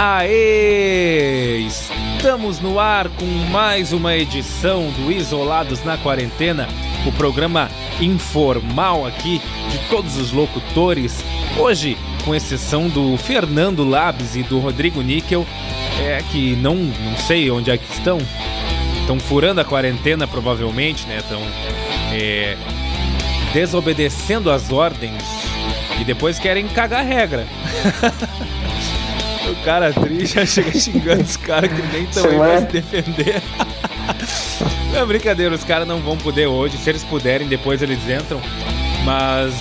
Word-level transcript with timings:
Aê! 0.00 1.58
Estamos 1.58 2.60
no 2.60 2.78
ar 2.78 3.08
com 3.08 3.26
mais 3.50 3.92
uma 3.92 4.14
edição 4.14 4.92
do 4.92 5.10
Isolados 5.10 5.82
na 5.82 5.98
Quarentena, 5.98 6.68
o 7.04 7.10
programa 7.10 7.68
informal 8.00 9.04
aqui 9.04 9.42
de 9.68 9.78
todos 9.90 10.16
os 10.16 10.30
locutores. 10.30 11.24
Hoje, 11.58 11.98
com 12.24 12.32
exceção 12.32 12.88
do 12.88 13.16
Fernando 13.16 13.84
Labs 13.84 14.36
e 14.36 14.44
do 14.44 14.60
Rodrigo 14.60 15.02
Níquel, 15.02 15.44
é 16.00 16.22
que 16.30 16.54
não, 16.54 16.76
não 16.76 17.16
sei 17.16 17.50
onde 17.50 17.72
é 17.72 17.76
que 17.76 17.92
estão. 17.92 18.18
Estão 19.00 19.18
furando 19.18 19.60
a 19.60 19.64
quarentena, 19.64 20.28
provavelmente, 20.28 21.08
né? 21.08 21.16
Estão 21.16 21.42
é, 22.12 22.56
desobedecendo 23.52 24.48
as 24.48 24.70
ordens 24.70 25.24
e 26.00 26.04
depois 26.04 26.38
querem 26.38 26.68
cagar 26.68 27.04
regra. 27.04 27.48
O 29.50 29.64
cara 29.64 29.92
triste 29.92 30.34
já 30.34 30.46
chega 30.46 30.78
xingando 30.78 31.22
os 31.22 31.36
caras 31.36 31.70
que 31.72 31.82
nem 31.88 32.04
estão 32.04 32.24
aí 32.28 32.36
pra 32.36 32.60
se 32.60 32.66
defender. 32.66 33.42
Não, 34.92 35.06
brincadeira, 35.06 35.54
os 35.54 35.64
caras 35.64 35.86
não 35.86 36.00
vão 36.00 36.16
poder 36.16 36.46
hoje. 36.46 36.76
Se 36.78 36.88
eles 36.88 37.04
puderem, 37.04 37.46
depois 37.46 37.82
eles 37.82 37.98
entram. 38.08 38.40
Mas, 39.04 39.54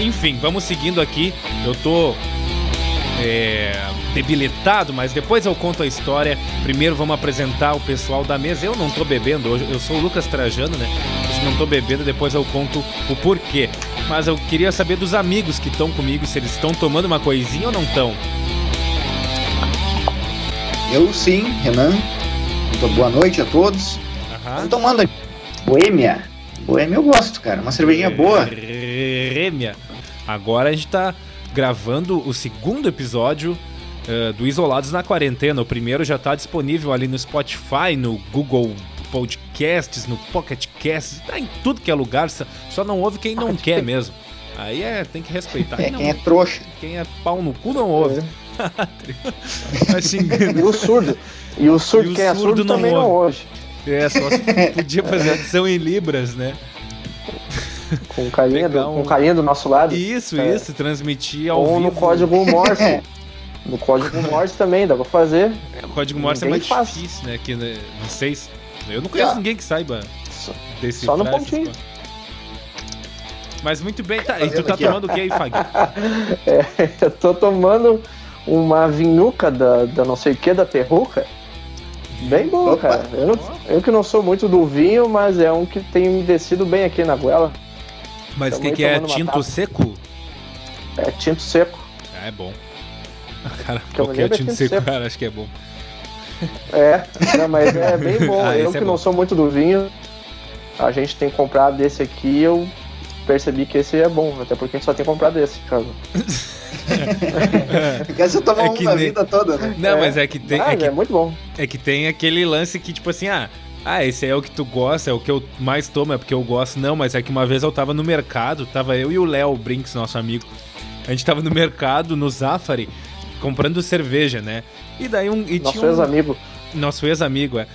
enfim, 0.00 0.36
vamos 0.40 0.64
seguindo 0.64 1.00
aqui. 1.00 1.32
Eu 1.64 1.74
tô 1.76 2.14
é, 3.20 3.72
debilitado, 4.14 4.92
mas 4.92 5.12
depois 5.12 5.46
eu 5.46 5.54
conto 5.54 5.82
a 5.82 5.86
história. 5.86 6.38
Primeiro 6.62 6.94
vamos 6.94 7.14
apresentar 7.14 7.74
o 7.74 7.80
pessoal 7.80 8.24
da 8.24 8.36
mesa. 8.36 8.66
Eu 8.66 8.76
não 8.76 8.90
tô 8.90 9.04
bebendo 9.04 9.48
hoje, 9.48 9.66
eu 9.70 9.80
sou 9.80 9.96
o 9.96 10.00
Lucas 10.00 10.26
Trajano, 10.26 10.76
né? 10.76 10.88
Hoje 11.28 11.44
não 11.44 11.56
tô 11.56 11.64
bebendo, 11.64 12.04
depois 12.04 12.34
eu 12.34 12.44
conto 12.46 12.84
o 13.08 13.16
porquê. 13.16 13.70
Mas 14.08 14.26
eu 14.26 14.36
queria 14.36 14.72
saber 14.72 14.96
dos 14.96 15.14
amigos 15.14 15.58
que 15.58 15.68
estão 15.68 15.90
comigo, 15.92 16.26
se 16.26 16.38
eles 16.38 16.50
estão 16.50 16.72
tomando 16.72 17.06
uma 17.06 17.20
coisinha 17.20 17.66
ou 17.66 17.72
não 17.72 17.82
estão. 17.84 18.14
Eu 20.92 21.10
sim, 21.10 21.44
Renan. 21.62 21.90
Muito 22.68 22.94
boa 22.94 23.08
noite 23.08 23.40
a 23.40 23.46
todos. 23.46 23.96
Uhum. 23.96 24.68
tomando 24.68 25.08
Boêmia. 25.64 26.22
Boêmia 26.66 26.96
eu 26.96 27.02
gosto, 27.02 27.40
cara. 27.40 27.62
Uma 27.62 27.72
cervejinha 27.72 28.10
boa. 28.10 28.44
Boêmia. 28.44 29.74
Agora 30.28 30.68
a 30.68 30.72
gente 30.72 30.88
tá 30.88 31.14
gravando 31.54 32.20
o 32.28 32.34
segundo 32.34 32.90
episódio 32.90 33.56
uh, 34.06 34.34
do 34.34 34.46
Isolados 34.46 34.92
na 34.92 35.02
Quarentena. 35.02 35.62
O 35.62 35.64
primeiro 35.64 36.04
já 36.04 36.18
tá 36.18 36.34
disponível 36.34 36.92
ali 36.92 37.08
no 37.08 37.18
Spotify, 37.18 37.96
no 37.96 38.18
Google 38.30 38.76
Podcasts, 39.10 40.06
no 40.06 40.18
Pocket 40.30 40.66
Casts, 40.78 41.22
tá 41.26 41.38
em 41.38 41.48
tudo 41.64 41.80
que 41.80 41.90
é 41.90 41.94
lugar, 41.94 42.28
só 42.28 42.84
não 42.84 43.00
ouve 43.00 43.18
quem 43.18 43.34
não 43.34 43.56
quer 43.56 43.82
mesmo. 43.82 44.14
Aí 44.58 44.82
é, 44.82 45.04
tem 45.04 45.22
que 45.22 45.32
respeitar. 45.32 45.80
É, 45.80 45.90
não, 45.90 46.00
quem 46.00 46.10
é 46.10 46.14
trouxa. 46.14 46.60
Quem 46.80 46.98
é 46.98 47.06
pau 47.24 47.40
no 47.40 47.54
cu 47.54 47.72
não 47.72 47.88
ouve. 47.88 48.20
É. 48.20 48.41
e 50.56 50.62
o 50.62 50.72
surdo. 50.72 51.16
E 51.58 51.68
o 51.68 51.78
surdo, 51.78 52.08
e 52.08 52.12
o 52.12 52.14
quem 52.14 52.24
é 52.24 52.34
surdo 52.34 52.64
não 52.64 52.76
também 52.76 52.92
ouve. 52.94 53.06
não 53.06 53.12
hoje. 53.14 53.46
É, 53.86 54.08
só 54.08 54.20
podia 54.74 55.02
fazer 55.02 55.30
adição 55.30 55.66
em 55.66 55.76
Libras, 55.76 56.34
né? 56.34 56.54
Com 58.14 58.30
carinha, 58.30 58.68
do, 58.68 58.80
um... 58.88 59.02
com 59.02 59.04
carinha 59.04 59.34
do 59.34 59.42
nosso 59.42 59.68
lado. 59.68 59.94
Isso, 59.94 60.40
é. 60.40 60.54
isso, 60.54 60.72
transmitir 60.72 61.50
ao 61.50 61.60
Ou 61.60 61.76
vivo. 61.76 61.80
no 61.80 61.92
código 61.92 62.36
Morse. 62.46 63.00
no 63.66 63.76
código 63.78 64.22
Morse 64.22 64.54
também, 64.56 64.86
dá 64.86 64.94
pra 64.94 65.04
fazer. 65.04 65.52
É, 65.80 65.84
o 65.84 65.88
código 65.88 66.18
Morse 66.18 66.44
é 66.44 66.48
mais 66.48 66.66
faz. 66.66 66.94
difícil, 66.94 67.26
né? 67.26 67.38
Que, 67.42 67.54
né, 67.54 67.76
não 68.00 68.08
sei, 68.08 68.36
eu 68.88 69.02
não 69.02 69.08
conheço 69.08 69.36
ninguém 69.36 69.56
que 69.56 69.64
saiba 69.64 70.00
desse 70.80 71.04
Só 71.04 71.16
no 71.16 71.24
pontinho. 71.24 71.70
Mas 73.62 73.80
muito 73.80 74.02
bem, 74.02 74.20
tá. 74.22 74.40
E 74.40 74.50
tu 74.50 74.62
tá 74.62 74.76
tomando 74.76 75.04
o 75.04 75.08
que 75.08 75.20
aí, 75.20 75.28
Fag? 75.28 75.52
É, 76.46 76.90
eu 77.00 77.10
tô 77.10 77.32
tomando 77.32 78.02
uma 78.46 78.88
vinhuca 78.88 79.50
da, 79.50 79.84
da 79.84 80.04
não 80.04 80.16
sei 80.16 80.32
o 80.32 80.36
que, 80.36 80.52
da 80.52 80.64
perruca. 80.64 81.26
Bem 82.22 82.48
boa, 82.48 82.74
Opa. 82.74 82.88
cara. 82.88 83.08
Eu, 83.12 83.26
não, 83.26 83.38
eu, 83.68 83.82
que 83.82 83.90
não 83.90 84.02
sou 84.02 84.22
muito 84.22 84.48
do 84.48 84.64
vinho, 84.64 85.08
mas 85.08 85.40
é 85.40 85.52
um 85.52 85.66
que 85.66 85.80
tem 85.80 86.08
me 86.08 86.22
descido 86.22 86.64
bem 86.64 86.84
aqui 86.84 87.02
na 87.04 87.16
goela. 87.16 87.52
Mas 88.36 88.56
o 88.56 88.60
que, 88.60 88.72
que 88.72 88.84
é? 88.84 89.00
Tinto 89.00 89.42
seco? 89.42 89.94
É 90.96 91.10
tinto 91.10 91.42
seco. 91.42 91.78
Ah, 92.20 92.28
é 92.28 92.30
bom. 92.30 92.52
Cara, 93.66 93.80
que 93.80 93.96
qualquer 93.96 94.28
tinto, 94.28 94.36
tinto 94.36 94.54
seco, 94.54 94.74
seco, 94.76 94.86
cara, 94.86 95.06
acho 95.06 95.18
que 95.18 95.24
é 95.24 95.30
bom. 95.30 95.48
É, 96.72 97.04
não, 97.38 97.48
mas 97.48 97.74
é 97.74 97.96
bem 97.96 98.18
bom. 98.26 98.44
ah, 98.44 98.56
eu 98.56 98.70
que 98.70 98.78
é 98.78 98.80
não 98.80 98.96
sou 98.96 99.12
muito 99.12 99.34
do 99.34 99.48
vinho, 99.50 99.90
a 100.78 100.92
gente 100.92 101.16
tem 101.16 101.30
comprado 101.30 101.80
esse 101.80 102.02
aqui 102.02 102.40
eu 102.40 102.68
percebi 103.26 103.66
que 103.66 103.78
esse 103.78 103.96
é 103.96 104.08
bom, 104.08 104.36
até 104.40 104.54
porque 104.54 104.76
a 104.76 104.78
gente 104.78 104.84
só 104.84 104.94
tem 104.94 105.04
comprado 105.04 105.38
esse, 105.38 105.58
caso. 105.60 105.86
Quer 108.16 108.28
você 108.28 108.40
tomar 108.40 108.66
é 108.66 108.70
uma 108.70 108.94
nem... 108.94 109.06
vida 109.06 109.24
toda, 109.24 109.56
né? 109.56 109.74
Não, 109.78 109.98
é. 109.98 110.00
mas 110.00 110.16
é 110.16 110.26
que 110.26 110.38
tem. 110.38 110.60
Ah, 110.60 110.72
é, 110.72 110.76
que, 110.76 110.84
é 110.84 110.90
muito 110.90 111.12
bom. 111.12 111.34
É 111.56 111.66
que 111.66 111.78
tem 111.78 112.08
aquele 112.08 112.44
lance 112.44 112.78
que, 112.78 112.92
tipo 112.92 113.10
assim, 113.10 113.28
ah. 113.28 113.48
Ah, 113.84 114.04
esse 114.04 114.24
é 114.24 114.34
o 114.34 114.40
que 114.40 114.50
tu 114.50 114.64
gosta, 114.64 115.10
é 115.10 115.12
o 115.12 115.18
que 115.18 115.28
eu 115.28 115.42
mais 115.58 115.88
tomo, 115.88 116.12
é 116.12 116.18
porque 116.18 116.32
eu 116.32 116.42
gosto. 116.42 116.78
Não, 116.78 116.94
mas 116.94 117.16
é 117.16 117.22
que 117.22 117.30
uma 117.32 117.44
vez 117.44 117.64
eu 117.64 117.72
tava 117.72 117.92
no 117.92 118.04
mercado, 118.04 118.64
tava 118.64 118.96
eu 118.96 119.10
e 119.10 119.18
o 119.18 119.24
Léo 119.24 119.56
Brinks, 119.56 119.94
nosso 119.94 120.16
amigo. 120.16 120.44
A 121.06 121.10
gente 121.10 121.24
tava 121.24 121.42
no 121.42 121.50
mercado, 121.50 122.16
no 122.16 122.30
Zafari, 122.30 122.88
comprando 123.40 123.82
cerveja, 123.82 124.40
né? 124.40 124.62
E 125.00 125.08
daí 125.08 125.28
um. 125.28 125.44
E 125.48 125.58
nosso 125.58 125.84
ex-amigo. 125.84 126.36
Um... 126.74 126.78
Nosso 126.78 127.06
ex-amigo, 127.06 127.58
é. 127.58 127.66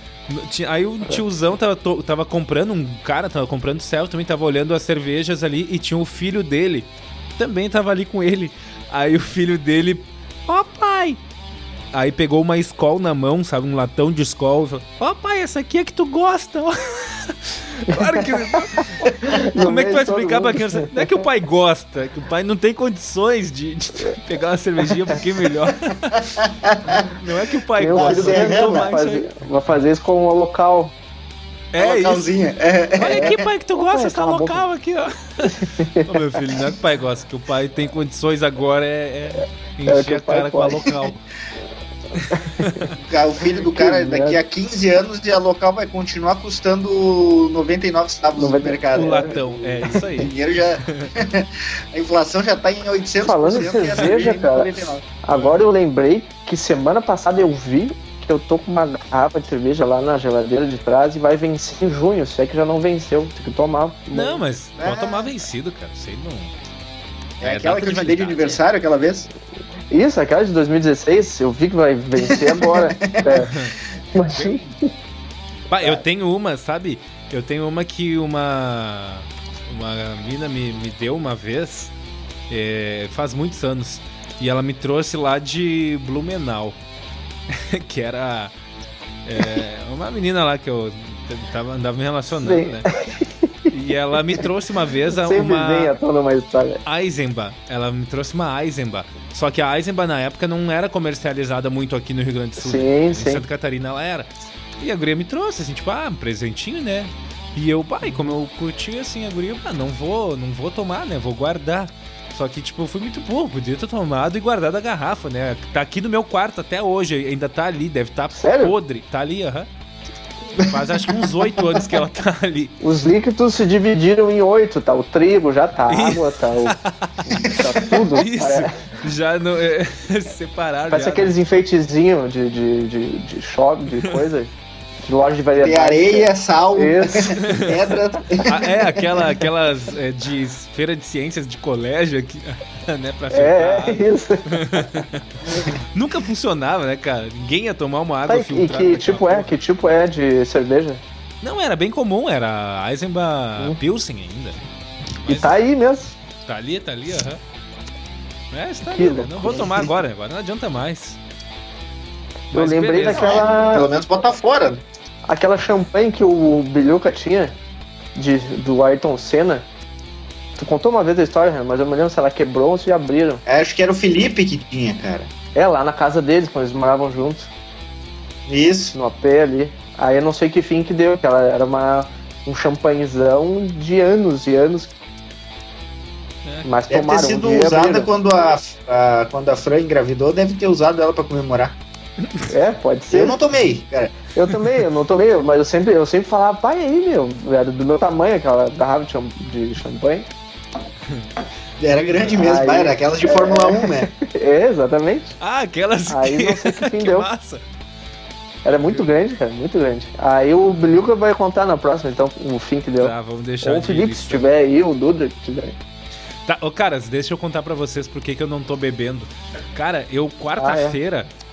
Aí 0.66 0.84
o 0.84 0.98
tiozão 1.08 1.56
tava, 1.56 1.76
tava 2.04 2.24
comprando, 2.24 2.72
um 2.72 2.86
cara 3.02 3.30
tava 3.30 3.46
comprando 3.46 3.80
céu, 3.80 4.06
também 4.06 4.26
tava 4.26 4.44
olhando 4.44 4.74
as 4.74 4.82
cervejas 4.82 5.42
ali 5.42 5.66
e 5.70 5.78
tinha 5.78 5.96
o 5.96 6.04
filho 6.04 6.42
dele, 6.42 6.84
também 7.38 7.68
tava 7.70 7.90
ali 7.90 8.04
com 8.04 8.22
ele. 8.22 8.50
Aí 8.90 9.16
o 9.16 9.20
filho 9.20 9.58
dele, 9.58 10.02
ó 10.46 10.60
oh, 10.60 10.64
pai! 10.78 11.16
Aí 11.92 12.12
pegou 12.12 12.42
uma 12.42 12.58
escola 12.58 13.00
na 13.00 13.14
mão, 13.14 13.42
sabe, 13.42 13.66
um 13.66 13.74
latão 13.74 14.12
de 14.12 14.20
escola 14.20 14.80
Ó 15.00 15.10
oh, 15.10 15.14
pai, 15.14 15.40
essa 15.40 15.60
aqui 15.60 15.78
é 15.78 15.84
que 15.84 15.92
tu 15.92 16.04
gosta, 16.04 16.60
claro 17.96 18.22
que. 18.22 18.32
Como 19.62 19.80
é 19.80 19.84
que 19.84 19.90
tu 19.90 19.94
vai 19.94 20.02
explicar 20.02 20.40
pra 20.40 20.52
criança? 20.52 20.88
Não 20.92 21.02
é 21.02 21.06
que 21.06 21.14
o 21.14 21.18
pai 21.18 21.40
gosta, 21.40 22.04
é 22.04 22.08
que 22.08 22.18
o 22.18 22.22
pai 22.22 22.42
não 22.42 22.56
tem 22.56 22.74
condições 22.74 23.50
de, 23.50 23.74
de 23.74 23.90
pegar 24.26 24.48
uma 24.50 24.56
cervejinha 24.56 25.04
um 25.04 25.06
pouquinho 25.06 25.36
melhor. 25.36 25.74
Não 27.24 27.38
é 27.38 27.46
que 27.46 27.56
o 27.56 27.62
pai 27.62 27.86
Meu 27.86 27.96
gosta, 27.96 28.30
é, 28.30 28.60
tomar 28.60 28.90
fazer, 28.90 29.28
Vou 29.48 29.60
fazer 29.60 29.92
isso 29.92 30.02
com 30.02 30.26
o 30.26 30.34
local. 30.34 30.90
É 31.72 31.98
isso. 31.98 32.30
É. 32.58 32.88
Olha 33.02 33.18
aqui, 33.18 33.36
pai, 33.42 33.58
que 33.58 33.66
tu 33.66 33.76
gosta 33.76 34.04
dessa 34.04 34.24
local 34.24 34.72
aqui, 34.72 34.94
ó. 34.94 35.06
Ô, 35.06 36.18
meu 36.18 36.30
filho, 36.30 36.54
não 36.54 36.68
é 36.68 36.70
que 36.70 36.78
o 36.78 36.80
pai 36.80 36.96
gosta, 36.96 37.26
que 37.26 37.36
o 37.36 37.40
pai 37.40 37.68
tem 37.68 37.86
condições 37.86 38.42
agora 38.42 38.86
é, 38.86 38.88
é, 38.88 39.48
é 39.78 39.98
encher 40.00 40.16
a 40.16 40.20
cara 40.20 40.50
com 40.50 40.62
a 40.62 40.66
local. 40.66 41.12
o 43.28 43.32
filho 43.34 43.62
do 43.62 43.72
cara, 43.72 44.04
daqui 44.04 44.36
a 44.36 44.42
15 44.42 44.88
anos, 44.88 45.28
a 45.28 45.38
local 45.38 45.72
vai 45.74 45.86
continuar 45.86 46.36
custando 46.36 47.48
99 47.52 48.10
centavos 48.10 48.42
no 48.42 48.60
mercado. 48.60 49.02
O 49.04 49.08
latão, 49.08 49.54
é 49.62 49.82
isso 49.86 50.06
aí. 50.06 50.18
O 50.18 50.24
dinheiro 50.24 50.54
já. 50.54 50.78
a 51.92 51.98
inflação 51.98 52.42
já 52.42 52.56
tá 52.56 52.72
em 52.72 52.82
800%. 52.82 53.24
Falando 53.24 53.62
em 53.62 53.70
cerveja, 53.70 54.34
cara, 54.34 54.64
agora 55.22 55.62
eu 55.62 55.70
lembrei 55.70 56.22
que 56.46 56.56
semana 56.56 57.02
passada 57.02 57.40
eu 57.40 57.52
vi 57.52 57.92
eu 58.32 58.38
tô 58.38 58.58
com 58.58 58.70
uma 58.70 58.86
garrafa 58.86 59.40
de 59.40 59.46
cerveja 59.46 59.84
lá 59.84 60.00
na 60.00 60.18
geladeira 60.18 60.66
de 60.66 60.78
trás 60.78 61.16
e 61.16 61.18
vai 61.18 61.36
vencer 61.36 61.88
em 61.88 61.90
junho. 61.90 62.26
Se 62.26 62.42
é 62.42 62.46
que 62.46 62.56
já 62.56 62.64
não 62.64 62.80
venceu, 62.80 63.26
tem 63.34 63.44
que 63.44 63.50
tomar. 63.50 63.90
Não, 64.06 64.38
mas 64.38 64.70
pode 64.76 64.92
é. 64.92 64.96
tomar 64.96 65.22
vencido, 65.22 65.72
cara. 65.72 65.90
Sei 65.94 66.16
não. 66.16 66.36
É, 67.40 67.54
é 67.54 67.56
aquela 67.56 67.80
que 67.80 67.88
eu 67.88 67.94
te 67.94 68.04
dei 68.04 68.16
de 68.16 68.22
aniversário 68.22 68.78
aquela 68.78 68.98
vez? 68.98 69.28
Isso, 69.90 70.20
aquela 70.20 70.44
de 70.44 70.52
2016, 70.52 71.40
eu 71.40 71.52
vi 71.52 71.70
que 71.70 71.76
vai 71.76 71.94
vencer 71.94 72.52
agora. 72.52 72.88
é. 73.00 73.48
Imagina. 74.14 74.60
eu 75.82 75.96
tenho 75.96 76.34
uma, 76.34 76.56
sabe? 76.56 76.98
Eu 77.32 77.42
tenho 77.42 77.66
uma 77.66 77.84
que 77.84 78.18
uma. 78.18 79.18
Uma 79.72 80.16
mina 80.26 80.48
me, 80.48 80.72
me 80.72 80.90
deu 80.90 81.14
uma 81.14 81.34
vez, 81.34 81.90
é, 82.50 83.06
faz 83.12 83.34
muitos 83.34 83.62
anos, 83.62 84.00
e 84.40 84.48
ela 84.48 84.62
me 84.62 84.72
trouxe 84.72 85.16
lá 85.16 85.38
de 85.38 86.00
Blumenau, 86.06 86.72
que 87.88 88.00
era 88.00 88.50
é, 89.28 89.78
uma 89.92 90.10
menina 90.10 90.44
lá 90.44 90.58
que 90.58 90.68
eu 90.68 90.92
tava, 91.52 91.72
andava 91.72 91.96
me 91.96 92.02
relacionando, 92.02 92.54
Sim. 92.54 92.66
né? 92.66 92.82
E 93.88 93.94
ela 93.94 94.22
me 94.22 94.36
trouxe 94.36 94.70
uma 94.70 94.84
vez 94.84 95.14
Sempre 95.14 95.38
uma. 95.38 95.68
Vem 95.68 95.88
à 95.88 95.92
uma 95.92 96.34
história. 96.34 96.78
Eisenbach. 97.00 97.54
Ela 97.68 97.90
me 97.90 98.04
trouxe 98.06 98.34
uma 98.34 98.62
Eisenbach. 98.62 99.08
Só 99.32 99.50
que 99.50 99.62
a 99.62 99.76
Eisenbach 99.76 100.08
na 100.08 100.20
época 100.20 100.46
não 100.46 100.70
era 100.70 100.88
comercializada 100.88 101.70
muito 101.70 101.96
aqui 101.96 102.12
no 102.12 102.22
Rio 102.22 102.34
Grande 102.34 102.50
do 102.50 102.60
Sul. 102.60 102.72
Sim, 102.72 103.06
em 103.08 103.14
sim. 103.14 103.30
Santa 103.30 103.48
Catarina 103.48 103.88
ela 103.88 104.02
era. 104.02 104.26
E 104.82 104.90
a 104.90 104.96
guria 104.96 105.16
me 105.16 105.24
trouxe, 105.24 105.62
assim, 105.62 105.72
tipo, 105.72 105.90
ah, 105.90 106.08
um 106.10 106.14
presentinho, 106.14 106.82
né? 106.82 107.06
E 107.56 107.68
eu, 107.68 107.82
pai, 107.82 108.12
como 108.12 108.30
eu 108.30 108.48
curti 108.58 108.98
assim 108.98 109.26
a 109.26 109.30
guria, 109.30 109.56
ah, 109.64 109.72
não 109.72 109.88
vou, 109.88 110.36
não 110.36 110.52
vou 110.52 110.70
tomar, 110.70 111.06
né? 111.06 111.18
Vou 111.18 111.34
guardar. 111.34 111.88
Só 112.38 112.46
que, 112.46 112.62
tipo, 112.62 112.82
eu 112.82 112.86
fui 112.86 113.00
muito 113.00 113.20
burro, 113.22 113.48
podia 113.48 113.76
ter 113.76 113.88
tomado 113.88 114.38
e 114.38 114.40
guardado 114.40 114.76
a 114.76 114.80
garrafa, 114.80 115.28
né? 115.28 115.56
Tá 115.72 115.80
aqui 115.80 116.00
no 116.00 116.08
meu 116.08 116.22
quarto 116.22 116.60
até 116.60 116.80
hoje, 116.80 117.16
ainda 117.26 117.48
tá 117.48 117.64
ali, 117.64 117.88
deve 117.88 118.10
estar 118.10 118.28
tá 118.28 118.58
podre. 118.64 119.02
Tá 119.10 119.18
ali, 119.18 119.42
aham. 119.42 119.66
Faz 120.70 120.88
acho 120.88 121.08
que 121.08 121.12
uns 121.12 121.34
oito 121.34 121.66
anos 121.66 121.88
que 121.88 121.96
ela 121.96 122.08
tá 122.08 122.36
ali. 122.40 122.70
Os 122.80 123.02
líquidos 123.02 123.56
se 123.56 123.66
dividiram 123.66 124.30
em 124.30 124.40
oito, 124.40 124.80
tá? 124.80 124.94
O 124.94 125.02
trigo 125.02 125.52
já 125.52 125.66
tá, 125.66 125.86
a 125.86 126.06
água 126.06 126.30
tá, 126.30 126.48
o, 126.48 126.64
tá 126.64 127.80
tudo. 127.90 128.16
Isso. 128.22 128.46
Já 129.06 129.36
no, 129.40 129.56
é, 129.56 129.82
separado. 130.22 130.90
Parece 130.90 131.06
já, 131.06 131.10
aqueles 131.10 131.34
né? 131.34 131.42
enfeitezinhos 131.42 132.32
de, 132.32 132.50
de, 132.50 132.88
de, 132.88 133.18
de 133.18 133.42
shopping, 133.42 133.86
de 133.86 134.08
coisa. 134.08 134.46
De 135.08 135.14
loja 135.14 135.36
de 135.36 135.42
variedade. 135.42 135.72
Tem 135.72 135.80
areia, 135.80 136.36
sal, 136.36 136.76
pedra. 136.76 138.10
Ah, 138.52 138.64
é, 138.64 138.86
aquela, 138.86 139.30
aquelas 139.30 139.96
é, 139.96 140.12
de 140.12 140.46
feira 140.46 140.94
de 140.94 141.04
ciências 141.04 141.48
de 141.48 141.56
colégio 141.56 142.18
aqui, 142.18 142.38
né, 142.86 143.12
pra 143.18 143.30
filtrar. 143.30 143.88
É, 143.88 143.92
isso. 143.92 144.34
Nunca 145.96 146.20
funcionava, 146.20 146.86
né, 146.86 146.96
cara? 146.96 147.26
Ninguém 147.32 147.64
ia 147.64 147.74
tomar 147.74 148.00
uma 148.00 148.18
água 148.20 148.36
tá, 148.36 148.44
filtrada. 148.44 148.84
E 148.84 148.90
que 148.90 148.98
tipo 148.98 149.18
porra. 149.18 149.32
é? 149.32 149.42
Que 149.42 149.56
tipo 149.56 149.88
é 149.88 150.06
de 150.06 150.44
cerveja? 150.44 150.94
Não, 151.42 151.60
era 151.60 151.74
bem 151.74 151.90
comum, 151.90 152.28
era 152.28 152.86
Eisenbach 152.90 153.70
hum. 153.70 153.74
Pilsen 153.74 154.16
ainda. 154.16 154.50
Mas... 155.26 155.38
E 155.38 155.40
tá 155.40 155.52
aí 155.52 155.74
mesmo. 155.74 156.04
Tá 156.46 156.56
ali, 156.56 156.80
tá 156.80 156.92
ali, 156.92 157.12
aham. 157.12 157.38
É, 158.56 158.70
está 158.70 158.90
ali, 158.90 159.10
né? 159.10 159.26
Não 159.28 159.38
vou 159.38 159.54
tomar 159.54 159.78
agora, 159.78 160.10
agora 160.10 160.32
não 160.32 160.38
adianta 160.38 160.68
mais. 160.68 161.16
Eu 162.52 162.60
Mas 162.60 162.70
lembrei 162.70 162.92
beleza. 162.92 163.20
daquela. 163.20 163.72
Pelo 163.74 163.88
menos 163.88 164.06
botar 164.06 164.32
fora. 164.32 164.78
Aquela 165.28 165.58
champanhe 165.58 166.10
que 166.10 166.24
o 166.24 166.64
Bilhuca 166.68 167.12
tinha 167.12 167.52
de, 168.16 168.38
do 168.38 168.82
Ayrton 168.82 169.16
Senna. 169.18 169.62
Tu 170.58 170.64
contou 170.64 170.90
uma 170.90 171.04
vez 171.04 171.18
a 171.18 171.22
história, 171.22 171.62
mas 171.62 171.78
eu 171.78 171.86
me 171.86 171.94
lembro 171.94 172.10
se 172.10 172.18
ela 172.18 172.30
quebrou 172.30 172.70
ou 172.70 172.78
se 172.78 172.90
abriram. 172.90 173.38
É, 173.46 173.60
acho 173.60 173.74
que 173.74 173.82
era 173.82 173.92
o 173.92 173.94
Felipe 173.94 174.44
que 174.44 174.56
tinha, 174.56 174.94
cara. 174.94 175.22
É, 175.54 175.66
lá 175.66 175.84
na 175.84 175.92
casa 175.92 176.20
deles, 176.20 176.48
quando 176.48 176.64
eles 176.64 176.76
moravam 176.76 177.12
juntos. 177.12 177.44
Isso. 178.50 178.98
No 178.98 179.06
AP 179.06 179.24
ali. 179.42 179.70
Aí 179.96 180.16
eu 180.16 180.22
não 180.22 180.32
sei 180.32 180.48
que 180.48 180.62
fim 180.62 180.82
que 180.82 180.94
deu, 180.94 181.18
que 181.18 181.26
ela 181.26 181.42
era 181.42 181.64
uma, 181.64 182.06
um 182.46 182.54
champanhezão 182.54 183.66
de 183.66 184.00
anos 184.00 184.46
e 184.46 184.56
anos 184.56 184.88
é. 186.48 186.62
Mas 186.64 186.86
deve 186.86 187.06
ter 187.06 187.18
sido 187.18 187.48
um 187.48 187.58
usada 187.58 188.00
quando 188.00 188.30
a, 188.30 188.58
a, 188.88 189.26
quando 189.30 189.48
a 189.48 189.56
Fran 189.56 189.80
engravidou, 189.80 190.32
deve 190.32 190.54
ter 190.54 190.66
usado 190.66 191.02
ela 191.02 191.12
para 191.12 191.24
comemorar. 191.24 191.76
É, 192.52 192.72
pode 192.72 193.04
ser. 193.04 193.20
Eu 193.20 193.26
não 193.26 193.38
tomei, 193.38 193.84
cara. 193.90 194.10
Eu 194.34 194.46
também, 194.46 194.78
eu 194.78 194.90
não 194.90 195.04
tomei, 195.04 195.34
mas 195.36 195.58
eu 195.58 195.64
sempre, 195.64 195.92
eu 195.94 196.06
sempre 196.06 196.28
falava, 196.28 196.58
pai 196.58 196.78
aí, 196.78 197.08
meu, 197.08 197.28
era 197.50 197.64
do 197.64 197.84
meu 197.84 197.98
tamanho 197.98 198.36
aquela 198.36 198.68
garrafa 198.70 199.06
de 199.50 199.74
champanhe. 199.74 200.24
Era 201.82 202.02
grande 202.02 202.36
mesmo, 202.36 202.70
aí, 202.70 202.80
era 202.80 202.92
aquelas 202.92 203.20
de 203.20 203.26
é, 203.26 203.32
Fórmula 203.32 203.68
1, 203.68 203.86
né? 203.86 204.08
É, 204.34 204.66
exatamente. 204.66 205.24
Ah, 205.40 205.60
aquelas 205.60 206.14
Aí 206.14 206.44
não 206.44 206.56
sei 206.56 206.72
que 206.72 206.90
fim 206.90 206.98
deu. 206.98 207.20
Massa. 207.20 207.60
Era 208.64 208.78
muito 208.78 209.04
grande, 209.04 209.34
cara, 209.34 209.50
muito 209.52 209.78
grande. 209.78 210.06
Aí 210.18 210.52
o 210.52 210.72
Bilhuca 210.72 211.14
vai 211.14 211.34
contar 211.34 211.64
na 211.64 211.76
próxima, 211.76 212.10
então, 212.10 212.28
o 212.44 212.58
fim 212.58 212.80
que 212.80 212.90
deu. 212.90 213.06
Tá, 213.06 213.20
vamos 213.22 213.42
deixar 213.42 213.72
Ou 213.72 213.78
o 213.78 213.82
Felipe, 213.82 214.14
se 214.14 214.28
tiver 214.28 214.58
aí, 214.58 214.82
o 214.82 214.92
Duda, 214.92 215.28
se 215.28 215.36
tiver. 215.44 215.72
Tá, 216.46 216.58
ô, 216.60 216.70
caras, 216.70 217.08
deixa 217.08 217.34
eu 217.34 217.38
contar 217.38 217.62
para 217.62 217.74
vocês 217.74 218.08
por 218.08 218.20
que, 218.20 218.34
que 218.34 218.42
eu 218.42 218.46
não 218.46 218.62
tô 218.62 218.74
bebendo. 218.74 219.20
Cara, 219.74 220.06
eu, 220.10 220.28
quarta-feira, 220.40 221.26
ah, 221.28 221.34
é? 221.44 221.47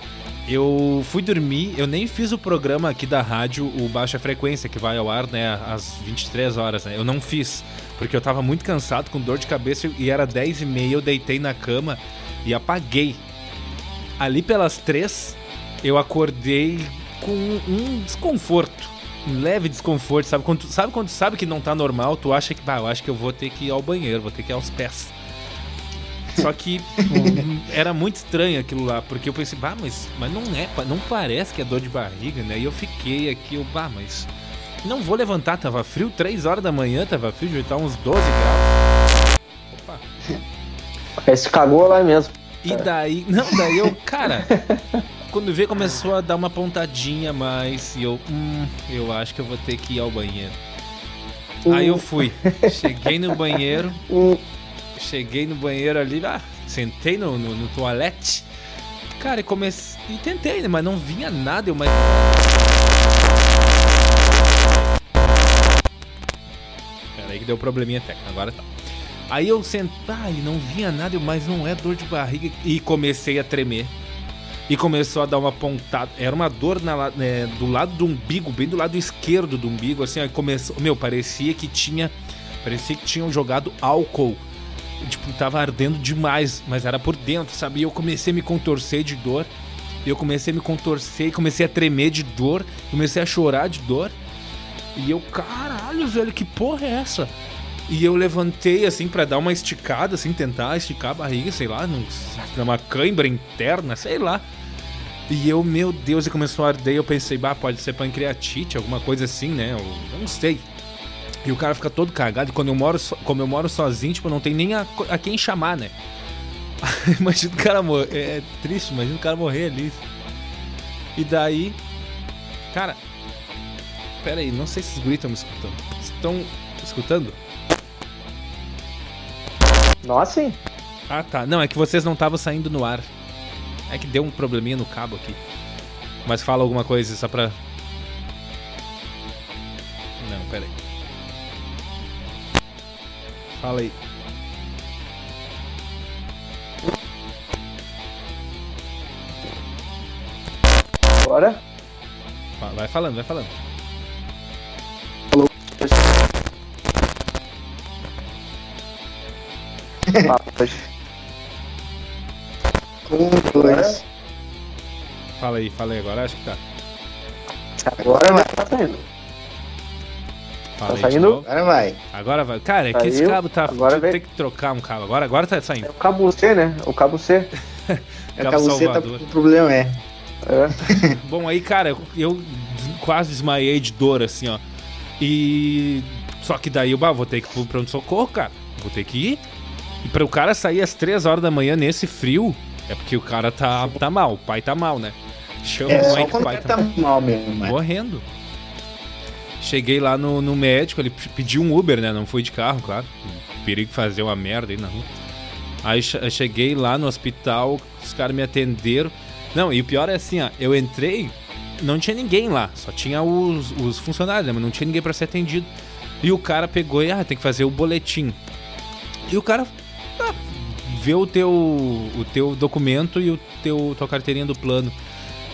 Eu 0.48 1.04
fui 1.10 1.22
dormir, 1.22 1.74
eu 1.76 1.86
nem 1.86 2.06
fiz 2.06 2.30
o 2.30 2.38
programa 2.38 2.88
aqui 2.90 3.06
da 3.06 3.20
rádio, 3.20 3.66
o 3.66 3.88
Baixa 3.88 4.18
Frequência, 4.18 4.68
que 4.68 4.78
vai 4.78 4.96
ao 4.96 5.10
ar, 5.10 5.26
né, 5.26 5.60
às 5.66 5.96
23 6.04 6.56
horas, 6.56 6.84
né? 6.84 6.96
Eu 6.96 7.04
não 7.04 7.20
fiz, 7.20 7.64
porque 7.98 8.14
eu 8.14 8.20
tava 8.20 8.42
muito 8.42 8.64
cansado, 8.64 9.10
com 9.10 9.20
dor 9.20 9.38
de 9.38 9.46
cabeça, 9.46 9.90
e 9.98 10.08
era 10.08 10.26
10 10.26 10.62
e 10.62 10.66
meia, 10.66 10.94
eu 10.94 11.00
deitei 11.00 11.38
na 11.38 11.52
cama 11.52 11.98
e 12.44 12.54
apaguei. 12.54 13.16
Ali 14.18 14.40
pelas 14.40 14.78
três, 14.78 15.36
eu 15.82 15.98
acordei 15.98 16.78
com 17.20 17.32
um 17.68 18.02
desconforto 18.04 18.96
um 19.26 19.40
leve 19.40 19.68
desconforto, 19.68 20.26
sabe? 20.26 20.44
Quando, 20.44 20.62
sabe 20.66 20.92
quando 20.92 21.08
sabe 21.08 21.36
que 21.36 21.44
não 21.44 21.60
tá 21.60 21.74
normal, 21.74 22.16
tu 22.16 22.32
acha 22.32 22.54
que, 22.54 22.62
bah, 22.62 22.78
eu 22.78 22.86
acho 22.86 23.02
que 23.02 23.10
eu 23.10 23.14
vou 23.14 23.32
ter 23.32 23.50
que 23.50 23.66
ir 23.66 23.70
ao 23.70 23.82
banheiro, 23.82 24.22
vou 24.22 24.30
ter 24.30 24.42
que 24.42 24.52
ir 24.52 24.54
aos 24.54 24.70
pés. 24.70 25.12
Só 26.36 26.52
que 26.52 26.80
era 27.72 27.94
muito 27.94 28.16
estranho 28.16 28.60
aquilo 28.60 28.84
lá, 28.84 29.00
porque 29.02 29.28
eu 29.28 29.32
pensei, 29.32 29.58
bah, 29.58 29.76
mas, 29.80 30.08
mas 30.18 30.32
não 30.32 30.42
é, 30.54 30.68
não 30.86 30.98
parece 30.98 31.54
que 31.54 31.62
é 31.62 31.64
dor 31.64 31.80
de 31.80 31.88
barriga, 31.88 32.42
né? 32.42 32.58
E 32.58 32.64
eu 32.64 32.72
fiquei 32.72 33.30
aqui, 33.30 33.56
eu, 33.56 33.64
bah, 33.72 33.90
mas 33.92 34.26
não 34.84 35.00
vou 35.00 35.16
levantar, 35.16 35.56
tava 35.56 35.82
frio, 35.82 36.12
3 36.14 36.44
horas 36.44 36.62
da 36.62 36.70
manhã, 36.70 37.06
tava 37.06 37.32
frio, 37.32 37.48
devia 37.48 37.62
estar 37.62 37.76
uns 37.76 37.96
12 37.96 38.20
graus. 38.20 39.38
Opa. 39.82 39.98
Esse 41.32 41.48
cagou 41.48 41.88
lá 41.88 42.02
mesmo. 42.02 42.32
E 42.64 42.76
daí, 42.76 43.24
não, 43.28 43.46
daí 43.56 43.78
eu, 43.78 43.96
cara, 44.04 44.44
quando 45.30 45.52
vê, 45.52 45.66
começou 45.66 46.14
a 46.14 46.20
dar 46.20 46.34
uma 46.34 46.50
pontadinha 46.50 47.32
mais. 47.32 47.94
E 47.96 48.02
eu, 48.02 48.18
hum, 48.28 48.66
eu 48.90 49.12
acho 49.12 49.34
que 49.34 49.40
eu 49.40 49.44
vou 49.44 49.56
ter 49.58 49.76
que 49.76 49.94
ir 49.94 50.00
ao 50.00 50.10
banheiro. 50.10 50.52
Aí 51.72 51.88
eu 51.88 51.98
fui. 51.98 52.32
Cheguei 52.70 53.18
no 53.18 53.34
banheiro. 53.34 53.92
Cheguei 54.98 55.46
no 55.46 55.54
banheiro 55.54 55.98
ali, 55.98 56.24
ah, 56.24 56.40
sentei 56.66 57.16
no, 57.16 57.38
no, 57.38 57.54
no 57.54 57.68
toalete. 57.68 58.44
Cara, 59.20 59.40
e 59.40 59.42
comecei. 59.42 60.00
E 60.08 60.18
tentei, 60.18 60.62
né? 60.62 60.68
Mas 60.68 60.84
não 60.84 60.96
vinha 60.96 61.30
nada. 61.30 61.70
Eu 61.70 61.74
mais. 61.74 61.90
Pera 67.16 67.32
aí 67.32 67.38
que 67.38 67.44
deu 67.44 67.58
probleminha 67.58 68.00
técnico. 68.00 68.28
Agora 68.28 68.52
tá. 68.52 68.62
Aí 69.28 69.48
eu 69.48 69.62
sentei, 69.62 69.96
ah, 70.08 70.30
e 70.30 70.40
não 70.40 70.58
vinha 70.58 70.92
nada, 70.92 71.18
mas 71.18 71.46
não 71.46 71.66
é 71.66 71.74
dor 71.74 71.96
de 71.96 72.04
barriga. 72.04 72.50
E 72.64 72.78
comecei 72.78 73.38
a 73.38 73.44
tremer 73.44 73.86
e 74.68 74.76
começou 74.76 75.22
a 75.22 75.26
dar 75.26 75.38
uma 75.38 75.52
pontada. 75.52 76.10
Era 76.18 76.34
uma 76.34 76.48
dor 76.48 76.82
na, 76.82 77.12
é, 77.18 77.46
do 77.58 77.66
lado 77.70 77.92
do 77.94 78.04
umbigo, 78.04 78.50
bem 78.50 78.68
do 78.68 78.76
lado 78.76 78.96
esquerdo 78.96 79.56
do 79.56 79.68
umbigo, 79.68 80.02
assim, 80.02 80.20
aí 80.20 80.28
começou. 80.28 80.76
Meu, 80.80 80.96
parecia 80.96 81.54
que 81.54 81.66
tinha. 81.68 82.10
Parecia 82.62 82.96
que 82.96 83.04
tinham 83.04 83.32
jogado 83.32 83.72
álcool. 83.80 84.36
Tipo, 85.08 85.32
tava 85.34 85.60
ardendo 85.60 85.98
demais, 85.98 86.62
mas 86.66 86.84
era 86.84 86.98
por 86.98 87.14
dentro, 87.14 87.54
sabe? 87.54 87.80
E 87.80 87.82
eu 87.82 87.90
comecei 87.90 88.32
a 88.32 88.34
me 88.34 88.42
contorcer 88.42 89.04
de 89.04 89.14
dor. 89.16 89.46
Eu 90.04 90.16
comecei 90.16 90.52
a 90.52 90.54
me 90.54 90.60
contorcer, 90.60 91.32
comecei 91.32 91.66
a 91.66 91.68
tremer 91.68 92.10
de 92.10 92.22
dor, 92.22 92.64
comecei 92.90 93.20
a 93.20 93.26
chorar 93.26 93.68
de 93.68 93.80
dor. 93.80 94.10
E 94.96 95.10
eu, 95.10 95.20
caralho, 95.20 96.06
velho, 96.06 96.32
que 96.32 96.44
porra 96.44 96.86
é 96.86 96.90
essa? 96.90 97.28
E 97.88 98.04
eu 98.04 98.16
levantei 98.16 98.84
assim 98.84 99.06
para 99.06 99.24
dar 99.24 99.38
uma 99.38 99.52
esticada, 99.52 100.14
assim, 100.14 100.32
tentar 100.32 100.76
esticar 100.76 101.12
a 101.12 101.14
barriga, 101.14 101.52
sei 101.52 101.68
lá, 101.68 101.86
num, 101.86 102.04
numa 102.56 102.78
cãibra 102.78 103.28
interna, 103.28 103.94
sei 103.94 104.18
lá. 104.18 104.40
E 105.30 105.48
eu, 105.48 105.62
meu 105.62 105.92
Deus, 105.92 106.26
e 106.26 106.30
começou 106.30 106.64
a 106.64 106.68
arder. 106.68 106.94
Eu 106.94 107.04
pensei, 107.04 107.36
bah, 107.36 107.54
pode 107.54 107.80
ser 107.80 107.92
pancreatite, 107.92 108.76
alguma 108.76 109.00
coisa 109.00 109.24
assim, 109.24 109.48
né? 109.48 109.76
Eu 110.12 110.18
não 110.18 110.26
sei. 110.26 110.60
E 111.46 111.52
o 111.52 111.56
cara 111.56 111.74
fica 111.74 111.88
todo 111.88 112.12
cagado. 112.12 112.50
E 112.50 112.52
quando 112.52 112.68
eu 112.68 112.74
moro, 112.74 112.98
so, 112.98 113.16
como 113.24 113.40
eu 113.40 113.46
moro 113.46 113.68
sozinho, 113.68 114.12
tipo, 114.12 114.28
não 114.28 114.40
tem 114.40 114.52
nem 114.52 114.74
a, 114.74 114.84
a 115.08 115.16
quem 115.16 115.38
chamar, 115.38 115.76
né? 115.76 115.90
imagina 117.20 117.54
o 117.54 117.56
cara 117.56 117.82
morrer. 117.82 118.08
É, 118.12 118.18
é 118.38 118.42
triste, 118.62 118.92
imagina 118.92 119.14
o 119.14 119.20
cara 119.20 119.36
morrer 119.36 119.66
ali. 119.66 119.92
E 121.16 121.22
daí. 121.22 121.72
Cara. 122.74 122.96
Pera 124.24 124.40
aí, 124.40 124.50
não 124.50 124.66
sei 124.66 124.82
se 124.82 124.98
os 124.98 125.04
guris 125.04 125.14
estão 125.14 125.30
me 125.30 125.36
escutando. 125.36 125.74
Estão 126.00 126.44
escutando? 126.82 127.32
Nós 130.04 130.30
sim. 130.30 130.52
Ah 131.08 131.22
tá. 131.22 131.46
Não, 131.46 131.62
é 131.62 131.68
que 131.68 131.78
vocês 131.78 132.04
não 132.04 132.14
estavam 132.14 132.36
saindo 132.36 132.68
no 132.68 132.84
ar. 132.84 133.00
É 133.90 133.98
que 133.98 134.06
deu 134.06 134.24
um 134.24 134.30
probleminha 134.32 134.76
no 134.76 134.84
cabo 134.84 135.14
aqui. 135.14 135.34
Mas 136.26 136.42
fala 136.42 136.64
alguma 136.64 136.82
coisa 136.82 137.14
só 137.14 137.28
pra. 137.28 137.52
Não, 140.28 140.44
pera 140.50 140.64
aí. 140.64 140.85
Fala 143.66 143.80
aí. 143.80 143.92
Bora? 151.24 151.60
Vai 152.76 152.86
falando, 152.86 153.16
vai 153.16 153.24
falando. 153.24 153.48
Falou. 155.30 155.48
Um, 163.10 163.50
dois. 163.52 164.04
Fala 165.40 165.58
aí, 165.58 165.70
fala 165.70 165.92
aí 165.92 165.98
agora, 165.98 166.24
acho 166.24 166.36
que 166.36 166.44
tá. 166.44 166.56
Agora 167.98 168.32
vai, 168.32 168.44
tá 168.44 168.64
saindo. 168.64 169.15
Fala 170.78 170.94
tá 170.94 171.10
saindo? 171.10 171.38
Agora 171.46 171.64
vai. 171.64 171.96
Agora 172.12 172.44
vai. 172.44 172.60
Cara, 172.60 172.90
é 172.90 172.92
que 172.92 173.08
esse 173.08 173.26
cabo 173.26 173.48
tá. 173.48 173.64
Agora 173.64 173.98
tem 174.00 174.20
que 174.20 174.28
trocar 174.36 174.72
um 174.72 174.80
cabo. 174.80 175.04
Agora, 175.04 175.24
agora 175.24 175.46
tá 175.46 175.60
saindo. 175.60 175.86
É 175.86 175.90
o 175.90 175.94
cabo 175.94 176.30
C, 176.30 176.54
né? 176.54 176.76
O 176.86 176.92
cabo 176.92 177.18
C. 177.18 177.48
é 178.36 178.42
o 178.42 178.50
cabo 178.50 178.70
C 178.70 178.88
tá 178.88 178.98
o 178.98 179.26
problema, 179.26 179.72
é. 179.72 179.90
é. 180.48 181.16
Bom, 181.28 181.48
aí, 181.48 181.60
cara, 181.60 181.96
eu 182.16 182.40
quase 183.00 183.30
desmaiei 183.30 183.80
de 183.80 183.92
dor, 183.92 184.22
assim, 184.22 184.48
ó. 184.48 184.58
E. 185.20 186.02
Só 186.42 186.58
que 186.58 186.70
daí 186.70 186.92
eu 186.92 186.98
bah, 186.98 187.10
vou 187.10 187.26
ter 187.26 187.40
que 187.40 187.48
ir 187.48 187.52
pro 187.52 187.66
pronto-socorro, 187.66 188.28
cara. 188.28 188.52
Vou 188.82 188.90
ter 188.90 189.04
que 189.04 189.32
ir. 189.32 189.38
E 190.04 190.08
para 190.08 190.24
o 190.24 190.28
cara 190.28 190.54
sair 190.54 190.82
às 190.82 190.94
3 190.94 191.26
horas 191.26 191.42
da 191.42 191.50
manhã 191.50 191.74
nesse 191.74 192.06
frio, 192.06 192.54
é 192.88 192.94
porque 192.94 193.16
o 193.16 193.20
cara 193.20 193.50
tá, 193.50 193.88
tá 193.98 194.10
mal, 194.10 194.34
o 194.34 194.38
pai 194.38 194.62
tá 194.62 194.74
mal, 194.74 194.98
né? 194.98 195.12
Chama 195.64 195.92
é, 195.92 196.22
o 196.22 196.26
que 196.26 196.36
o 196.36 196.42
pai 196.42 196.60
tá, 196.60 196.76
tá 196.76 196.82
mal 196.96 197.20
mesmo, 197.20 197.54
né? 197.56 197.68
Morrendo. 197.68 198.22
Cheguei 199.66 199.98
lá 199.98 200.16
no, 200.16 200.40
no 200.40 200.54
médico, 200.54 201.00
ele 201.00 201.10
pediu 201.34 201.60
um 201.60 201.76
Uber, 201.76 202.00
né? 202.00 202.12
Não 202.12 202.24
foi 202.24 202.40
de 202.40 202.52
carro, 202.52 202.80
claro. 202.80 203.04
Perigo 203.64 203.92
fazer 203.92 204.22
uma 204.22 204.36
merda 204.36 204.72
aí 204.72 204.80
na 204.80 204.86
rua. 204.86 205.02
Aí 205.82 206.00
cheguei 206.30 206.72
lá 206.76 206.96
no 206.96 207.08
hospital, 207.08 207.80
os 208.00 208.12
caras 208.12 208.34
me 208.34 208.42
atenderam. 208.42 209.10
Não, 209.56 209.72
e 209.72 209.80
o 209.80 209.84
pior 209.84 210.08
é 210.08 210.14
assim, 210.14 210.40
ó, 210.40 210.50
eu 210.60 210.72
entrei, 210.72 211.28
não 211.82 211.98
tinha 211.98 212.14
ninguém 212.14 212.48
lá, 212.48 212.70
só 212.76 212.92
tinha 212.92 213.20
os, 213.22 213.72
os 213.72 213.98
funcionários, 213.98 214.46
né, 214.46 214.52
mas 214.52 214.62
não 214.62 214.70
tinha 214.70 214.86
ninguém 214.86 215.02
para 215.02 215.12
ser 215.12 215.24
atendido. 215.24 215.66
E 216.22 216.30
o 216.30 216.38
cara 216.38 216.68
pegou 216.68 217.02
e, 217.02 217.10
ah, 217.10 217.24
tem 217.24 217.36
que 217.36 217.42
fazer 217.42 217.64
o 217.64 217.70
boletim. 217.70 218.32
E 219.32 219.36
o 219.36 219.42
cara 219.42 219.66
ah, 220.20 220.34
vê 221.02 221.14
o 221.14 221.26
teu, 221.26 221.50
o 221.50 222.24
teu 222.32 222.54
documento 222.54 223.20
e 223.20 223.32
o 223.32 223.38
teu 223.64 223.96
tua 223.98 224.06
carteirinha 224.06 224.46
do 224.46 224.54
plano. 224.54 224.92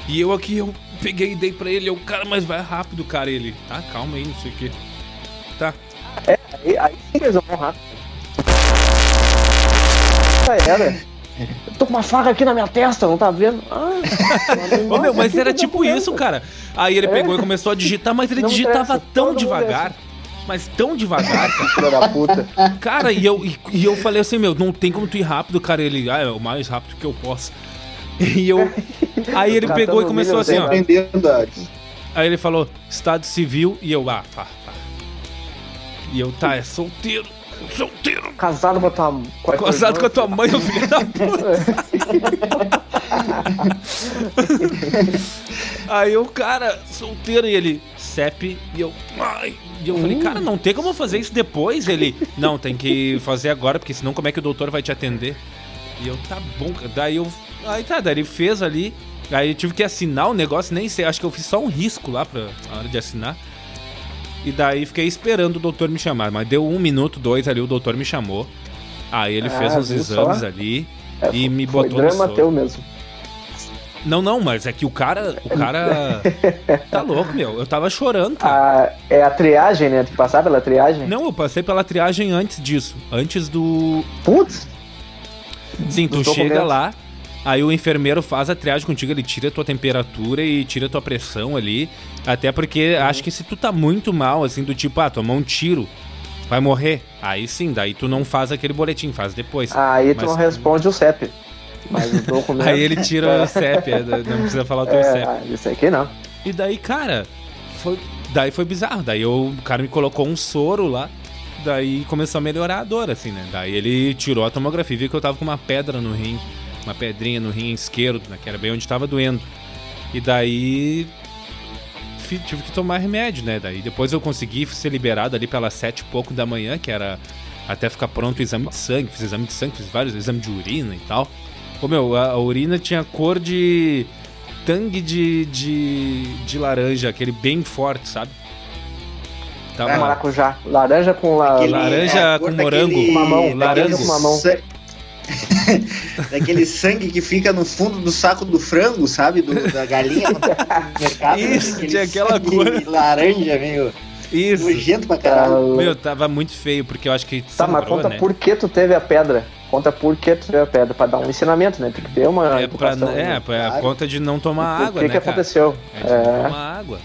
E 0.07 0.21
eu 0.21 0.33
aqui, 0.35 0.59
eu 0.59 0.75
peguei 1.03 1.33
e 1.33 1.35
dei 1.35 1.53
pra 1.53 1.69
ele, 1.69 1.91
o 1.91 1.97
cara, 1.97 2.25
mas 2.25 2.45
vai 2.45 2.61
rápido, 2.61 3.05
cara. 3.05 3.29
Ele, 3.29 3.55
tá, 3.69 3.83
calma 3.93 4.17
aí, 4.17 4.25
não 4.25 4.35
sei 4.37 4.53
o 4.53 4.55
que. 4.55 4.71
Tá. 5.59 5.75
É, 6.27 6.39
aí, 6.65 6.79
aí 6.79 6.95
sim 7.11 7.19
eles 7.21 7.35
vão 7.35 7.57
rápido. 7.57 7.83
Já 10.47 10.73
era. 10.73 11.13
Eu 11.39 11.75
tô 11.79 11.87
com 11.87 11.95
uma 11.95 12.03
faca 12.03 12.31
aqui 12.31 12.45
na 12.45 12.55
minha 12.55 12.69
testa, 12.69 13.07
não 13.07 13.19
tá 13.19 13.31
vendo? 13.31 13.63
Ah, 13.71 13.91
Ô, 14.89 14.99
meu, 14.99 15.15
mas 15.15 15.37
era 15.37 15.53
tipo 15.53 15.85
isso, 15.85 16.13
cara. 16.13 16.43
Aí 16.77 16.97
ele 16.97 17.07
é. 17.07 17.11
pegou 17.11 17.35
e 17.35 17.39
começou 17.39 17.73
a 17.73 17.75
digitar, 17.75 18.15
mas 18.15 18.31
ele 18.31 18.43
não 18.43 18.49
digitava 18.49 19.03
tão 19.13 19.35
devagar. 19.35 19.93
Mas 20.47 20.69
tão 20.77 20.97
devagar, 20.97 21.51
cara. 21.75 22.09
puta. 22.09 22.49
Cara, 22.81 23.13
e 23.13 23.25
eu, 23.25 23.45
e, 23.45 23.59
e, 23.73 23.85
eu 23.85 23.97
falei 23.97 24.21
assim, 24.21 24.39
meu, 24.39 24.55
não 24.55 24.73
tem 24.73 24.91
como 24.91 25.07
tu 25.07 25.17
ir 25.17 25.23
rápido, 25.23 25.61
cara. 25.61 25.83
Ele, 25.83 26.11
ah, 26.11 26.19
é 26.19 26.27
o 26.27 26.41
mais 26.41 26.69
rápido 26.69 26.97
que 26.97 27.05
eu 27.05 27.15
posso. 27.23 27.53
E 28.21 28.49
eu. 28.49 28.71
Aí 29.35 29.57
ele 29.57 29.69
pegou 29.69 30.03
e 30.03 30.05
começou 30.05 30.39
assim, 30.39 30.59
ó. 30.59 30.69
Aí 32.15 32.27
ele 32.27 32.37
falou, 32.37 32.69
Estado 32.89 33.25
Civil, 33.25 33.79
e 33.81 33.93
eu, 33.93 34.09
ah, 34.11 34.23
pá, 34.35 34.47
pá. 34.65 34.73
E 36.13 36.21
eu, 36.21 36.31
tá, 36.33 36.57
é 36.57 36.63
solteiro. 36.63 37.27
Solteiro. 37.75 38.33
Casado 38.33 38.81
com 38.81 38.87
a 38.87 38.91
tua 38.91 39.13
mãe. 39.13 39.31
Casado 39.59 39.99
com 39.99 40.07
a 40.07 40.11
tua 40.11 40.29
mãe, 40.29 40.49
filho 40.49 40.89
da 40.89 41.05
puta. 41.05 41.83
Aí 45.89 46.17
o 46.17 46.25
cara, 46.27 46.79
solteiro, 46.87 47.47
e 47.47 47.55
ele, 47.55 47.83
CEP, 47.97 48.59
e 48.75 48.81
eu, 48.81 48.93
ai. 49.19 49.55
E 49.85 49.89
eu 49.89 49.99
falei, 49.99 50.19
cara, 50.19 50.41
não 50.41 50.57
tem 50.57 50.75
como 50.75 50.93
fazer 50.95 51.19
isso 51.19 51.33
depois? 51.33 51.89
Ele, 51.89 52.15
não, 52.37 52.59
tem 52.59 52.77
que 52.77 53.19
fazer 53.21 53.51
agora, 53.51 53.79
porque 53.79 53.95
senão 53.95 54.15
como 54.15 54.29
é 54.29 54.33
que 54.33 54.39
o 54.39 54.43
doutor 54.43 54.71
vai 54.71 54.83
te 54.83 54.93
atender? 54.93 55.37
E 56.01 56.09
eu, 56.09 56.17
tá 56.29 56.39
bom, 56.59 56.73
daí 56.95 57.17
eu. 57.17 57.27
Aí 57.67 57.85
tá, 57.85 58.01
daí 58.01 58.15
ele 58.15 58.25
fez 58.25 58.63
ali. 58.63 58.93
Aí 59.31 59.51
eu 59.51 59.55
tive 59.55 59.73
que 59.73 59.83
assinar 59.83 60.29
o 60.29 60.35
negócio, 60.35 60.75
nem 60.75 60.89
sei, 60.89 61.05
acho 61.05 61.19
que 61.19 61.25
eu 61.25 61.31
fiz 61.31 61.47
só 61.47 61.59
um 61.59 61.69
risco 61.69 62.11
lá 62.11 62.27
pra, 62.27 62.49
na 62.69 62.79
hora 62.79 62.89
de 62.89 62.99
assinar. 62.99 63.37
E 64.45 64.51
daí 64.51 64.85
fiquei 64.85 65.07
esperando 65.07 65.57
o 65.57 65.61
doutor 65.61 65.89
me 65.89 65.99
chamar. 65.99 66.31
Mas 66.31 66.49
deu 66.49 66.67
um 66.67 66.79
minuto, 66.79 67.19
dois 67.19 67.47
ali, 67.47 67.61
o 67.61 67.67
doutor 67.67 67.97
me 67.97 68.05
chamou. 68.05 68.47
Aí 69.11 69.35
ele 69.35 69.47
ah, 69.47 69.51
fez 69.51 69.77
uns 69.77 69.91
exames 69.91 70.39
só? 70.39 70.47
ali 70.47 70.87
é, 71.21 71.31
e 71.33 71.49
me 71.49 71.67
foi 71.67 71.83
botou 71.85 71.99
drama 71.99 72.27
no 72.27 72.35
teu 72.35 72.51
mesmo. 72.51 72.83
Não, 74.05 74.21
não, 74.21 74.41
mas 74.41 74.67
é 74.67 74.73
que 74.73 74.85
o 74.85 74.91
cara. 74.91 75.37
O 75.45 75.51
cara. 75.51 76.21
tá 76.91 77.03
louco, 77.03 77.33
meu. 77.33 77.59
Eu 77.59 77.67
tava 77.67 77.89
chorando, 77.89 78.37
cara. 78.37 78.91
Ah, 78.91 78.93
é 79.09 79.23
a 79.23 79.31
triagem, 79.31 79.89
né? 79.89 80.05
Que 80.05 80.17
passar 80.17 80.43
pela 80.43 80.61
triagem? 80.61 81.07
Não, 81.07 81.25
eu 81.25 81.33
passei 81.33 81.63
pela 81.63 81.85
triagem 81.85 82.33
antes 82.33 82.61
disso. 82.61 82.97
Antes 83.13 83.49
do. 83.49 84.05
Putz! 84.25 84.67
Sim, 85.89 86.09
tu 86.09 86.25
chega 86.25 86.65
lá, 86.65 86.93
aí 87.45 87.63
o 87.63 87.73
enfermeiro 87.73 88.23
faz 88.23 88.49
a 88.51 88.55
triagem 88.55 88.87
contigo, 88.87 89.13
ele 89.13 89.23
tira 89.23 89.49
a 89.49 89.51
tua 89.51 89.65
temperatura 89.65 90.43
e 90.43 90.65
tira 90.65 90.87
a 90.87 90.89
tua 90.89 91.03
pressão 91.03 91.57
ali. 91.57 91.89
Até 92.27 92.53
porque 92.53 92.95
uhum. 92.97 93.05
acho 93.05 93.23
que 93.23 93.31
se 93.31 93.45
tu 93.45 93.57
tá 93.57 93.73
muito 93.73 94.13
mal, 94.13 94.45
assim, 94.45 94.63
do 94.63 94.75
tipo, 94.75 95.01
ah, 95.01 95.11
tomar 95.11 95.35
um 95.35 95.43
tiro, 95.43 95.89
vai 96.49 96.61
morrer. 96.61 97.03
Aí 97.21 97.49
sim, 97.49 97.73
daí 97.73 97.95
tu 97.95 98.09
não 98.09 98.25
faz 98.25 98.53
aquele 98.53 98.73
boletim, 98.73 99.13
faz 99.13 99.35
depois. 99.35 99.75
Aí 99.75 100.15
tu 100.15 100.27
não 100.27 100.35
responde 100.35 100.87
o 100.87 100.93
CEP. 100.93 101.31
Mas 101.91 102.13
o 102.13 102.23
documento... 102.23 102.67
Aí 102.69 102.81
ele 102.81 102.97
tira 102.97 103.43
o 103.43 103.47
CEP, 103.49 103.91
é, 103.91 104.03
não 104.03 104.41
precisa 104.41 104.65
falar 104.65 104.83
o 104.83 104.87
teu 104.87 104.99
é, 104.99 105.03
CEP. 105.03 105.53
Isso 105.53 105.69
aqui 105.69 105.91
não. 105.91 106.09
E 106.45 106.53
daí, 106.53 106.77
cara, 106.77 107.25
foi, 107.79 107.99
daí 108.33 108.51
foi 108.51 108.65
bizarro. 108.65 109.03
Daí 109.03 109.23
eu, 109.23 109.55
o 109.59 109.63
cara 109.63 109.83
me 109.83 109.89
colocou 109.89 110.27
um 110.27 110.37
soro 110.37 110.87
lá. 110.87 111.09
Daí 111.65 112.05
começou 112.07 112.39
a 112.39 112.43
melhorar 112.43 112.81
a 112.81 112.85
dor, 112.85 113.11
assim, 113.11 113.31
né? 113.31 113.47
Daí 113.53 113.75
ele 113.75 114.15
tirou 114.15 114.45
a 114.45 114.51
tomografia 114.51 114.95
e 114.95 114.99
viu 114.99 115.09
que 115.09 115.15
eu 115.15 115.21
tava 115.21 115.37
com 115.37 115.45
uma 115.45 115.59
pedra 115.59 116.01
no 116.01 116.13
rim. 116.13 116.39
Uma 116.85 116.95
pedrinha 116.95 117.41
no 117.41 117.51
rim 117.51 117.73
esquerdo, 117.73 118.29
né? 118.29 118.39
Que 118.43 118.49
era 118.49 118.59
bem 118.59 118.73
onde 118.73 118.87
tava 118.87 119.07
doendo. 119.07 119.41
E 120.13 120.21
daí 120.21 121.07
tive 122.47 122.63
que 122.63 122.73
tomar 122.73 122.99
remédio, 122.99 123.45
né? 123.45 123.61
Daí 123.61 123.83
depois 123.83 124.13
eu 124.13 124.21
consegui 124.21 124.65
ser 124.67 124.89
liberado 124.91 125.37
ali 125.37 125.47
pelas 125.47 125.75
sete 125.75 126.01
e 126.01 126.05
pouco 126.05 126.33
da 126.33 126.47
manhã, 126.47 126.79
que 126.79 126.91
era 126.91 127.19
até 127.69 127.91
ficar 127.91 128.09
pronto 128.09 128.39
o 128.39 128.43
exame 128.43 128.69
de 128.69 128.75
sangue. 128.75 129.09
Fiz 129.11 129.21
exame 129.21 129.47
de 129.47 129.53
sangue, 129.53 129.77
fiz 129.77 129.87
vários 129.89 130.15
exames 130.15 130.43
de 130.43 130.51
urina 130.51 130.95
e 130.95 131.01
tal. 131.01 131.29
Ô 131.81 131.89
meu, 131.89 132.17
a, 132.17 132.31
a 132.31 132.39
urina 132.39 132.79
tinha 132.79 133.05
cor 133.05 133.39
de 133.39 134.07
tangue 134.65 135.01
de, 135.01 135.45
de, 135.47 136.23
de 136.45 136.59
laranja, 136.59 137.09
aquele 137.09 137.33
bem 137.33 137.63
forte, 137.63 138.09
sabe? 138.09 138.31
Tava... 139.77 139.91
É, 139.91 139.99
maracujá. 139.99 140.59
Laranja 140.65 141.15
com 141.15 141.37
la... 141.37 141.57
Aquele, 141.57 141.73
laranja 141.73 142.19
é, 142.19 142.39
com 142.39 142.51
morango. 142.51 142.95
Daquele... 142.95 143.13
Mamão. 143.13 143.55
Laranja 143.57 143.97
com 143.97 144.05
mamão. 144.05 144.41
Daquele 146.31 146.67
sangue 146.67 147.11
que 147.11 147.21
fica 147.21 147.53
no 147.53 147.65
fundo 147.65 147.99
do 147.99 148.11
saco 148.11 148.45
do 148.45 148.59
frango, 148.59 149.07
sabe? 149.07 149.43
Do, 149.43 149.55
da 149.73 149.87
galinha 149.87 150.31
no 150.31 150.41
mercado. 151.01 151.41
Isso, 151.41 151.87
tinha 151.87 152.03
aquela 152.03 152.39
cor. 152.41 152.83
Laranja, 152.87 153.59
meio. 153.59 153.93
Isso. 154.33 154.65
Nojento 154.65 155.07
pra 155.07 155.19
caralho. 155.19 155.77
Meu, 155.77 155.95
tava 155.95 156.27
muito 156.27 156.53
feio, 156.53 156.85
porque 156.85 157.09
eu 157.09 157.13
acho 157.13 157.27
que. 157.27 157.43
Tá, 157.57 157.67
mas 157.67 157.85
conta 157.85 158.09
né? 158.09 158.19
por 158.19 158.33
que 158.35 158.57
tu 158.57 158.69
teve 158.69 158.95
a 158.95 159.01
pedra. 159.01 159.45
Conta 159.71 159.91
por 159.91 160.17
que 160.17 160.37
tu 160.37 160.47
teve 160.47 160.61
a 160.61 160.67
pedra, 160.67 160.95
pra 160.95 161.07
dar 161.07 161.19
um 161.19 161.29
ensinamento, 161.31 161.81
né? 161.81 161.91
Tem 161.95 162.05
que 162.05 162.11
ter 162.13 162.29
uma. 162.29 162.61
É, 162.61 162.67
pra, 162.67 162.91
é, 162.91 163.41
pra 163.41 163.67
claro. 163.69 163.83
conta 163.83 164.07
de 164.07 164.21
não 164.21 164.39
tomar 164.39 164.87
água, 164.87 165.01
que 165.01 165.01
né? 165.01 165.07
O 165.07 165.11
que 165.11 165.17
aconteceu? 165.17 165.77
É, 165.95 166.07
de 166.07 166.13
é. 166.13 166.17
não 166.17 166.43
tomar 166.45 166.79
água 166.79 166.99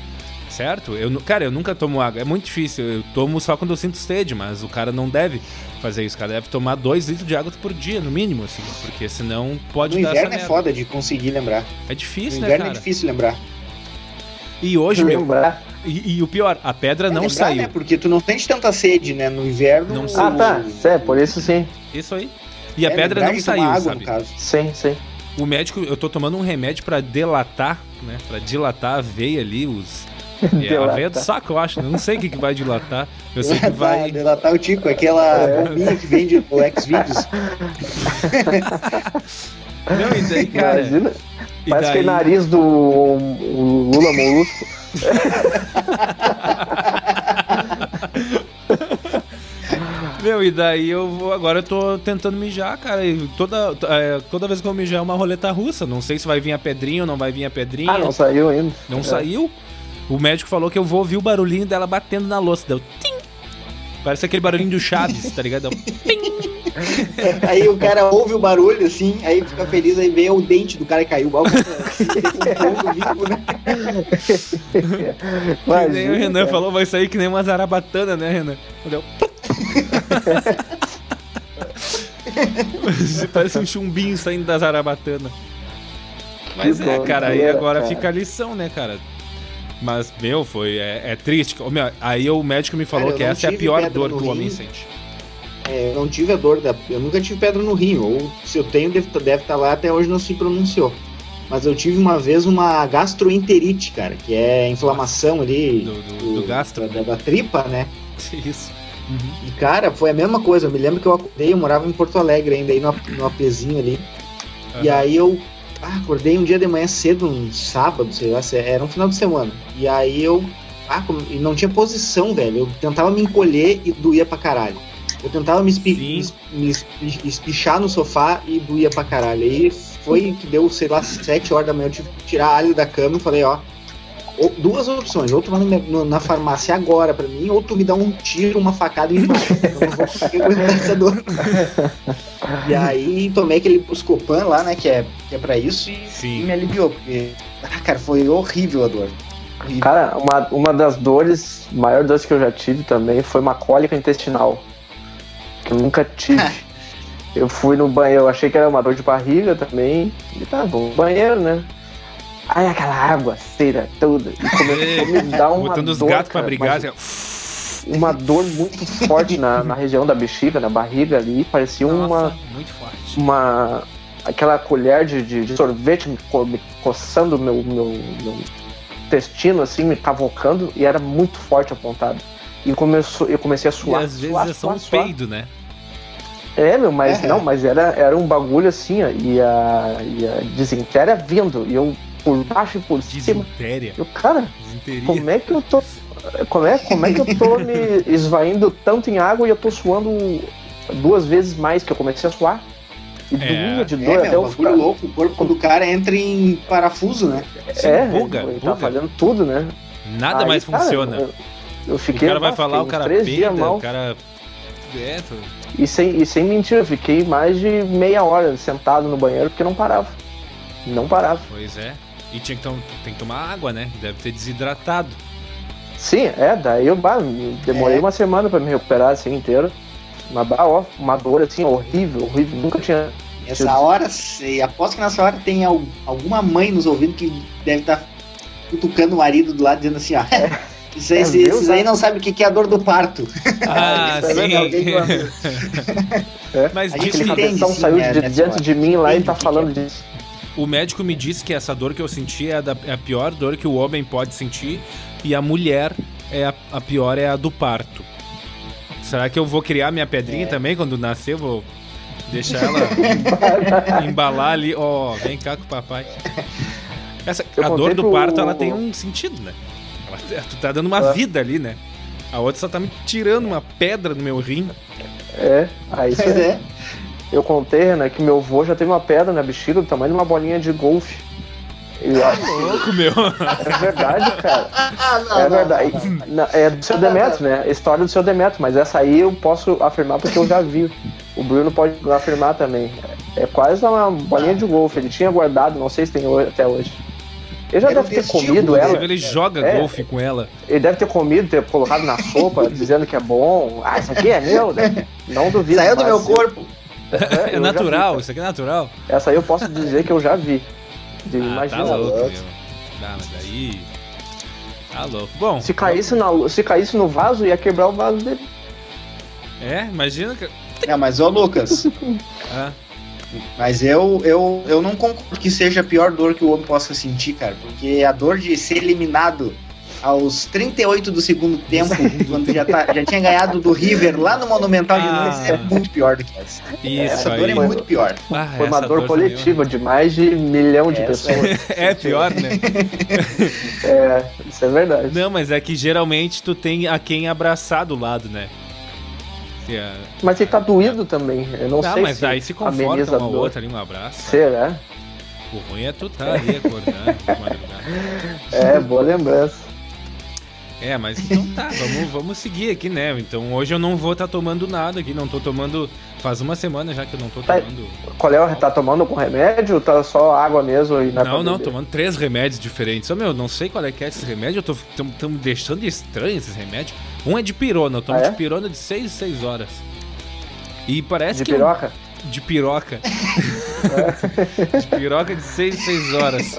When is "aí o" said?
67.47-67.75, 92.01-92.41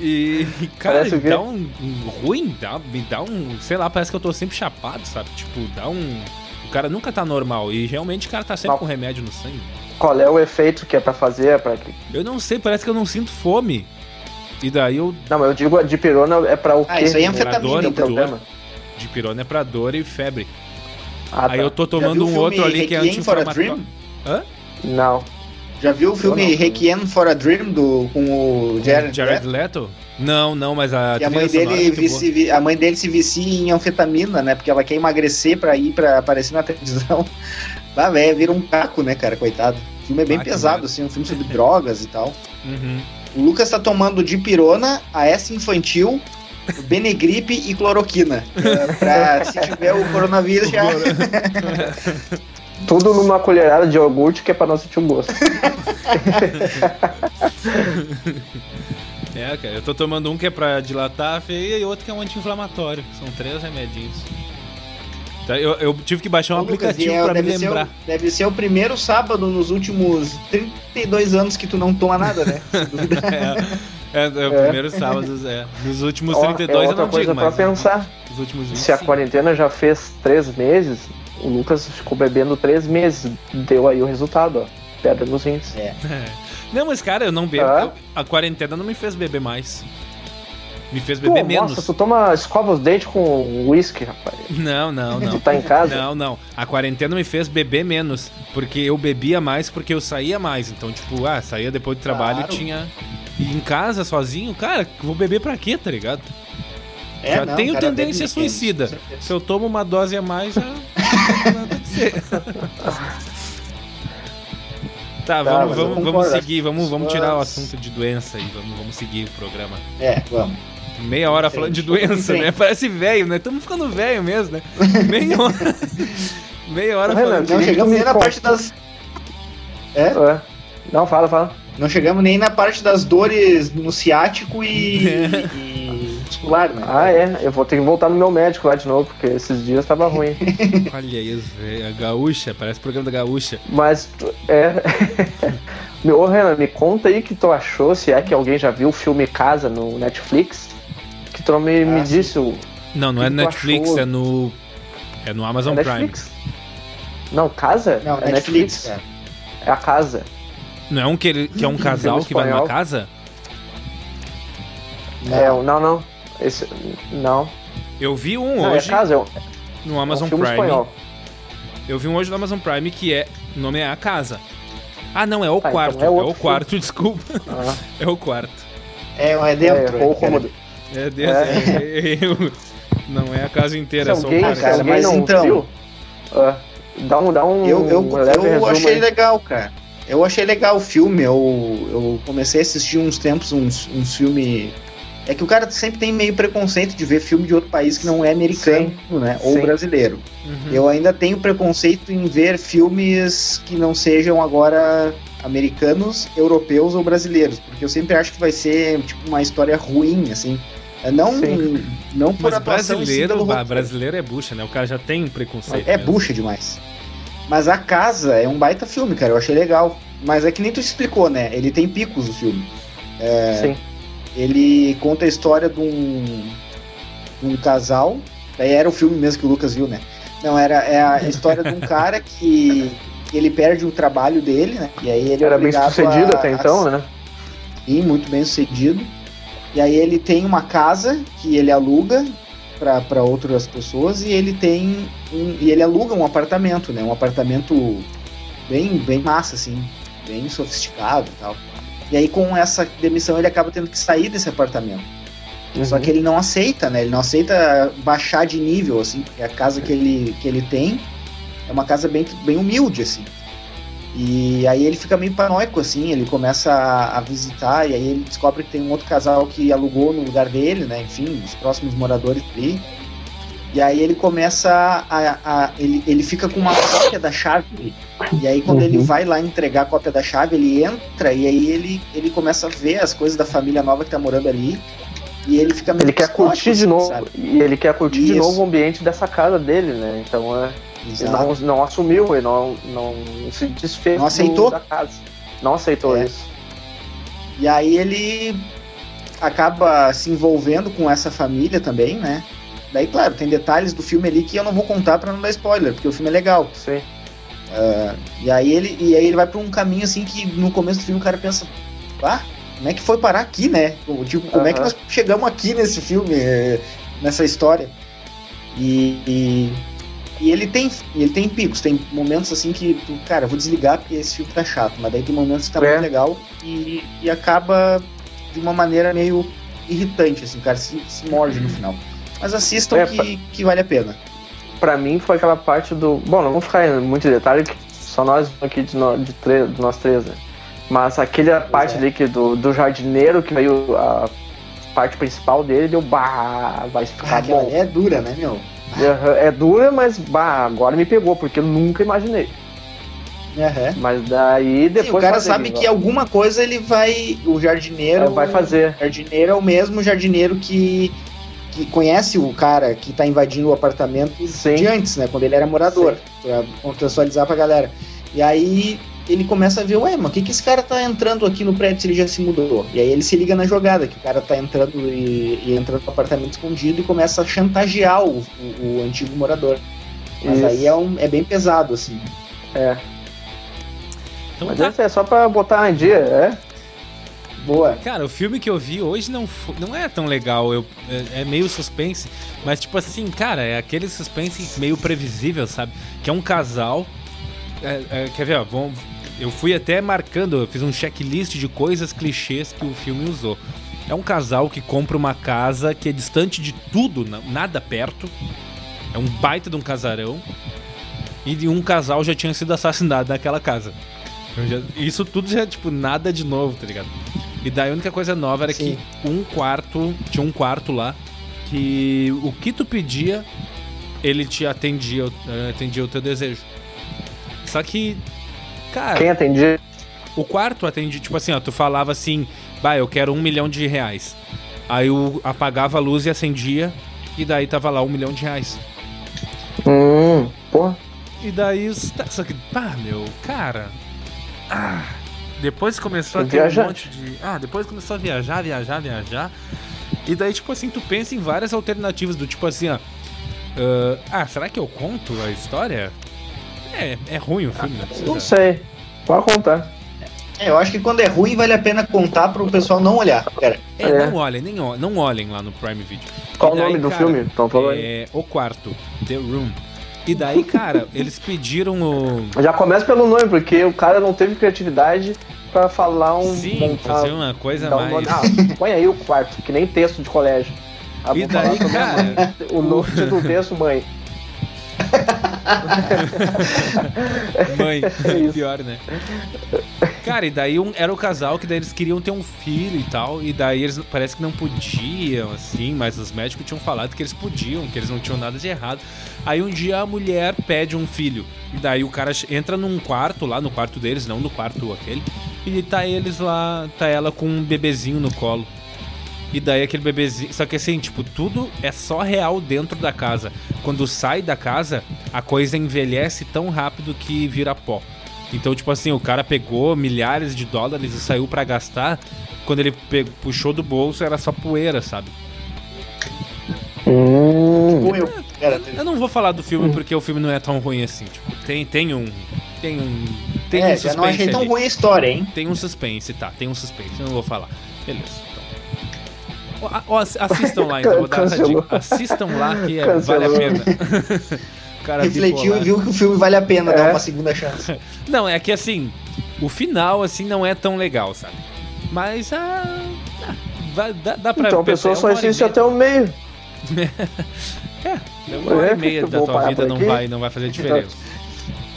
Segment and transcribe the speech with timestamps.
[0.00, 0.46] E,
[0.78, 3.56] cara, me dá um, um ruim, dá, me dá um.
[3.60, 5.28] Sei lá, parece que eu tô sempre chapado, sabe?
[5.36, 6.22] Tipo, dá um.
[6.66, 7.72] O cara nunca tá normal.
[7.72, 8.78] E realmente o cara tá sempre Não.
[8.78, 9.60] com remédio no sangue.
[9.98, 11.48] Qual é o efeito que é pra fazer?
[11.48, 11.76] É pra...
[11.76, 13.86] que- Eu não sei, parece que eu não sinto fome.
[14.62, 15.14] E daí eu.
[15.28, 17.04] Não, mas eu digo a dipirona é pra o Ah, quê?
[17.04, 18.06] isso aí é dor, anfetamina, Tem então.
[18.08, 18.14] dor.
[18.16, 18.40] problema.
[18.98, 20.46] De pirona é pra dor e febre.
[21.32, 21.64] Ah, Aí tá.
[21.64, 23.84] eu tô tomando um outro ali que é Requiem for a anti-inflamatório.
[24.24, 24.36] Dream?
[24.38, 24.42] Hã?
[24.84, 25.24] Não.
[25.82, 26.56] Já viu o filme não.
[26.56, 29.80] Requiem for a Dream do, com o Jared, Jared Leto?
[29.82, 29.90] Leto?
[30.18, 32.96] Não, não, mas a E a mãe, é dele muito vici- vi- a mãe dele
[32.96, 34.54] se vicia em anfetamina, né?
[34.54, 37.26] Porque ela quer emagrecer pra ir pra aparecer na televisão.
[37.96, 39.36] Lá, velho, vira um caco, né, cara?
[39.36, 39.76] Coitado.
[40.02, 42.32] O filme é bem Ah, pesado, assim, um filme sobre drogas e tal.
[42.64, 43.00] Uhum.
[43.36, 46.20] O Lucas tá tomando dipirona, AS infantil,
[46.86, 48.42] Benegripe e cloroquina.
[48.64, 50.82] É, pra se tiver o coronavírus já.
[52.86, 55.32] Tudo numa colherada de iogurte que é pra não sentir o gosto.
[59.36, 62.20] É, cara, eu tô tomando um que é pra dilatar e outro que é um
[62.20, 63.02] anti-inflamatório.
[63.18, 64.16] São três remedinhos.
[65.46, 67.58] Tá, Eu, eu tive que baixar um Ô, Lucas, aplicativo e é- pra me deve
[67.58, 67.88] ser o- lembrar.
[68.06, 72.60] deve ser o primeiro sábado nos últimos 32 anos que tu não toma nada, né?
[74.14, 74.62] É, é, é o É.
[74.62, 75.66] primeiro sábado, é.
[75.84, 78.06] Nos últimos Ó, 32 é eu outra não coisa digo, pra mas pensar.
[78.30, 78.78] nos últimos 20.
[78.78, 81.00] Se a quarentena já fez três meses,
[81.40, 83.30] o Lucas ficou bebendo três meses.
[83.52, 84.84] Deu aí o resultado, ó.
[85.02, 85.76] Pedra nos rins.
[85.76, 85.94] É.
[86.72, 87.64] Não, mas cara, eu não bebo.
[87.68, 87.82] Ah.
[87.82, 89.84] Eu- A quarentena não me fez beber mais.
[90.92, 91.70] Me fez Pô, beber menos.
[91.72, 94.36] nossa, tu toma escova os dentes com uísque, rapaz.
[94.50, 95.30] Não, não, não.
[95.32, 95.96] Tu tá em casa?
[95.96, 96.38] Não, não.
[96.56, 98.30] A quarentena me fez beber menos.
[98.52, 100.70] Porque eu bebia mais porque eu saía mais.
[100.70, 102.54] Então, tipo, ah, saía depois do trabalho e Claro.
[102.56, 102.86] tinha.
[103.38, 106.22] E em casa, sozinho, cara, vou beber pra quê, tá ligado?
[107.24, 108.88] É, já não, tenho cara, tendência suicida.
[109.20, 110.62] Se eu tomo uma dose a mais, já.
[111.84, 112.22] Ser.
[115.24, 118.76] Tá, vamos, eu vamos, vamos seguir, vamos, vamos tirar o assunto de doença aí, vamos,
[118.76, 119.78] vamos seguir o programa.
[119.98, 120.54] É, vamos.
[121.00, 122.52] Meia hora falando de doença, né?
[122.52, 123.36] Parece velho, né?
[123.36, 124.62] Estamos ficando velho mesmo, né?
[125.08, 125.76] Meia hora.
[126.68, 128.74] Meia hora Renan, falando de Não Queria chegamos nem na parte das.
[129.94, 130.02] É?
[130.08, 130.40] É.
[130.92, 131.56] Não, fala, fala.
[131.78, 135.83] Não chegamos nem na parte das dores no ciático e, e
[136.36, 136.82] muscular, né?
[136.86, 137.38] Ah, é.
[137.42, 140.06] Eu vou ter que voltar no meu médico lá de novo, porque esses dias tava
[140.08, 140.36] ruim.
[140.92, 141.88] Olha isso, velho.
[141.88, 143.58] A gaúcha, parece programa da gaúcha.
[143.68, 144.08] Mas,
[144.48, 144.72] é.
[146.04, 148.70] Meu, ô, Renan, me conta aí o que tu achou, se é que alguém já
[148.70, 150.68] viu o filme Casa no Netflix.
[151.32, 152.16] Que tu me, me Ah, sim.
[152.16, 152.54] disse o.
[152.94, 153.98] Não, não Que é tu Netflix, achou?
[153.98, 154.52] é no.
[155.26, 155.98] É no Amazon é Prime.
[156.00, 156.30] Netflix?
[157.32, 158.00] Não, Casa?
[158.04, 159.00] Não, é Netflix, cara.
[159.66, 160.22] É a casa.
[160.90, 163.08] Não é um que, ele- que é um casal que vai numa casa?
[165.32, 166.04] É, o- não, não.
[166.44, 166.68] Esse,
[167.12, 167.48] não.
[168.00, 169.24] Eu vi um não, hoje é casa, é um,
[169.86, 170.60] no é um Amazon filme Prime.
[170.60, 170.88] espanhol.
[171.88, 173.26] Eu vi um hoje no Amazon Prime que é.
[173.56, 174.40] O nome é A Casa.
[175.14, 176.02] Ah, não, é o então quarto.
[176.02, 177.22] é é, outro o quarto, desculpa.
[177.48, 178.64] Ah, É o quarto.
[179.16, 180.02] É, é é, dentro.
[180.02, 180.50] ou é, cômodo.
[180.94, 182.50] É, de- é, eu-
[183.08, 184.60] não é a casa inteira, é só o quarto.
[184.60, 185.64] cara, mas não então- viu,
[186.34, 186.56] ah,
[186.98, 189.00] dá um, dá um, Eu, eu, um leve eu achei aí.
[189.00, 189.72] legal, cara.
[190.08, 191.22] Eu achei legal o filme.
[191.22, 194.72] Eu, eu comecei a assistir uns tempos uns, uns filmes.
[195.26, 198.04] É que o cara sempre tem meio preconceito de ver filme de outro país que
[198.06, 199.38] não é americano, né?
[199.42, 199.60] Ou Sim.
[199.60, 200.18] brasileiro.
[200.44, 200.72] Uhum.
[200.72, 207.58] Eu ainda tenho preconceito em ver filmes que não sejam agora americanos, europeus ou brasileiros,
[207.58, 210.58] porque eu sempre acho que vai ser tipo uma história ruim, assim.
[211.02, 211.84] É Não, Sim.
[212.14, 213.68] não por Mas atuação brasileiro, pelo roteiro.
[213.68, 214.64] brasileiro é bucha, né?
[214.64, 215.86] O cara já tem preconceito.
[215.86, 216.12] É mesmo.
[216.12, 216.78] bucha demais.
[217.46, 219.32] Mas a casa é um baita filme, cara.
[219.32, 220.00] Eu achei legal.
[220.24, 221.50] Mas é que nem tu explicou, né?
[221.52, 222.66] Ele tem picos o filme.
[223.60, 223.76] Sim.
[224.36, 226.44] Ele conta a história de um,
[227.42, 228.18] um casal.
[228.58, 230.00] Daí era o filme mesmo que o Lucas viu, né?
[230.42, 232.90] Não, era é a história de um cara que
[233.32, 234.90] ele perde o trabalho dele, né?
[235.02, 237.02] E aí ele é Era bem sucedido a- até a então, né?
[237.86, 239.04] Sim, muito bem sucedido.
[239.74, 242.24] E aí ele tem uma casa que ele aluga
[243.08, 247.02] para outras pessoas e ele tem um, e ele aluga um apartamento, né?
[247.02, 247.74] Um apartamento
[248.68, 249.82] bem bem massa assim,
[250.26, 251.56] bem sofisticado e tal.
[252.10, 255.02] E aí com essa demissão ele acaba tendo que sair desse apartamento.
[255.84, 256.02] Só Uhum.
[256.02, 257.00] que ele não aceita, né?
[257.00, 261.00] Ele não aceita baixar de nível assim, porque a casa que ele que ele tem
[261.68, 263.24] é uma casa bem bem humilde assim.
[264.16, 268.20] E aí ele fica meio paranoico, assim, ele começa a, a visitar, e aí ele
[268.24, 271.02] descobre que tem um outro casal que alugou no lugar dele, né?
[271.02, 272.80] Enfim, os próximos moradores ali.
[273.74, 274.70] E aí ele começa
[275.10, 275.38] a.
[275.44, 277.92] a- ele, ele fica com uma cópia da chave.
[278.40, 278.84] E aí quando Uhum.
[278.84, 282.68] ele vai lá entregar a cópia da chave, ele entra e aí ele, ele começa
[282.68, 284.80] a ver as coisas da família nova que tá morando ali.
[285.48, 287.08] E ele fica meio Ele quer curtir de assim, novo.
[287.08, 287.26] sabe?
[287.36, 288.38] E ele quer curtir de Isso.
[288.38, 290.22] novo o ambiente dessa casa dele, né?
[290.26, 290.70] Então é.
[291.06, 293.14] Ele não, não assumiu, ele não, não
[293.52, 294.70] se desfez Não aceitou?
[294.70, 295.10] da casa.
[295.60, 296.24] Não aceitou É.
[296.24, 296.46] isso.
[297.58, 298.56] E aí ele
[299.40, 302.42] acaba se envolvendo com essa família também, né?
[302.94, 305.50] Daí, claro, tem detalhes do filme ali que eu não vou contar pra não dar
[305.50, 306.70] spoiler, porque o filme é legal.
[306.72, 307.02] Sim.
[308.40, 311.04] E aí ele, e aí ele vai pra um caminho assim que no começo do
[311.04, 311.66] filme o cara pensa,
[312.22, 312.40] ah,
[312.76, 313.96] como é que foi parar aqui, né?
[314.26, 316.80] Tipo, como é que nós chegamos aqui nesse filme, eh,
[317.20, 317.90] nessa história?
[318.78, 319.72] E, e,
[320.40, 324.36] E ele tem, ele tem picos, tem momentos assim que cara, vou desligar porque esse
[324.36, 325.90] filme tá chato, mas daí tem momentos que tá É.
[325.90, 328.00] muito legal e, e acaba
[328.52, 329.44] de uma maneira meio
[329.88, 331.94] irritante, assim, o cara se, se morde no final.
[332.44, 334.14] Mas assistam É, que, pra- que vale a pena.
[334.78, 336.16] Pra mim foi aquela parte do.
[336.26, 339.66] Bom, não vamos ficar em muito detalhe, que só nós aqui de, no- de, tre-
[339.66, 340.34] de nós três, né?
[340.90, 341.96] Mas aquela parte é.
[341.98, 344.28] ali que do, do jardineiro, que veio a
[344.94, 347.70] parte principal dele, deu bah, vai Ah, ficar aquela bom.
[347.72, 348.58] é dura, né, meu?
[349.40, 352.46] É dura, mas bah, agora me pegou, porque eu nunca imaginei.
[353.56, 353.94] Aham.
[353.96, 355.10] Mas daí depois.
[355.12, 357.38] Sim, o cara sabe que alguma coisa ele vai.
[357.46, 358.24] O jardineiro.
[358.24, 358.94] É, vai fazer.
[358.96, 361.10] O jardineiro é o mesmo jardineiro que,
[361.74, 364.76] que conhece o cara que tá invadindo o apartamento Sim.
[364.76, 365.28] de antes, né?
[365.30, 366.16] Quando ele era morador.
[366.42, 367.90] Pra contextualizar pra galera.
[368.34, 371.46] E aí ele começa a ver, ué, mas o que, que esse cara tá entrando
[371.46, 372.84] aqui no prédio se ele já se mudou?
[372.92, 376.02] E aí ele se liga na jogada, que o cara tá entrando e, e entrando
[376.04, 379.78] no apartamento escondido e começa a chantagear o, o- o antigo morador.
[380.44, 380.66] Mas Isso.
[380.66, 382.20] aí é, um, é bem pesado, assim.
[382.74, 382.96] É.
[384.56, 384.88] Então Mas tá.
[384.88, 386.58] esse é só pra botar em dia, é?
[387.64, 387.94] Boa.
[387.96, 389.48] Cara, o filme que eu vi hoje não,
[389.78, 390.72] não é tão legal.
[390.72, 392.28] Eu, é, é meio suspense.
[392.64, 395.92] Mas, tipo assim, cara, é aquele suspense meio previsível, sabe?
[396.22, 397.06] Que é um casal.
[397.82, 398.66] é, é, quer ver, ó?
[399.40, 403.58] Eu fui até marcando, eu fiz um checklist de coisas clichês que o filme usou.
[404.08, 408.28] É um casal que compra uma casa que é distante de tudo, na- nada perto.
[409.14, 410.40] É um baita de um casarão.
[411.46, 413.92] E um casal já tinha sido assassinado naquela casa.
[414.68, 417.08] Já- isso tudo já, tipo, nada de novo, tá ligado?
[417.64, 418.96] E daí a única coisa nova era Sim.
[419.22, 421.14] que um quarto, tinha um quarto lá,
[421.70, 423.44] que o que tu pedia,
[424.22, 426.60] ele te atendia, eh, atendia o teu desejo.
[427.64, 428.16] Só que,
[428.92, 429.80] cara, Quem atendia?
[430.36, 432.46] o quarto atendia, tipo assim, ó, tu falava assim,
[432.82, 434.36] bah, eu quero um milhão de reais.
[434.86, 436.92] Aí o, apagava a luz e acendia,
[437.38, 438.78] e daí tava lá um milhão de reais.
[439.86, 440.96] Hum, porra.
[441.42, 443.88] E daí, só que, pá, meu, cara.
[444.70, 445.02] Ah,
[445.60, 447.08] depois começou a ter um Viajante.
[447.08, 447.38] monte de.
[447.42, 449.50] Ah, depois começou a viajar, viajar, viajar.
[450.26, 452.94] E daí, tipo assim, tu pensa em várias alternativas do tipo assim, ó.
[452.96, 456.12] ah, ah, será que eu conto a história?
[456.92, 458.26] É, é ruim o filme, não precisa.
[458.26, 458.80] Não sei.
[459.26, 459.90] Pode contar.
[460.60, 463.44] É, eu acho que quando é ruim vale a pena contar pro pessoal não olhar.
[463.44, 464.26] Cara, É, É.
[464.26, 466.28] não olhem, nem olhem, não olhem lá no Prime Video.
[466.58, 467.40] Qual o nome do cara, filme?
[467.40, 468.00] Então falou aí.
[468.04, 468.94] É O Quarto,
[469.26, 469.68] The Room.
[470.26, 472.46] E daí, cara, eles pediram o.
[472.62, 475.34] Já começa pelo nome, porque o cara não teve criatividade
[475.72, 476.54] pra falar um.
[476.54, 478.10] Sim, montar- fazer uma coisa um mais.
[478.12, 480.72] nome- Ah, põe aí o quarto, que nem texto de colégio.
[481.24, 484.02] Ah, E daí, cara, O nome do texto, mãe.
[487.78, 488.98] Mãe, É pior, né?
[490.24, 493.04] Cara, e daí um, era o casal que daí eles queriam ter um filho e
[493.04, 497.22] tal, e daí eles parece que não podiam, assim, mas os médicos tinham falado que
[497.22, 499.00] eles podiam, que eles não tinham nada de errado.
[499.44, 503.44] Aí um dia a mulher pede um filho, e daí o cara entra num quarto
[503.44, 505.22] lá, no quarto deles, não no quarto aquele,
[505.66, 508.66] e tá eles lá, tá ela com um bebezinho no colo.
[509.54, 510.52] E daí aquele bebezinho.
[510.52, 513.52] Só que assim, tipo, tudo é só real dentro da casa.
[513.84, 518.02] Quando sai da casa, a coisa envelhece tão rápido que vira pó.
[518.52, 522.18] Então, tipo assim, o cara pegou milhares de dólares e saiu pra gastar.
[522.66, 525.30] Quando ele pe- puxou do bolso, era só poeira, sabe?
[527.06, 528.00] Hum.
[528.02, 528.28] como eu.
[528.96, 531.26] Eu não vou falar do filme porque o filme não é tão ruim assim.
[531.26, 532.24] Tipo, tem, tem um.
[532.80, 533.24] Tem um.
[533.70, 534.16] Tem é, um já suspense.
[534.16, 534.68] não achei tão ali.
[534.68, 535.46] ruim a história, hein?
[535.54, 536.50] Tem um suspense, tá?
[536.58, 537.12] Tem um suspense.
[537.20, 537.68] Eu não vou falar.
[538.06, 538.53] Beleza.
[540.40, 541.18] Assistam lá, então.
[541.18, 541.96] Vou dar essa dica.
[541.96, 543.80] Assistam lá que é, vale a pena.
[545.04, 546.96] Cara Refletiu e viu que o filme vale a pena É.
[546.96, 547.94] dar uma segunda chance.
[548.26, 549.12] Não, é que assim,
[549.60, 551.52] o final, assim, não é tão legal, sabe?
[552.10, 553.02] Mas, ah,
[553.46, 553.54] ah,
[553.94, 554.68] vai- dá, dá pra...
[554.68, 555.66] Então a pessoa é só e meia.
[555.66, 556.32] até o meio.
[558.04, 560.50] É, uma hora É, e meia eu da vou tua vida não vai, não vai
[560.50, 561.16] fazer diferença.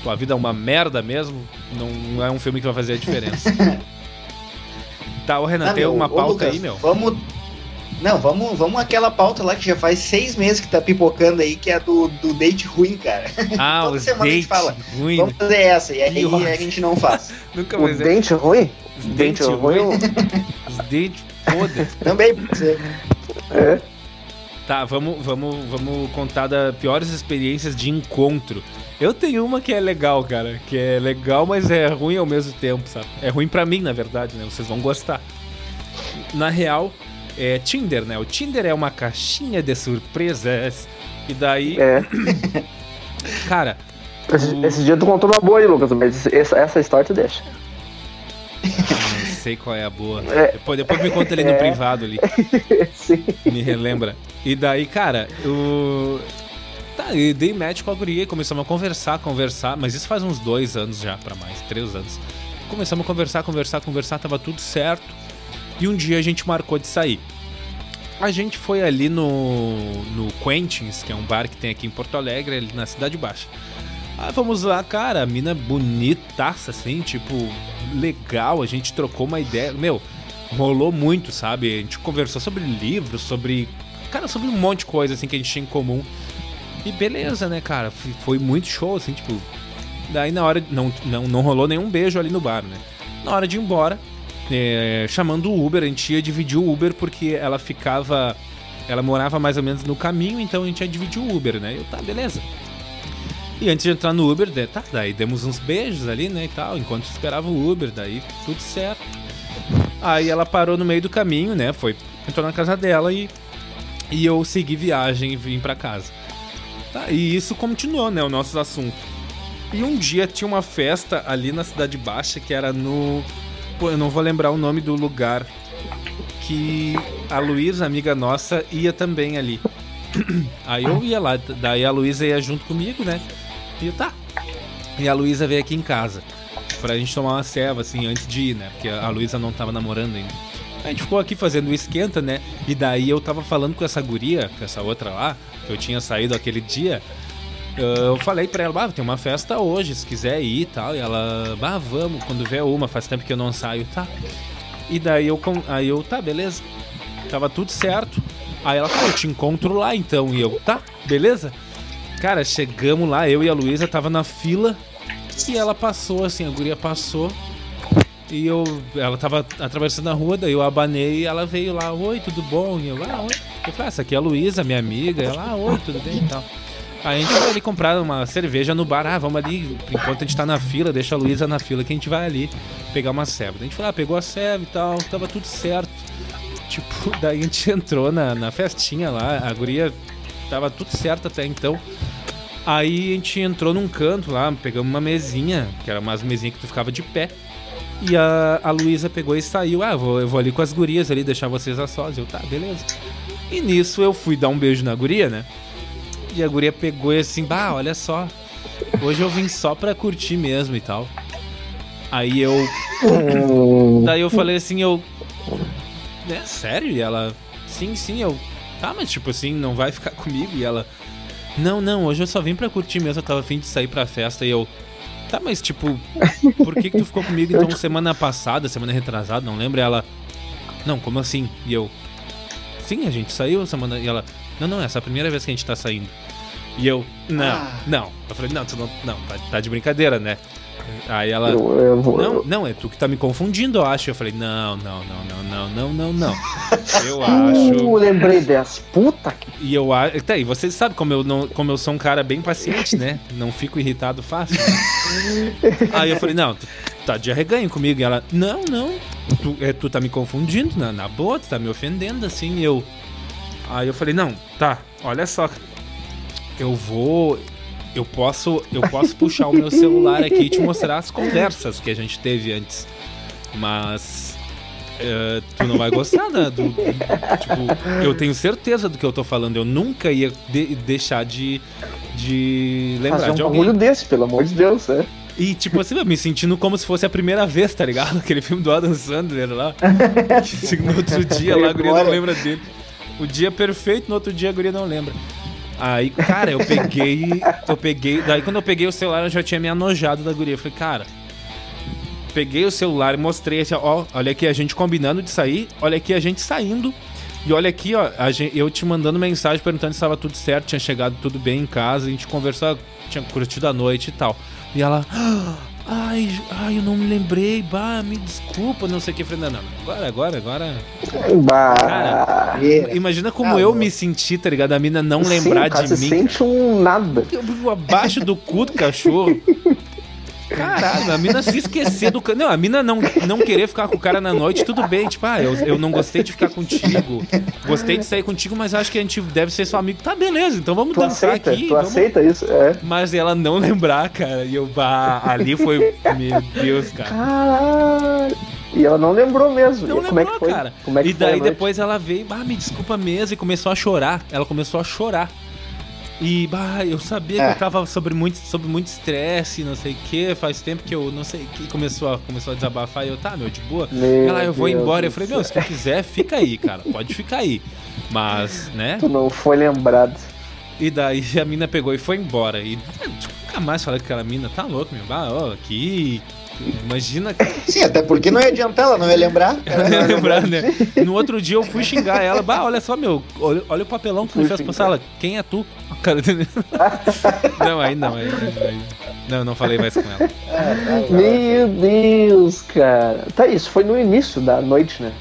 [0.01, 1.45] Tua vida é uma merda mesmo,
[1.77, 3.53] não é um filme que vai fazer a diferença.
[5.25, 6.75] tá, o Renan, Ah, tem meu, uma pauta Lucas, aí, meu?
[6.77, 7.17] Vamos.
[8.01, 11.55] Não, vamos, vamos àquela pauta lá que já faz seis meses que tá pipocando aí,
[11.55, 13.25] que é do, do date ruim, cara.
[13.57, 14.75] Ah, toda semana a gente fala.
[14.97, 15.17] ruins.
[15.17, 17.31] Vamos fazer essa, e aí a gente não faz.
[17.55, 18.03] Nunca O mais é.
[18.03, 18.69] dente ruim?
[18.99, 19.79] Os Dente dentes ruim?
[19.79, 19.99] ruins.
[20.69, 21.95] Os dentes podres.
[22.03, 22.79] Também pode ser.
[23.51, 23.79] É.
[24.67, 28.61] Tá, vamos, vamos, vamos contar das piores experiências de encontro.
[28.99, 30.59] Eu tenho uma que é legal, cara.
[30.67, 33.05] Que é legal, mas é ruim ao mesmo tempo, sabe?
[33.21, 34.43] É ruim pra mim, na verdade, né?
[34.45, 35.21] Vocês vão gostar.
[36.33, 36.91] Na real,
[37.37, 38.17] é Tinder, né?
[38.17, 40.87] O Tinder é uma caixinha de surpresas.
[41.29, 42.01] E daí, É.
[43.47, 43.77] cara,
[44.33, 47.13] Esse, O- esse dia tu contou uma boa aí, Lucas, mas essa, essa história tu
[47.13, 47.41] deixa.
[48.63, 50.21] eu não sei qual é a boa.
[50.33, 50.51] É.
[50.53, 51.53] Depois, depois me conta ali no É.
[51.57, 52.19] privado ali.
[52.93, 53.23] Sim.
[53.45, 54.15] Me relembra.
[54.45, 56.19] E daí, cara, o.
[56.95, 60.23] Tá, e dei match com a guria e começamos a conversar, conversar, mas isso faz
[60.23, 62.19] uns dois anos já, para mais, três anos.
[62.69, 65.03] Começamos a conversar, conversar, conversar, tava tudo certo.
[65.79, 67.19] E um dia a gente marcou de sair.
[68.19, 69.77] A gente foi ali no,
[70.15, 73.15] no Quentin's, que é um bar que tem aqui em Porto Alegre, ali na Cidade
[73.15, 73.47] Baixa.
[74.17, 77.35] Ah, vamos lá, cara, a mina bonitaça, assim, tipo,
[77.93, 79.71] legal, a gente trocou uma ideia.
[79.71, 80.01] Meu,
[80.55, 81.71] rolou muito, sabe?
[81.71, 83.69] A gente conversou sobre livros, sobre.
[84.11, 86.03] Cara, sobre um monte de coisa, assim, que a gente tinha em comum.
[86.83, 87.91] E beleza, né, cara?
[87.91, 89.39] Foi muito show, assim, tipo.
[90.09, 90.63] Daí na hora.
[90.71, 92.77] Não, não, não rolou nenhum beijo ali no bar, né?
[93.23, 93.99] Na hora de ir embora,
[94.51, 98.35] é, chamando o Uber, a gente ia dividir o Uber porque ela ficava.
[98.87, 101.75] Ela morava mais ou menos no caminho, então a gente ia dividir o Uber, né?
[101.77, 102.41] Eu, tá, beleza.
[103.59, 106.77] E antes de entrar no Uber, tá, daí demos uns beijos ali, né, e tal,
[106.77, 109.01] enquanto esperava o Uber, daí tudo certo.
[109.99, 111.95] Aí ela parou no meio do caminho, né, foi,
[112.29, 113.27] entrou na casa dela e,
[114.11, 116.13] e eu segui viagem e vim pra casa.
[116.93, 118.95] Tá, e isso continuou, né, o nosso assunto.
[119.73, 123.23] E um dia tinha uma festa ali na Cidade Baixa que era no.
[123.81, 125.45] Eu não vou lembrar o nome do lugar.
[126.41, 126.95] Que
[127.29, 129.59] a Luísa, amiga nossa, ia também ali.
[130.65, 133.21] Aí eu ia lá, daí a Luísa ia junto comigo, né?
[133.81, 134.13] E tá.
[134.97, 136.23] E a Luísa veio aqui em casa.
[136.81, 138.69] Pra gente tomar uma ceva, assim, antes de ir, né?
[138.73, 140.33] Porque a Luísa não tava namorando ainda.
[140.83, 142.39] A gente ficou aqui fazendo o esquenta, né?
[142.67, 145.99] E daí eu tava falando com essa guria, com essa outra lá, que eu tinha
[145.99, 147.01] saído aquele dia.
[147.77, 150.95] Eu falei pra ela, bah, tem uma festa hoje, se quiser ir e tal.
[150.95, 154.07] E ela, bah, vamos, quando vier uma, faz tempo que eu não saio, tá.
[154.89, 156.63] E daí eu, aí eu, tá, beleza.
[157.29, 158.21] Tava tudo certo.
[158.65, 160.33] Aí ela falou, eu te encontro lá então.
[160.33, 161.53] E eu, tá, beleza?
[162.19, 164.75] Cara, chegamos lá, eu e a Luísa tava na fila.
[165.47, 167.31] E ela passou, assim, a guria passou.
[168.29, 168.63] E eu,
[168.95, 172.79] ela tava atravessando a rua, daí eu abanei e ela veio lá, oi, tudo bom?
[172.79, 173.35] E eu, ah, oi.
[173.65, 175.23] Eu falei, ah, essa aqui é a Luísa, minha amiga.
[175.23, 176.43] Ela, ah, oi, tudo bem e tal.
[177.07, 179.07] A gente foi ali comprar uma cerveja no bar.
[179.07, 181.93] Ah, vamos ali, enquanto a gente tá na fila, deixa a Luísa na fila que
[181.93, 182.49] a gente vai ali
[182.93, 183.55] pegar uma ceva.
[183.61, 185.89] A gente foi lá, pegou a ceva e tal, tava tudo certo.
[186.67, 186.85] Tipo,
[187.21, 189.93] daí a gente entrou na, na festinha lá, a guria
[190.49, 191.79] tava tudo certo até então.
[192.65, 196.59] Aí a gente entrou num canto lá, pegamos uma mesinha, que era umas mesinhas que
[196.59, 197.29] tu ficava de pé.
[198.01, 199.81] E a, a Luísa pegou e saiu.
[199.81, 202.17] Ah, vou, eu vou ali com as gurias ali, deixar vocês a sós.
[202.17, 202.85] Eu, tá, beleza.
[203.49, 205.45] E nisso eu fui dar um beijo na guria, né?
[206.37, 208.27] E a guria pegou e assim, bah, olha só.
[209.01, 211.07] Hoje eu vim só pra curtir mesmo e tal.
[212.11, 212.53] Aí eu.
[214.05, 215.01] Daí eu falei assim, eu.
[216.29, 216.91] É sério?
[216.91, 217.35] E ela.
[217.65, 218.37] Sim, sim, eu.
[218.79, 220.51] Tá, mas tipo assim, não vai ficar comigo?
[220.55, 220.85] E ela.
[221.57, 224.05] Não, não, hoje eu só vim pra curtir mesmo, eu tava afim de sair pra
[224.05, 224.67] festa e eu.
[225.29, 225.99] Tá, mas tipo,
[226.63, 229.79] por que, que tu ficou comigo então semana passada, semana retrasada, não lembro?
[229.79, 230.05] E ela.
[230.85, 231.49] Não, como assim?
[231.65, 231.89] E eu.
[232.85, 233.97] Sim, a gente saiu semana.
[233.99, 234.23] E ela.
[234.59, 236.07] Não, não, essa é a primeira vez que a gente tá saindo.
[236.77, 237.05] E eu.
[237.27, 237.71] Não, ah.
[237.87, 238.11] não.
[238.29, 238.89] Eu falei, não, tu não.
[239.03, 240.37] Não, tá, tá de brincadeira, né?
[241.09, 241.49] Aí ela.
[241.49, 244.09] Eu, eu vou, não, não, é tu que tá me confundindo, eu acho.
[244.09, 246.35] Eu falei, não, não, não, não, não, não, não, não.
[247.05, 247.73] Eu acho.
[247.73, 248.81] Eu lembrei dessa.
[248.93, 249.47] Puta que.
[249.61, 250.21] E eu acho.
[250.21, 253.19] Tá, e você sabe como eu, não, como eu sou um cara bem paciente, né?
[253.33, 254.55] Não fico irritado fácil.
[254.55, 255.55] Né?
[255.93, 256.67] Aí eu falei, não, tu
[257.05, 257.99] tá de arreganho comigo.
[257.99, 258.93] E ela, não, não.
[259.41, 262.57] Tu, é, tu tá me confundindo, na, na boa, tu tá me ofendendo assim.
[262.57, 262.83] E eu.
[263.69, 265.49] Aí eu falei, não, tá, olha só.
[266.59, 267.39] Eu vou
[267.97, 271.89] eu posso, eu posso puxar o meu celular aqui e te mostrar as conversas que
[271.89, 272.87] a gente teve antes.
[273.55, 274.37] Mas
[274.99, 276.51] uh, tu não vai gostar, né?
[276.51, 279.57] Do, tipo, eu tenho certeza do que eu tô falando.
[279.57, 281.59] Eu nunca ia de, deixar de,
[282.15, 283.61] de lembrar Fazer um de alguém.
[283.61, 285.03] bagulho desse, pelo amor de Deus, é.
[285.35, 288.17] E, tipo assim, me sentindo como se fosse a primeira vez, tá ligado?
[288.19, 289.73] Aquele filme do Adam Sandler lá.
[290.81, 292.61] no outro dia lá, a guria não lembra dele.
[293.19, 295.13] O dia perfeito, no outro dia a guria não lembra.
[295.79, 297.41] Aí, cara, eu peguei.
[297.67, 298.21] Eu peguei.
[298.21, 300.53] Daí quando eu peguei o celular, eu já tinha me anojado da guria.
[300.55, 301.05] Eu falei, cara.
[302.33, 305.97] Peguei o celular e mostrei assim, ó, olha aqui a gente combinando de sair, olha
[305.97, 306.93] aqui a gente saindo.
[307.45, 310.79] E olha aqui, ó, gente, eu te mandando mensagem perguntando se estava tudo certo, tinha
[310.79, 312.77] chegado tudo bem em casa, a gente conversou,
[313.09, 314.35] tinha curtido a noite e tal.
[314.75, 315.05] E ela,
[315.89, 319.23] Ai, ai, eu não me lembrei, bah, me desculpa, não sei o que.
[319.23, 320.75] falei, não, agora, agora, agora.
[321.43, 322.59] Bah, cara,
[322.93, 324.73] imagina como ah, eu me senti, tá ligado?
[324.73, 326.09] A mina não sim, lembrar cara, de você mim.
[326.09, 327.25] sente um nada.
[327.31, 329.39] Eu, abaixo do cu do cachorro.
[330.57, 332.23] Caralho, a mina se esquecer do.
[332.35, 335.07] Não, a mina não, não querer ficar com o cara na noite, tudo bem.
[335.07, 337.23] Tipo, ah, eu, eu não gostei de ficar contigo.
[337.65, 339.99] Gostei de sair contigo, mas acho que a gente deve ser seu amigo.
[340.01, 341.67] Tá, beleza, então vamos tu dançar aceita, aqui.
[341.67, 341.89] Tu vamos...
[341.89, 342.45] aceita isso?
[342.45, 342.75] É.
[342.81, 344.45] Mas ela não lembrar, cara.
[344.45, 345.95] E eu, bah, ali foi.
[346.17, 347.09] Meu Deus, cara.
[347.09, 348.37] Caralho.
[348.73, 349.87] E ela não lembrou mesmo.
[349.87, 350.49] Não e lembrou, é que foi?
[350.49, 350.73] cara.
[350.95, 354.21] É que e daí depois ela veio, ah, me desculpa mesmo, e começou a chorar.
[354.31, 355.29] Ela começou a chorar.
[356.19, 357.47] E, bah, eu sabia É.
[357.47, 360.95] que eu tava sobre muito sobre muito estresse, não sei o que, faz tempo que
[360.95, 363.61] eu não sei o que começou a, começou a desabafar e eu, tá, meu, de
[363.61, 363.87] boa.
[363.91, 365.05] Meu Ela, eu vou Deus embora.
[365.05, 367.61] Eu falei, meu, se tu quiser, fica aí, cara, pode ficar aí.
[368.09, 368.97] Mas, né?
[368.99, 370.17] Tu não foi lembrado.
[370.79, 372.61] E daí a mina pegou e foi embora.
[372.61, 375.03] E é, nunca mais falei com aquela mina, tá louco, meu.
[375.09, 376.21] Ah, ó, que.
[376.83, 379.57] Imagina que Sim, até porque não ia adiantar, ela não ia lembrar.
[379.65, 380.73] ela ia lembrar, né?
[381.05, 382.41] No outro dia eu fui xingar ela.
[382.41, 384.85] Bah, olha só, meu, olha, olha o papelão que me fez passar.
[384.85, 385.65] Ela, quem é tu?
[386.01, 386.19] Cara,
[387.59, 388.81] não, aí não, aí, aí-
[389.29, 390.29] Não, não falei mais com ela.
[391.09, 393.25] Meu Deus, cara.
[393.35, 395.11] Tá, isso foi no início da noite, né?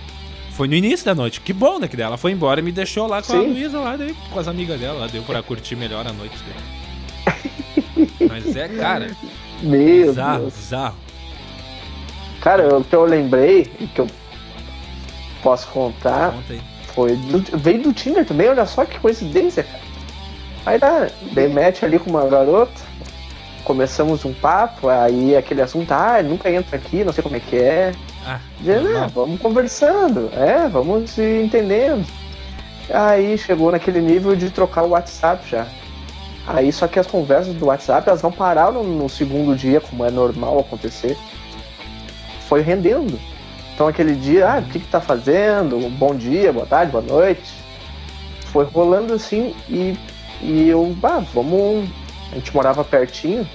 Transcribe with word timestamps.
Foi 0.53 0.67
no 0.69 0.75
início 0.75 1.05
da 1.05 1.15
noite. 1.15 1.41
Que 1.41 1.53
bom, 1.53 1.79
né? 1.79 1.87
Que 1.89 1.97
daí 1.97 2.07
ela 2.07 2.17
foi 2.17 2.33
embora 2.33 2.61
e 2.61 2.63
me 2.63 2.73
deixou 2.73 3.07
lá 3.07 3.23
com 3.23 3.33
a 3.35 3.41
Sim. 3.41 3.47
Luísa 3.49 3.79
lá, 3.79 3.97
daí, 3.97 4.15
com 4.33 4.39
as 4.39 4.49
amigas 4.49 4.79
dela. 4.81 5.01
Lá, 5.01 5.07
deu 5.07 5.23
pra 5.23 5.43
curtir 5.43 5.77
melhor 5.77 6.07
a 6.07 6.13
noite 6.13 6.35
dele. 6.45 8.09
Mas 8.29 8.57
é, 8.57 8.69
cara, 8.69 9.11
Meu 9.63 10.09
bizarro, 10.09 10.41
Deus. 10.43 10.55
bizarro. 10.55 10.97
Cara, 12.41 12.77
o 12.79 12.85
que 12.85 12.95
eu 12.95 13.05
lembrei 13.05 13.71
e 13.81 13.87
que 13.87 14.01
eu 14.01 14.09
posso 15.43 15.67
contar 15.69 16.33
Conta 16.33 16.55
foi 16.95 17.17
do- 17.17 17.59
veio 17.59 17.83
do 17.83 17.93
Tinder 17.93 18.25
também, 18.25 18.49
olha 18.49 18.67
só 18.67 18.85
que 18.85 18.99
coincidência, 18.99 19.63
cara. 19.65 19.81
Aí 20.65 20.79
tá, 20.79 21.09
dei 21.33 21.49
match 21.49 21.83
ali 21.83 21.99
com 21.99 22.11
uma 22.11 22.27
garota, 22.27 22.73
começamos 23.65 24.25
um 24.25 24.33
papo, 24.33 24.89
aí 24.89 25.37
aquele 25.37 25.63
assunto, 25.63 25.91
ah, 25.93 26.23
nunca 26.23 26.51
entra 26.51 26.77
aqui, 26.77 27.05
não 27.05 27.13
sei 27.13 27.23
como 27.23 27.37
é 27.37 27.41
que 27.41 27.57
é. 27.57 27.93
Ah, 28.27 28.41
Dizendo. 28.59 28.97
"Ah, 28.99 29.07
vamos 29.15 29.41
conversando, 29.41 30.31
é, 30.35 30.69
vamos 30.69 31.11
se 31.11 31.23
entendendo. 31.45 32.05
Aí 32.91 33.37
chegou 33.39 33.71
naquele 33.71 34.01
nível 34.01 34.35
de 34.35 34.51
trocar 34.51 34.83
o 34.85 34.91
WhatsApp 34.91 35.49
já. 35.49 35.67
Aí 36.47 36.73
só 36.73 36.87
que 36.89 36.99
as 36.99 37.07
conversas 37.07 37.55
do 37.55 37.67
WhatsApp 37.67 38.09
elas 38.09 38.23
não 38.23 38.31
pararam 38.33 38.83
no 38.85 39.09
segundo 39.09 39.55
dia, 39.57 39.81
como 39.81 40.05
é 40.05 40.11
normal 40.11 40.59
acontecer. 40.61 41.17
Foi 42.49 42.61
rendendo. 42.63 43.19
Então 43.75 43.87
aquele 43.89 44.15
dia, 44.15 44.49
ah, 44.51 44.59
o 44.59 44.63
que, 44.65 44.79
que 44.81 44.87
tá 44.89 45.01
fazendo? 45.01 45.79
Bom 45.99 46.15
dia, 46.15 46.53
boa 46.53 46.67
tarde, 46.67 46.93
boa 46.93 47.05
noite. 47.05 47.53
Foi 48.53 48.65
rolando 48.65 49.13
assim 49.13 49.55
e, 49.69 49.95
e 50.41 50.69
eu, 50.69 50.97
ah, 51.03 51.23
vamos. 51.35 51.89
A 52.33 52.37
gente 52.37 52.55
morava 52.55 52.83
pertinho. 52.85 53.47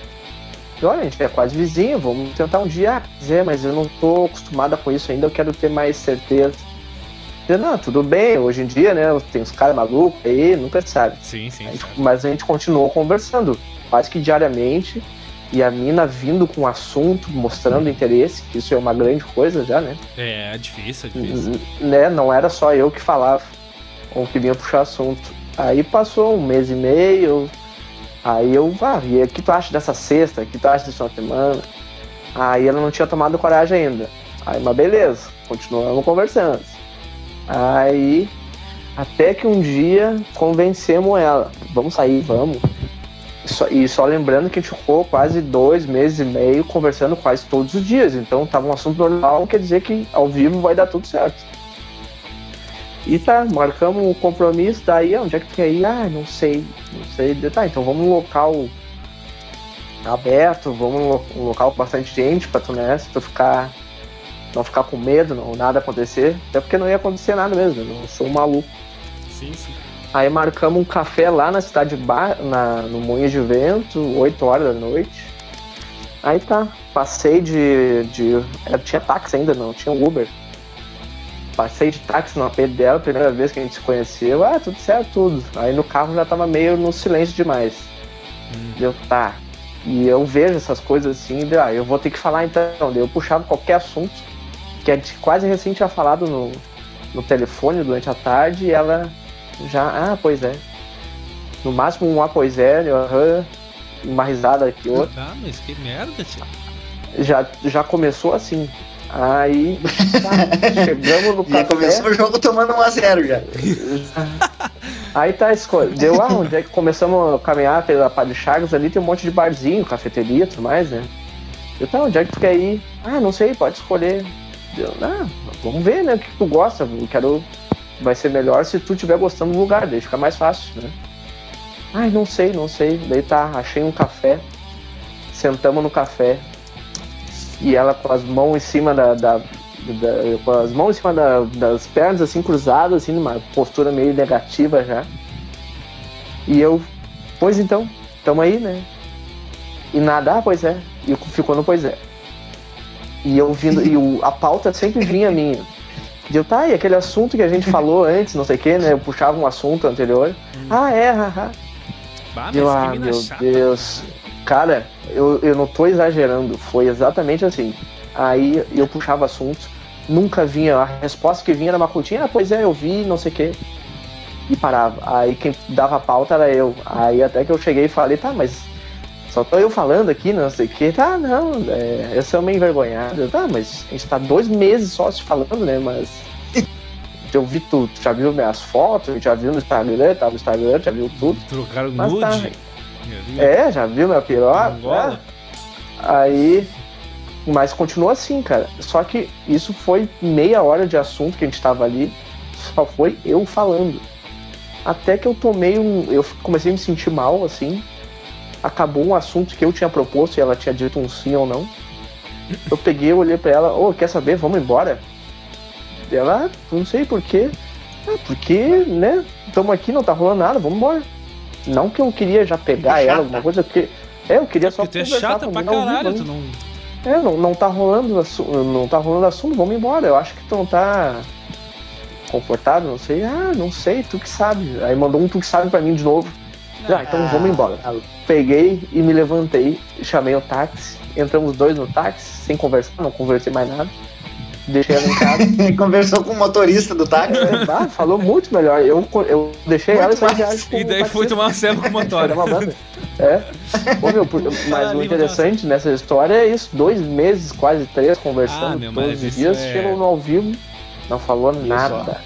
E 0.82 0.86
olha, 0.86 1.02
a 1.02 1.04
gente 1.04 1.22
é 1.22 1.28
quase 1.28 1.56
vizinho, 1.56 2.00
vamos 2.00 2.34
tentar 2.36 2.60
um 2.60 2.68
dia. 2.68 2.98
Ah, 2.98 3.02
Zé, 3.24 3.44
mas 3.44 3.64
eu 3.66 3.74
não 3.74 3.86
tô 4.00 4.26
acostumada 4.26 4.78
com 4.78 4.92
isso 4.92 5.12
ainda, 5.12 5.28
eu 5.28 5.32
quero 5.32 5.52
ter 5.54 5.70
mais 5.70 5.96
certeza. 5.98 6.56
Eu, 7.50 7.58
não, 7.58 7.78
tudo 7.78 8.02
bem, 8.04 8.38
hoje 8.38 8.62
em 8.62 8.66
dia, 8.66 8.94
né? 8.94 9.04
Tem 9.32 9.42
uns 9.42 9.52
caras 9.52 9.76
malucos 9.76 10.20
aí, 10.24 10.56
nunca 10.56 10.82
sabe. 10.82 11.18
Sim, 11.22 11.50
sim. 11.50 11.68
A 11.68 11.72
gente- 11.72 11.86
mas 11.98 12.24
a 12.24 12.30
gente 12.30 12.46
continuou 12.46 12.89
conversando, 12.89 13.58
quase 13.89 14.10
que 14.10 14.20
diariamente. 14.20 15.02
E 15.54 15.62
a 15.62 15.70
mina 15.70 16.08
vindo 16.08 16.47
com 16.47 16.66
assunto, 16.66 17.30
mostrando 17.30 17.89
interesse, 17.89 18.41
que 18.43 18.60
isso 18.60 18.74
é 18.74 18.78
uma 18.78 18.93
grande 18.93 19.24
coisa 19.24 19.66
já, 19.66 19.82
né? 19.82 19.97
É, 20.18 20.52
é 20.54 20.58
difícil, 20.58 21.10
é 21.14 21.20
difícil. 21.20 21.52
N- 21.82 21.89
né? 21.89 22.10
Não 22.10 22.32
era 22.32 22.49
só 22.49 22.74
eu 22.74 22.89
que 22.89 23.02
falava 23.02 23.43
ou 24.16 24.26
que 24.26 24.39
vinha 24.39 24.56
puxar 24.56 24.82
assunto. 24.82 25.22
Aí 25.58 25.84
passou 25.84 26.38
um 26.38 26.45
mês 26.45 26.70
e 26.70 26.74
meio. 26.74 27.49
Aí 28.24 28.56
eu, 28.56 28.74
ah, 28.82 29.02
e 29.04 29.22
o 29.22 29.28
que 29.28 29.41
tu 29.41 29.52
acha 29.52 29.74
dessa 29.74 29.93
sexta? 29.93 30.41
O 30.43 30.45
que 30.45 30.58
tu 30.58 30.68
acha 30.68 30.86
dessa 30.86 31.10
semana? 31.10 31.62
Aí 32.34 32.68
ela 32.68 32.80
não 32.80 32.91
tinha 32.91 33.08
tomado 33.08 33.38
coragem 33.38 33.88
ainda. 33.88 34.10
Aí, 34.45 34.62
mas 34.64 34.76
beleza, 34.76 35.28
continuamos 35.49 36.06
conversando. 36.06 36.60
Aí, 37.47 38.30
até 38.95 39.34
que 39.34 39.45
um 39.45 39.60
dia 39.60 40.16
convencemos 40.36 41.20
ela. 41.20 41.52
Vamos 41.74 41.93
sair, 41.93 42.22
vamos. 42.22 42.58
Só- 43.46 43.68
e 43.70 43.88
só 43.88 44.06
lembrando 44.06 44.50
que 44.50 44.60
a 44.60 44.62
gente 44.62 44.76
ficou 44.76 45.04
quase 45.04 45.42
dois 45.42 45.86
meses 45.86 46.20
e 46.20 46.24
meio 46.26 46.64
conversando 46.64 47.16
quase 47.16 47.44
todos 47.46 47.74
os 47.74 47.86
dias. 47.86 48.14
Então 48.14 48.46
tava 48.46 48.68
um 48.68 48.74
assunto 48.74 48.98
normal, 48.98 49.48
quer 49.48 49.60
dizer 49.60 49.82
que 49.82 50.08
ao 50.14 50.28
vivo 50.28 50.62
vai 50.62 50.76
dar 50.76 50.86
tudo 50.88 51.08
certo. 51.08 51.44
E 53.08 53.18
tá, 53.18 53.44
marcamos 53.52 54.06
o 54.06 54.14
compromisso, 54.14 54.84
daí 54.86 55.16
onde 55.18 55.36
é 55.36 55.39
que 55.39 55.48
quer 55.56 55.70
ir? 55.70 55.84
Ah, 55.84 56.08
não 56.08 56.24
sei, 56.26 56.64
não 56.94 57.04
sei. 57.16 57.34
Tá, 57.50 57.66
então 57.66 57.84
vamos 57.84 58.06
num 58.06 58.14
local 58.14 58.68
aberto, 60.06 60.72
vamos 60.72 61.02
num 61.02 61.10
lo- 61.10 61.26
um 61.36 61.44
local 61.46 61.72
com 61.72 61.78
bastante 61.78 62.14
gente 62.14 62.48
pra 62.48 62.62
tu, 62.62 62.74
né, 62.74 62.96
se 62.98 63.10
tu 63.10 63.20
ficar, 63.20 63.72
não 64.54 64.64
ficar 64.64 64.84
com 64.84 64.98
medo, 64.98 65.34
não 65.34 65.54
nada 65.56 65.80
acontecer. 65.80 66.36
Até 66.50 66.62
porque 66.62 66.78
não 66.78 66.88
ia 66.88 66.98
acontecer 66.98 67.34
nada 67.36 67.56
mesmo, 67.56 67.82
eu 67.82 67.86
não 67.86 68.08
sou 68.08 68.28
um 68.28 68.32
maluco. 68.32 68.68
Sim, 69.32 69.52
sim. 69.54 69.74
Aí 70.14 70.30
marcamos 70.30 70.82
um 70.82 70.84
café 70.84 71.30
lá 71.30 71.51
na 71.51 71.62
cidade 71.62 71.95
ba 71.95 72.36
na, 72.36 72.82
no 72.82 72.99
Moinho 72.99 73.30
de 73.30 73.39
Vento, 73.39 73.99
8 74.18 74.45
horas 74.45 74.74
da 74.74 74.80
noite. 74.80 75.26
Aí 76.22 76.39
tá, 76.39 76.68
passei 76.93 77.41
de. 77.41 78.03
de 78.05 78.43
tinha 78.84 78.99
táxi 78.99 79.38
ainda, 79.38 79.53
não, 79.53 79.74
tinha 79.74 79.93
Uber. 79.93 80.28
Passei 81.55 81.91
de 81.91 81.99
táxi 81.99 82.38
no 82.38 82.45
AP 82.45 82.57
dela, 82.68 82.99
primeira 82.99 83.32
vez 83.32 83.51
que 83.51 83.59
a 83.59 83.64
gente 83.64 83.76
se 83.76 83.82
conheceu, 83.82 84.43
ah, 84.43 84.59
tudo 84.59 84.78
certo, 84.78 85.09
tudo. 85.14 85.43
Aí 85.55 85.74
no 85.74 85.84
carro 85.84 86.14
já 86.14 86.26
tava 86.26 86.45
meio 86.45 86.76
no 86.76 86.91
silêncio 86.91 87.36
demais. 87.36 87.74
Hum. 88.53 88.74
Deu, 88.78 88.95
tá. 89.07 89.36
E 89.86 90.07
eu 90.07 90.26
vejo 90.26 90.55
essas 90.55 90.80
coisas 90.80 91.18
assim, 91.18 91.45
deu, 91.45 91.62
ah, 91.62 91.74
eu 91.74 91.86
vou 91.86 91.97
ter 91.97 92.12
que 92.12 92.20
falar 92.20 92.45
então. 92.45 92.91
Daí 92.91 92.97
Eu 92.97 93.07
puxava 93.07 93.43
qualquer 93.45 93.76
assunto, 93.76 94.14
que 94.84 94.91
a 94.91 94.95
gente 94.95 95.16
quase 95.16 95.47
recém 95.47 95.74
tinha 95.74 95.89
falado 95.89 96.28
no, 96.28 96.51
no 97.14 97.24
telefone 97.24 97.84
durante 97.84 98.09
a 98.09 98.14
tarde, 98.14 98.66
e 98.66 98.72
ela 98.72 99.09
já, 99.70 99.84
ah, 99.88 100.18
pois 100.22 100.43
é. 100.43 100.55
No 101.64 101.72
máximo 101.72 102.09
um 102.09 102.22
ah, 102.22 102.28
pois 102.30 102.57
é, 102.57 102.84
eu, 102.86 102.97
aham, 102.97 103.45
uma 104.03 104.24
risada 104.24 104.66
aqui, 104.66 104.89
outra. 104.89 105.22
Ah, 105.22 105.36
mas 105.41 105.59
que 105.59 105.76
merda, 105.76 106.24
tio. 106.24 106.43
Já, 107.20 107.45
já 107.66 107.84
começou 107.84 108.34
assim. 108.34 108.70
Aí 109.14 109.78
tá, 110.24 110.84
chegamos 110.86 111.36
no 111.36 111.43
Já 111.43 111.64
café. 111.64 111.66
começou 111.66 112.05
o 112.07 112.14
jogo 112.14 112.39
tomando 112.39 112.74
1x0 112.74 113.28
já. 113.28 113.41
Aí 115.14 115.34
tá, 115.34 115.51
escolha. 115.51 115.89
Deu, 115.89 116.22
ah, 116.22 116.30
onde 116.32 116.55
é 116.55 116.62
que 116.62 116.70
começamos 116.70 117.36
a 117.36 117.39
caminhar 117.39 117.86
pela 117.86 118.09
Padre 118.09 118.34
Chagas 118.34 118.74
ali, 118.74 118.89
tem 118.89 119.01
um 119.01 119.05
monte 119.05 119.24
de 119.24 119.32
barzinho, 119.32 119.86
cafeteria 119.86 120.45
e 120.45 120.47
tudo 120.47 120.62
mais, 120.62 120.89
né? 120.89 121.03
Eu, 121.80 121.88
tá, 121.88 122.01
onde 122.03 122.18
é 122.18 122.24
que 122.24 122.32
tu 122.32 122.39
quer 122.39 122.55
ir? 122.55 122.82
Ah, 123.03 123.20
não 123.20 123.32
sei, 123.32 123.53
pode 123.53 123.76
escolher. 123.76 124.26
Deu, 124.76 124.93
ah, 125.01 125.28
vamos 125.62 125.84
ver, 125.84 126.03
né, 126.03 126.14
o 126.16 126.20
que 126.20 126.32
tu 126.38 126.45
gosta. 126.45 126.84
Eu 126.86 127.07
quero. 127.07 127.43
Vai 128.02 128.16
ser 128.16 128.30
melhor 128.30 128.66
se 128.66 128.80
tu 128.80 128.93
estiver 128.93 129.18
gostando 129.18 129.54
do 129.54 129.60
lugar, 129.60 129.86
daí 129.88 130.02
fica 130.02 130.18
mais 130.18 130.36
fácil, 130.36 130.82
né? 130.82 130.89
Ai, 131.93 132.10
não 132.10 132.26
sei, 132.26 132.52
não 132.52 132.68
sei. 132.68 132.97
Daí 133.08 133.22
tá, 133.22 133.52
achei 133.54 133.84
um 133.84 133.91
café. 133.91 134.39
Sentamos 135.34 135.84
no 135.84 135.89
café. 135.89 136.39
E 137.62 137.76
ela 137.76 137.93
com 137.93 138.12
as 138.12 138.24
mãos 138.24 138.56
em 138.58 138.60
cima 138.60 138.93
da. 138.93 139.14
da- 139.14 139.38
da- 139.38 140.38
com 140.43 140.52
as 140.52 140.72
mãos 140.72 140.95
em 140.95 140.99
cima 140.99 141.14
da- 141.14 141.41
das 141.56 141.86
pernas 141.88 142.22
assim 142.22 142.41
cruzadas, 142.41 143.04
assim, 143.04 143.12
numa 143.12 143.39
postura 143.54 143.91
meio 143.91 144.14
negativa 144.14 144.84
já. 144.84 145.04
E 146.47 146.60
eu, 146.60 146.82
pois 147.39 147.60
então, 147.60 147.88
tamo 148.24 148.41
aí, 148.41 148.60
né? 148.60 148.84
E 149.93 149.99
nada, 149.99 150.41
pois 150.41 150.64
é. 150.64 150.78
E 151.08 151.16
ficou 151.16 151.56
no 151.56 151.64
pois 151.64 151.84
é. 151.86 151.97
E 153.24 153.38
eu 153.38 153.54
vindo, 153.54 153.86
e 153.86 153.95
o, 153.95 154.20
a 154.24 154.32
pauta 154.32 154.74
sempre 154.74 155.06
vinha 155.06 155.30
minha. 155.30 155.60
E 156.32 156.36
eu, 156.36 156.46
tá, 156.46 156.68
e 156.68 156.74
aquele 156.74 156.96
assunto 156.96 157.36
que 157.36 157.44
a 157.44 157.50
gente 157.50 157.70
falou 157.70 158.06
antes, 158.06 158.36
não 158.36 158.46
sei 158.46 158.56
o 158.56 158.60
que, 158.60 158.78
né? 158.78 158.94
Eu 158.94 159.00
puxava 159.00 159.38
um 159.38 159.46
assunto 159.46 159.88
anterior. 159.88 160.34
Ah, 160.70 160.92
é, 160.92 161.12
haha. 161.12 161.52
Bah, 162.34 162.52
Eu, 162.54 162.66
que 162.66 162.72
ah, 162.72 162.96
meu 162.98 163.14
chata. 163.14 163.44
Deus. 163.44 164.04
Cara, 164.46 164.88
eu, 165.10 165.40
eu 165.44 165.56
não 165.56 165.68
tô 165.68 165.86
exagerando. 165.88 166.58
Foi 166.58 166.88
exatamente 166.88 167.44
assim. 167.44 167.74
Aí 168.16 168.64
eu 168.74 168.88
puxava 168.88 169.26
assuntos, 169.26 169.68
nunca 170.08 170.46
vinha. 170.46 170.78
A 170.78 170.86
resposta 170.86 171.44
que 171.44 171.54
vinha 171.54 171.72
era 171.72 171.78
uma 171.78 171.88
curtinha, 171.88 172.24
ah, 172.24 172.30
pois 172.32 172.52
é, 172.52 172.64
eu 172.64 172.72
vi, 172.72 173.04
não 173.04 173.18
sei 173.18 173.32
o 173.32 173.36
quê. 173.36 173.52
E 174.50 174.56
parava. 174.56 174.98
Aí 175.18 175.36
quem 175.36 175.54
dava 175.70 175.98
a 175.98 176.00
pauta 176.00 176.36
era 176.36 176.50
eu. 176.50 176.74
Aí 176.86 177.22
até 177.22 177.44
que 177.44 177.52
eu 177.52 177.58
cheguei 177.58 177.86
e 177.86 177.90
falei, 177.90 178.16
tá, 178.18 178.32
mas 178.32 178.62
só 179.32 179.46
tô 179.46 179.58
eu 179.58 179.70
falando 179.70 180.10
aqui, 180.10 180.34
não 180.34 180.50
sei 180.50 180.66
o 180.66 180.70
quê. 180.70 180.92
Tá, 180.92 181.18
não, 181.18 181.54
é, 181.70 182.12
eu 182.14 182.22
sou 182.22 182.42
meio 182.42 182.58
envergonhado. 182.58 183.30
Tá, 183.30 183.48
mas 183.50 183.86
a 183.88 183.92
gente 183.92 184.06
tá 184.06 184.18
dois 184.18 184.50
meses 184.50 184.92
só 184.92 185.10
se 185.10 185.24
falando, 185.24 185.66
né? 185.66 185.80
Mas. 185.80 186.10
Eu 187.34 187.46
vi 187.46 187.62
tudo, 187.62 187.90
já 188.02 188.12
viu 188.12 188.34
minhas 188.34 188.62
fotos, 188.62 189.24
já 189.24 189.34
viu 189.34 189.54
no 189.54 189.60
Instagram, 189.60 190.16
tava 190.16 190.32
no 190.32 190.36
Instagram, 190.36 190.82
já 190.82 190.92
viu 190.92 191.10
tudo. 191.18 191.40
Trocaram 191.48 191.90
Mas 191.94 192.12
nude. 192.12 192.22
tá. 192.22 193.42
É. 193.42 193.72
Já 193.72 193.86
viu 193.86 194.10
minha 194.10 194.22
piroca? 194.22 194.72
Né? 194.72 195.20
Aí. 196.00 196.68
Mas 197.48 197.72
continuou 197.72 198.12
assim, 198.12 198.42
cara. 198.42 198.68
Só 198.82 199.02
que 199.02 199.30
isso 199.48 199.72
foi 199.72 200.10
meia 200.22 200.62
hora 200.62 200.86
de 200.86 200.98
assunto 200.98 201.38
que 201.38 201.46
a 201.46 201.48
gente 201.48 201.62
tava 201.62 201.86
ali. 201.86 202.12
Só 202.76 202.86
foi 202.86 203.18
eu 203.24 203.46
falando. 203.46 204.00
Até 204.84 205.18
que 205.18 205.26
eu 205.26 205.34
tomei 205.34 205.80
um. 205.80 206.12
Eu 206.12 206.26
comecei 206.44 206.70
a 206.70 206.74
me 206.74 206.78
sentir 206.78 207.10
mal, 207.10 207.46
assim. 207.46 207.82
Acabou 208.64 209.05
um 209.05 209.16
assunto 209.16 209.55
que 209.55 209.66
eu 209.66 209.74
tinha 209.74 209.89
proposto 209.89 210.38
e 210.38 210.41
ela 210.41 210.55
tinha 210.55 210.74
dito 210.74 210.99
um 210.99 211.09
sim 211.09 211.36
ou 211.36 211.45
não. 211.45 211.68
Eu 212.70 212.78
peguei, 212.78 213.12
olhei 213.14 213.38
pra 213.38 213.51
ela, 213.51 213.74
ô, 213.74 213.89
oh, 213.89 213.93
quer 213.93 214.07
saber? 214.07 214.36
Vamos 214.36 214.59
embora. 214.59 214.99
Ela, 216.12 216.49
não 216.72 216.86
sei 216.86 217.05
porquê. 217.05 217.49
Ah, 218.07 218.18
porque, 218.26 218.68
né? 218.88 219.24
Estamos 219.47 219.72
aqui, 219.72 219.91
não 219.91 220.03
tá 220.03 220.14
rolando 220.14 220.39
nada, 220.39 220.59
vamos 220.59 220.78
embora. 220.78 221.01
Não 221.66 221.89
que 221.89 222.01
eu 222.01 222.12
queria 222.12 222.45
já 222.45 222.57
pegar 222.57 223.01
ela, 223.03 223.20
alguma 223.20 223.41
coisa, 223.41 223.64
porque. 223.64 223.88
É, 224.28 224.38
eu 224.38 224.45
queria 224.45 224.72
só 224.72 224.84
porque 224.84 225.03
tu 225.03 225.16
é 225.16 225.20
chata 225.20 225.47
pra 225.47 225.64
caralho, 225.64 226.14
tu 226.14 226.24
não. 226.24 226.41
É, 227.03 227.18
não, 227.18 227.36
não 227.36 227.55
tá 227.55 227.68
rolando 227.68 228.24
não 228.64 228.88
tá 228.88 228.97
rolando 228.97 229.26
assunto, 229.26 229.55
vamos 229.55 229.76
embora. 229.76 230.07
Eu 230.07 230.16
acho 230.16 230.34
que 230.34 230.43
tu 230.47 230.55
não 230.55 230.66
tá 230.66 231.22
confortável, 232.32 232.91
não 232.91 232.97
sei. 232.97 233.24
Ah, 233.24 233.51
não 233.55 233.72
sei, 233.72 234.03
tu 234.03 234.20
que 234.20 234.30
sabe. 234.30 234.82
Aí 234.84 234.95
mandou 234.95 235.22
um 235.22 235.28
tu 235.28 235.39
que 235.39 235.45
sabe 235.45 235.70
pra 235.70 235.82
mim 235.82 235.95
de 235.95 236.03
novo. 236.03 236.28
Ah, 236.90 237.04
então 237.04 237.28
vamos 237.28 237.50
embora. 237.50 237.78
Peguei 238.28 238.82
e 238.92 239.02
me 239.02 239.14
levantei, 239.14 239.80
chamei 240.02 240.36
o 240.36 240.42
táxi, 240.42 240.98
entramos 241.16 241.56
dois 241.56 241.76
no 241.76 241.88
táxi, 241.88 242.46
sem 242.46 242.58
conversar, 242.58 243.02
não 243.02 243.12
conversei 243.12 243.52
mais 243.52 243.70
nada. 243.70 243.90
Deixei 244.68 244.96
ela 244.96 245.08
em 245.08 245.16
casa. 245.16 245.74
Conversou 245.78 246.24
com 246.24 246.34
o 246.34 246.38
motorista 246.38 246.94
do 246.94 247.06
táxi. 247.08 247.38
É, 247.38 247.66
ah, 247.68 247.88
falou 247.88 248.18
muito 248.18 248.54
melhor. 248.54 248.82
Eu, 248.82 249.06
eu 249.28 249.52
deixei 249.66 249.96
muito 249.96 250.04
ela 250.06 250.14
e 250.14 250.18
saí 250.18 250.36
viagem 250.36 250.80
E 250.80 250.84
daí 250.84 251.06
foi 251.06 251.26
tomar 251.26 251.46
uma 251.46 251.54
selva 251.54 251.82
com 251.82 251.90
o 251.90 251.92
motor. 251.92 252.32
é. 253.20 253.42
Pô, 254.00 254.12
meu, 254.12 254.28
mas 254.70 254.94
o 254.94 255.04
interessante 255.04 255.66
nessa 255.66 255.92
história 255.92 256.34
é 256.36 256.48
isso: 256.48 256.70
dois 256.74 257.02
meses, 257.02 257.52
quase 257.52 257.86
três, 257.88 258.18
conversando 258.18 258.74
ah, 258.74 258.78
meu, 258.78 258.94
todos 258.94 259.24
os 259.24 259.36
dias, 259.36 259.58
é... 259.58 259.74
chegou 259.74 259.98
no 259.98 260.04
ao 260.04 260.18
vivo, 260.18 260.56
não 261.10 261.20
falou 261.20 261.52
nada. 261.54 262.22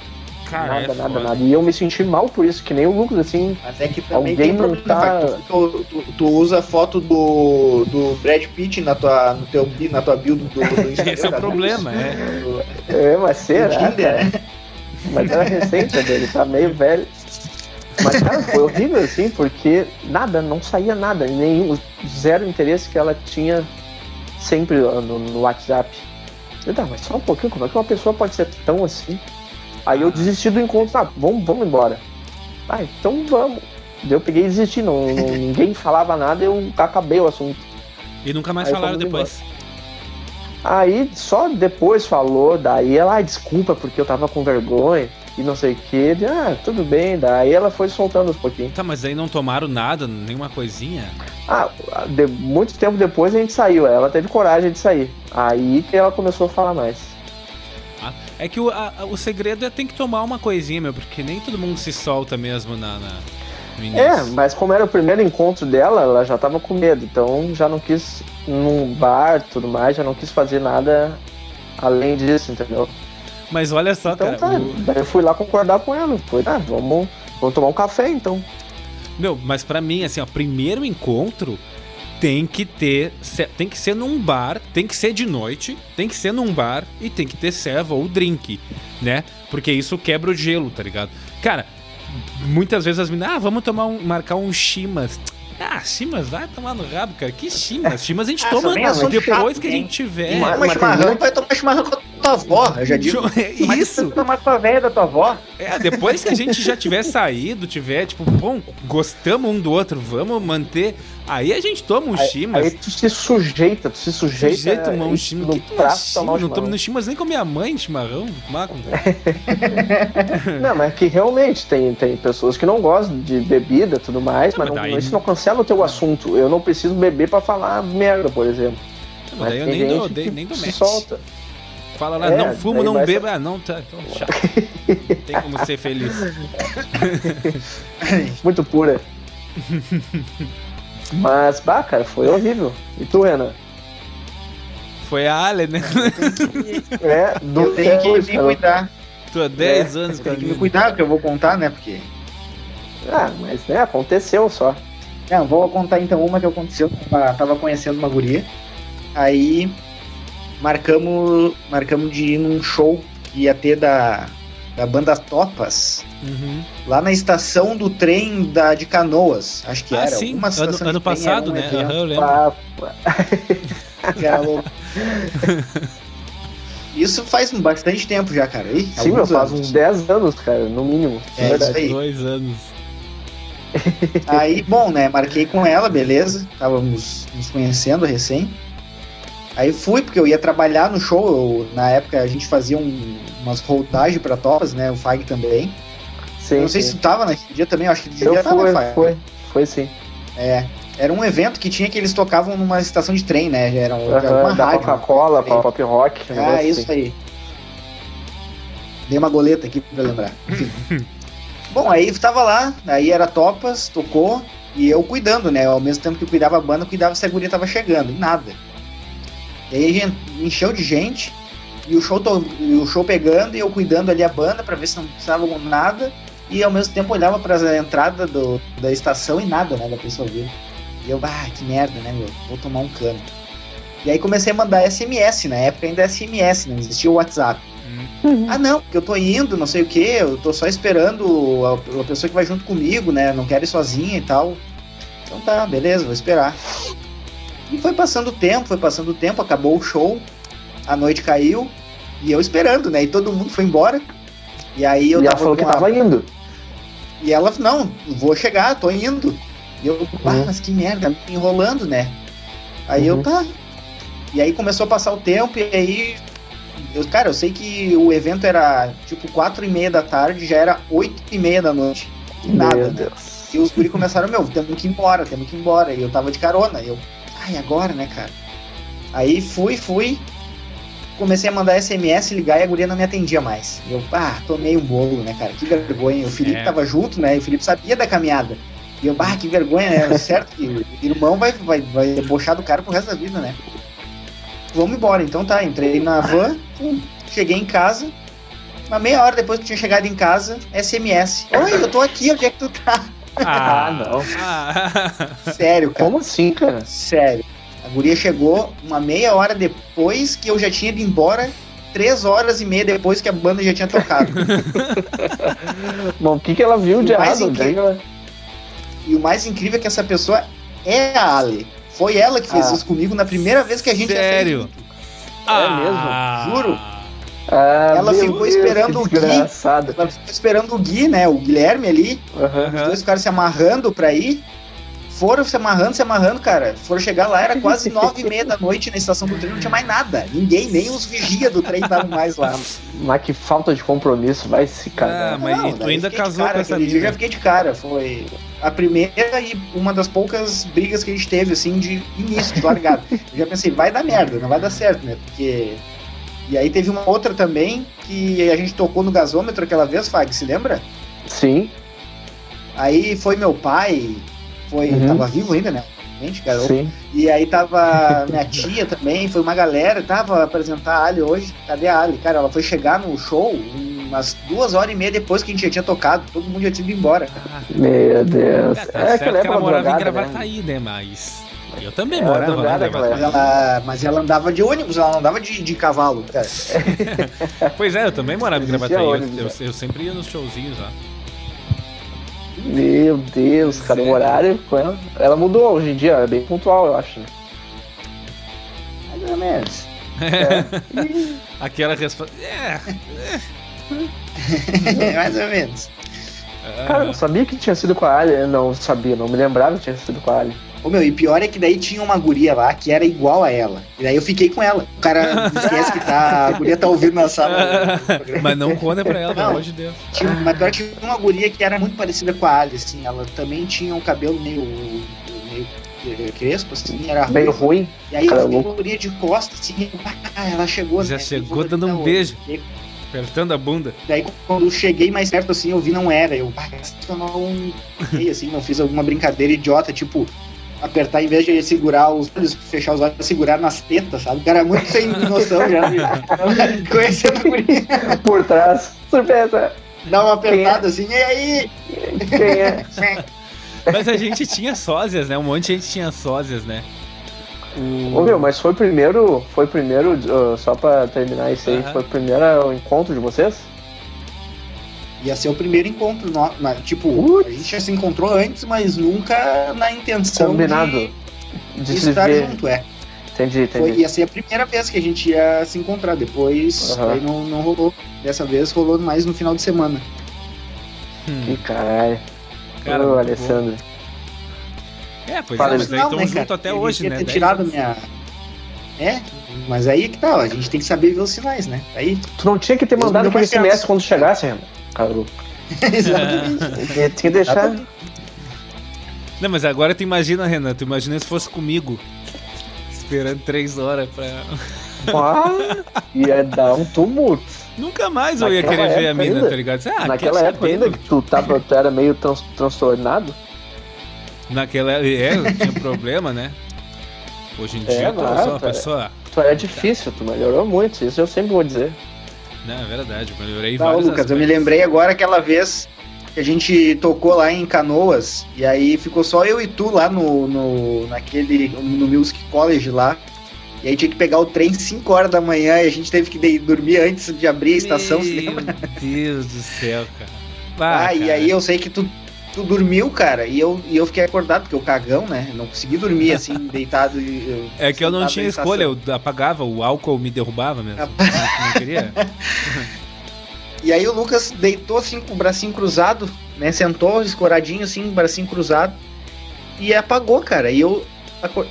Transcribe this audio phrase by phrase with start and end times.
[0.55, 1.43] Cara, nada, é nada, nada.
[1.43, 3.57] E eu me senti mal por isso, que nem o Lucas, assim.
[3.63, 5.19] Mas é que também alguém tem não tá...
[5.47, 10.01] Tu, tu, tu, usa a foto do, do Brad Pitt na tua, no teu, na
[10.01, 11.13] tua build do, do Instagram.
[11.13, 12.65] Esse é o problema, é.
[12.87, 13.89] É, mas será?
[13.89, 14.31] Né?
[15.11, 17.05] Mas era recente dele, tá meio velho.
[18.01, 21.27] Mas, cara, foi horrível, assim, porque nada, não saía nada.
[21.27, 21.77] Nenhum,
[22.07, 23.63] zero interesse que ela tinha
[24.39, 25.89] sempre no, no WhatsApp.
[26.65, 29.19] Eu, tá, mas só um pouquinho, como é que uma pessoa pode ser tão assim?
[29.85, 31.99] Aí eu desisti do encontro, ah, vamos, vamos embora.
[32.67, 33.61] Ah, então vamos.
[34.09, 37.59] Eu peguei e desisti, não, não ninguém falava nada, eu acabei o assunto.
[38.25, 39.41] E nunca mais Aí falaram depois.
[39.41, 39.55] Embora.
[40.65, 45.07] Aí só depois falou, daí ela, ah, desculpa porque eu tava com vergonha
[45.37, 46.17] e não sei o que.
[46.25, 48.73] Ah, tudo bem, daí ela foi soltando uns pouquinhos.
[48.73, 51.11] Tá, mas aí não tomaram nada, nenhuma coisinha?
[51.47, 51.69] Ah,
[52.07, 55.11] de, muito tempo depois a gente saiu, ela teve coragem de sair.
[55.29, 57.14] Aí que ela começou a falar mais.
[58.37, 61.39] É que o, a, o segredo é tem que tomar uma coisinha, meu, porque nem
[61.39, 63.19] todo mundo se solta mesmo na, na
[63.97, 67.69] É, mas como era o primeiro encontro dela, ela já tava com medo, então já
[67.69, 71.17] não quis num bar tudo mais, já não quis fazer nada
[71.77, 72.89] além disso, entendeu?
[73.51, 74.37] Mas olha só, então, cara.
[74.37, 74.73] Tá, o...
[74.79, 76.17] Daí eu fui lá concordar com ela.
[76.27, 77.07] Foi, ah, vamos,
[77.39, 78.43] vamos tomar um café então.
[79.17, 81.57] Meu, mas para mim, assim, ó, primeiro encontro
[82.19, 83.13] tem que ter.
[83.57, 86.83] Tem que ser num bar, tem que ser de noite, tem que ser num bar
[87.01, 88.59] e tem que ter serva ou drink,
[89.01, 89.23] né?
[89.49, 91.09] Porque isso quebra o gelo, tá ligado?
[91.41, 91.65] Cara,
[92.45, 95.19] muitas vezes as meninas, ah, vamos tomar um, marcar um chimas.
[95.59, 97.31] Ah, chimas vai tomar no rabo, cara.
[97.31, 98.03] Que chimas?
[98.03, 100.37] Chimas a gente ah, toma depois chato, que a gente tiver.
[100.37, 103.21] Mas, mas chimarrão vai tomar chimarrão com a tua avó, eu já digo.
[103.37, 104.11] É isso.
[104.11, 105.37] tomar com a velha da tua avó.
[105.57, 109.97] É, depois que a gente já tiver saído, tiver, tipo, bom, gostamos um do outro,
[109.99, 110.95] vamos manter
[111.27, 112.63] Aí a gente toma um chimas.
[112.63, 114.55] Aí tu se sujeita, tu se sujeita.
[114.55, 115.47] Sujeita tomar um chimas.
[115.47, 118.27] No que prato, é Não tomo no chimas nem com minha mãe, chimarrão.
[120.61, 124.21] não, mas é que realmente tem, tem pessoas que não gostam de bebida e tudo
[124.21, 124.97] mais, não, mas, mas daí...
[124.97, 126.37] isso não cancela o teu assunto.
[126.37, 128.77] Eu não preciso beber pra falar merda, por exemplo.
[129.31, 130.71] Não, mas daí eu nem dou, nem dou match.
[130.71, 131.19] Solta.
[131.97, 133.27] Fala lá, é, não fumo, não bebo.
[133.27, 133.79] Ah, não, tá.
[133.79, 134.31] Então, chato.
[135.25, 136.13] tem como ser feliz.
[138.43, 138.99] Muito pura.
[141.13, 142.73] Mas, bah, cara, foi horrível.
[142.99, 143.51] E tu, Renan?
[145.09, 145.81] Foi a Ale, né?
[147.01, 148.89] É, do eu tenho que me cuidar.
[149.31, 150.35] Tu há 10 é, anos, cara.
[150.35, 151.69] Tem que me cuidar, porque eu vou contar, né?
[151.69, 151.99] Porque.
[153.11, 154.75] Ah, mas né, aconteceu só.
[155.29, 156.89] Não, vou contar então uma que aconteceu.
[157.09, 158.43] Tava, tava conhecendo uma guria.
[159.13, 159.71] Aí
[160.61, 164.27] marcamos, marcamos de ir num show que ia ter da,
[164.75, 166.63] da banda Topas, uhum.
[166.85, 170.15] lá na estação do trem da, de Canoas, acho que ah, era.
[170.15, 171.69] Sim, ano, ano passado, né?
[171.71, 172.53] Uhum, eu lembro.
[174.21, 174.69] era louco.
[176.95, 178.69] Isso faz bastante tempo já, cara.
[178.69, 181.21] Aí, Sim, meu, faz uns 10 anos, cara, no mínimo.
[181.37, 181.71] É, verdade.
[181.71, 181.89] isso aí.
[181.89, 182.57] Dois anos.
[184.27, 185.09] Aí, bom, né?
[185.09, 186.47] Marquei com ela, beleza.
[186.53, 188.49] Estávamos nos conhecendo recém.
[189.55, 191.27] Aí fui, porque eu ia trabalhar no show.
[191.27, 194.91] Eu, na época a gente fazia um, umas rodagens pra topas, né?
[194.91, 195.73] O Fag também.
[196.39, 196.89] Sim, não sei sim.
[196.89, 199.17] se tu tava naquele dia também, acho que devia eu estar, né, Foi,
[199.51, 199.89] foi sim.
[200.37, 200.65] É.
[200.97, 203.75] Era um evento que tinha que eles tocavam numa estação de trem, né?
[203.75, 204.79] Era, um, uma da rádio.
[204.81, 206.21] Coca-Cola, pop rock.
[206.31, 206.91] Ah, isso assim.
[206.91, 207.13] aí.
[209.09, 210.31] Dei uma goleta aqui pra lembrar.
[210.47, 210.69] Enfim.
[211.71, 214.41] Bom, aí tava lá, aí era Topas, tocou,
[214.75, 215.65] e eu cuidando, né?
[215.65, 218.11] Ao mesmo tempo que eu cuidava a banda, eu cuidava se a guria tava chegando.
[218.11, 218.53] E nada.
[219.75, 220.01] Aí
[220.39, 221.33] encheu de gente,
[221.87, 224.75] e o show, to, e o show pegando, e eu cuidando ali a banda para
[224.75, 226.11] ver se não precisava nada,
[226.49, 229.97] e ao mesmo tempo olhava para a entrada do, da estação e nada, né, da
[229.97, 230.49] pessoa vir.
[231.05, 233.19] E eu, ah, que merda, né, meu, vou tomar um cano.
[234.05, 237.59] E aí comecei a mandar SMS, na época ainda SMS, não existia o WhatsApp.
[238.23, 238.47] Uhum.
[238.49, 242.01] Ah, não, porque eu tô indo, não sei o que, eu tô só esperando a,
[242.01, 243.31] a, pessoa que vai junto comigo, né?
[243.33, 244.57] Não quero ir sozinha e tal.
[245.25, 246.55] Então tá, beleza, vou esperar.
[247.75, 250.17] E foi passando o tempo, foi passando o tempo, acabou o show,
[250.87, 251.69] a noite caiu,
[252.23, 253.03] e eu esperando, né?
[253.03, 254.01] E todo mundo foi embora.
[254.77, 256.23] E aí eu e ela falou que tava indo.
[257.21, 259.37] E ela, não, vou chegar, tô indo.
[259.83, 260.45] E eu, ah, uhum.
[260.45, 262.09] mas que merda, me enrolando, né?
[262.87, 263.17] Aí uhum.
[263.17, 263.43] eu, tá.
[264.33, 266.15] E aí começou a passar o tempo, e aí.
[266.93, 270.55] Eu, cara, eu sei que o evento era tipo quatro e meia da tarde, já
[270.55, 272.09] era oito e meia da noite.
[272.45, 272.93] E nada, meu né?
[272.93, 273.53] Deus.
[273.53, 275.93] E os guri começaram, meu, temos que ir embora, temos que ir embora.
[275.93, 276.81] E eu tava de carona.
[276.81, 276.97] E eu,
[277.45, 278.29] ai, agora, né, cara?
[279.13, 280.19] Aí fui, fui,
[281.17, 283.81] comecei a mandar SMS, ligar e a guria não me atendia mais.
[283.89, 285.53] Eu, ah, tomei um bolo, né, cara?
[285.53, 286.25] Que vergonha.
[286.25, 286.63] O Felipe é.
[286.63, 287.35] tava junto, né?
[287.35, 288.57] E o Felipe sabia da caminhada.
[289.01, 290.17] E eu, ah, que vergonha, né?
[290.17, 293.55] certo que o irmão vai, vai, vai debochar do cara pro resto da vida, né?
[294.73, 295.23] Vamos embora.
[295.23, 296.57] Então tá, entrei na van,
[297.31, 298.09] cheguei em casa.
[298.87, 301.47] Uma meia hora depois que tinha chegado em casa, SMS.
[301.51, 303.03] Oi, eu tô aqui, onde é que tu tá?
[303.37, 304.21] Ah, não.
[304.39, 305.51] Ah.
[305.53, 306.05] Sério, cara.
[306.05, 306.83] Como assim, cara?
[306.85, 307.43] Sério.
[307.83, 311.49] A guria chegou uma meia hora depois que eu já tinha ido embora,
[311.93, 314.31] três horas e meia depois que a banda já tinha tocado.
[316.19, 317.43] Bom, o que, que ela viu de errado?
[317.43, 317.97] Incrível...
[319.07, 320.43] E o mais incrível é que essa pessoa
[320.83, 321.67] é a Ali.
[321.91, 322.73] Foi ela que fez ah.
[322.73, 324.67] isso comigo na primeira vez que a gente Sério?
[325.45, 326.45] Ah.
[326.45, 326.55] É mesmo?
[326.55, 326.94] Juro.
[327.47, 329.17] Ah, ela ficou Deus, esperando o Gui.
[329.17, 331.27] Ela ficou esperando o Gui, né?
[331.27, 332.21] O Guilherme ali.
[332.35, 332.75] Uhum.
[332.75, 334.43] Os dois ficaram se amarrando pra ir
[335.15, 336.75] foram se amarrando, se amarrando, cara.
[336.75, 339.59] Foram chegar lá, era quase nove e meia da noite na estação do trem, não
[339.59, 340.25] tinha mais nada.
[340.33, 342.53] Ninguém, nem os vigia do trem estavam mais lá.
[342.99, 345.33] Mas que falta de compromisso, vai se cagar.
[345.33, 348.25] Ah, mas não, tu ainda casou cara, com essa Eu já fiquei de cara, foi
[348.61, 352.61] a primeira e uma das poucas brigas que a gente teve, assim, de início, de
[352.61, 353.03] largada.
[353.11, 355.17] eu já pensei, vai dar merda, não vai dar certo, né?
[355.25, 355.75] Porque...
[356.49, 360.33] E aí teve uma outra também, que a gente tocou no gasômetro aquela vez, Fag,
[360.33, 360.81] se lembra?
[361.27, 361.69] Sim.
[362.77, 364.15] Aí foi meu pai,
[364.69, 365.07] foi, uhum.
[365.07, 365.83] tava vivo ainda, né?
[366.21, 366.67] Gente, garoto.
[366.67, 366.89] Sim.
[367.13, 371.53] E aí tava minha tia também, foi uma galera, tava apresentar a Ali hoje.
[371.67, 372.17] Cadê a Ali?
[372.17, 373.53] Cara, ela foi chegar no show
[374.05, 376.71] umas duas horas e meia depois que a gente já tinha tocado, todo mundo já
[376.71, 377.27] tinha ido embora.
[377.69, 378.77] Meu Deus.
[378.77, 380.73] É, tá é que, que ela morava em Gravataí, né?
[380.73, 380.79] né?
[380.79, 381.44] Mas.
[381.81, 385.19] Eu também é, morava lá em Mas ela, mas ela andava de ônibus, ela não
[385.19, 386.47] andava de, de cavalo, cara.
[387.77, 389.05] pois é, eu também morava em Gravataí.
[389.05, 390.91] Eu, eu, eu sempre ia nos showzinhos lá.
[392.65, 394.97] Meu Deus, cara, o horário com ela.
[395.19, 397.19] Ela mudou hoje em dia, é bem pontual, eu acho.
[397.19, 397.25] Né?
[399.09, 399.85] Mais ou menos.
[400.21, 400.63] É.
[401.59, 402.33] Aquela resposta.
[402.41, 402.79] É.
[404.97, 405.13] é.
[405.13, 405.89] Mais ou menos.
[406.87, 408.47] Cara, eu sabia que tinha sido com a Ali.
[408.47, 410.55] Não sabia, não me lembrava que tinha sido com a Ali.
[410.85, 413.49] Ô meu, e pior é que daí tinha uma guria lá que era igual a
[413.49, 413.81] ela.
[413.97, 414.85] E daí eu fiquei com ela.
[414.97, 417.99] O cara esquece que tá, a guria tá ouvindo na sala.
[418.43, 419.95] mas não conta pra ela, pelo amor de Deus.
[420.13, 423.03] Tinha, mas pior que tinha uma guria que era muito parecida com a Ali, assim.
[423.03, 424.63] Ela também tinha um cabelo meio,
[426.03, 427.89] meio crespo, assim, era meio ruim.
[428.11, 429.89] E aí eu fiquei guria de costas, assim,
[430.35, 431.03] ah, ela chegou.
[431.03, 432.37] Já né, chegou dando um beijo.
[433.09, 433.95] Apertando a bunda.
[434.07, 436.35] Daí quando eu cheguei mais perto assim, eu vi não era.
[436.35, 436.69] Eu, ah,
[437.09, 437.73] não.
[438.29, 440.27] assim, não fiz alguma brincadeira idiota, tipo,
[440.81, 444.41] apertar, em vez de segurar os olhos, fechar os olhos, segurar nas tetas, sabe?
[444.41, 445.81] O cara é muito sem noção já.
[446.91, 448.93] Conhecendo por Por trás.
[449.09, 449.71] Surpresa.
[450.05, 450.89] Dá uma apertada é?
[450.89, 451.71] assim, e aí?
[452.29, 452.85] Quem é?
[453.91, 455.37] Mas a gente tinha sósias, né?
[455.37, 456.83] Um monte de gente tinha sósias, né?
[458.13, 461.91] Ô meu, mas foi primeiro, foi primeiro, uh, só pra terminar isso aí, uhum.
[461.91, 463.57] foi o primeiro encontro de vocês?
[465.25, 466.31] Ia ser o primeiro encontro.
[466.31, 467.47] No, na, tipo, Putz.
[467.47, 470.91] a gente já se encontrou antes, mas nunca na intenção Combinado.
[470.91, 471.11] de,
[471.77, 472.47] de, de estar ver.
[472.47, 472.83] junto, é.
[473.33, 473.79] Entendi, entendi.
[473.79, 476.15] Foi, ia ser a primeira vez que a gente ia se encontrar.
[476.15, 477.09] Depois uhum.
[477.09, 477.93] aí não, não rolou.
[478.23, 479.99] Dessa vez rolou mais no final de semana.
[481.27, 481.41] Hum.
[481.45, 482.19] Que caralho.
[482.85, 483.75] Cara, Ô, Alessandro.
[485.27, 487.17] É, pois Fala, é, mas aí estão né, juntos até hoje, né?
[487.17, 487.97] Ter tirado minha.
[488.99, 489.19] É,
[489.67, 491.81] mas aí que tá, ó, a gente tem que saber ver os sinais, né?
[491.95, 492.17] Aí.
[492.37, 494.59] Tu não tinha que ter mandado aquele SMS quando chegasse, Renan.
[494.95, 495.25] Caro.
[495.93, 496.93] Exatamente.
[496.93, 497.75] Tinha que deixar.
[499.41, 501.99] Não, mas agora tu imagina, Renan, tu imagina se fosse comigo.
[502.91, 504.25] Esperando três horas pra.
[505.13, 505.83] Ah,
[506.15, 507.43] ia dar um tumulto.
[507.77, 509.49] Nunca mais eu ia querer ver a mina, ainda.
[509.49, 509.85] tá ligado?
[509.87, 513.35] Ah, Naquela época ainda que tu, tava, tu era meio trans, transtornado.
[514.49, 516.51] Naquela é, tinha problema, né?
[517.59, 519.11] Hoje em é, dia, tu é só uma pessoa.
[519.33, 521.91] Tu é difícil, tu melhorou muito, isso eu sempre vou dizer.
[522.67, 524.31] Não, é verdade, melhorei Não, Lucas, aspectos.
[524.31, 525.87] eu me lembrei agora aquela vez
[526.33, 530.09] que a gente tocou lá em Canoas, e aí ficou só eu e tu lá
[530.09, 533.17] no, no naquele, no Music College lá,
[533.83, 536.29] E aí tinha que pegar o trem 5 horas da manhã e a gente teve
[536.29, 538.75] que dormir antes de abrir a estação, se Meu lembra?
[538.99, 540.31] Deus do céu, cara.
[540.79, 541.33] Ah, e cara.
[541.33, 542.09] aí eu sei que tu,
[542.55, 545.51] tu dormiu, cara, e eu, e eu fiquei acordado, porque eu cagão, né?
[545.53, 547.19] Não consegui dormir assim, deitado.
[547.21, 550.99] e eu- É que eu não tinha escolha, eu apagava, o álcool me derrubava mesmo.
[550.99, 551.07] Não,
[551.65, 552.11] não queria.
[553.83, 556.27] E aí o Lucas deitou assim com o bracinho cruzado,
[556.57, 556.71] né?
[556.71, 558.93] Sentou escoradinho assim, bracinho cruzado.
[559.79, 560.71] E apagou, cara.
[560.71, 561.05] E eu.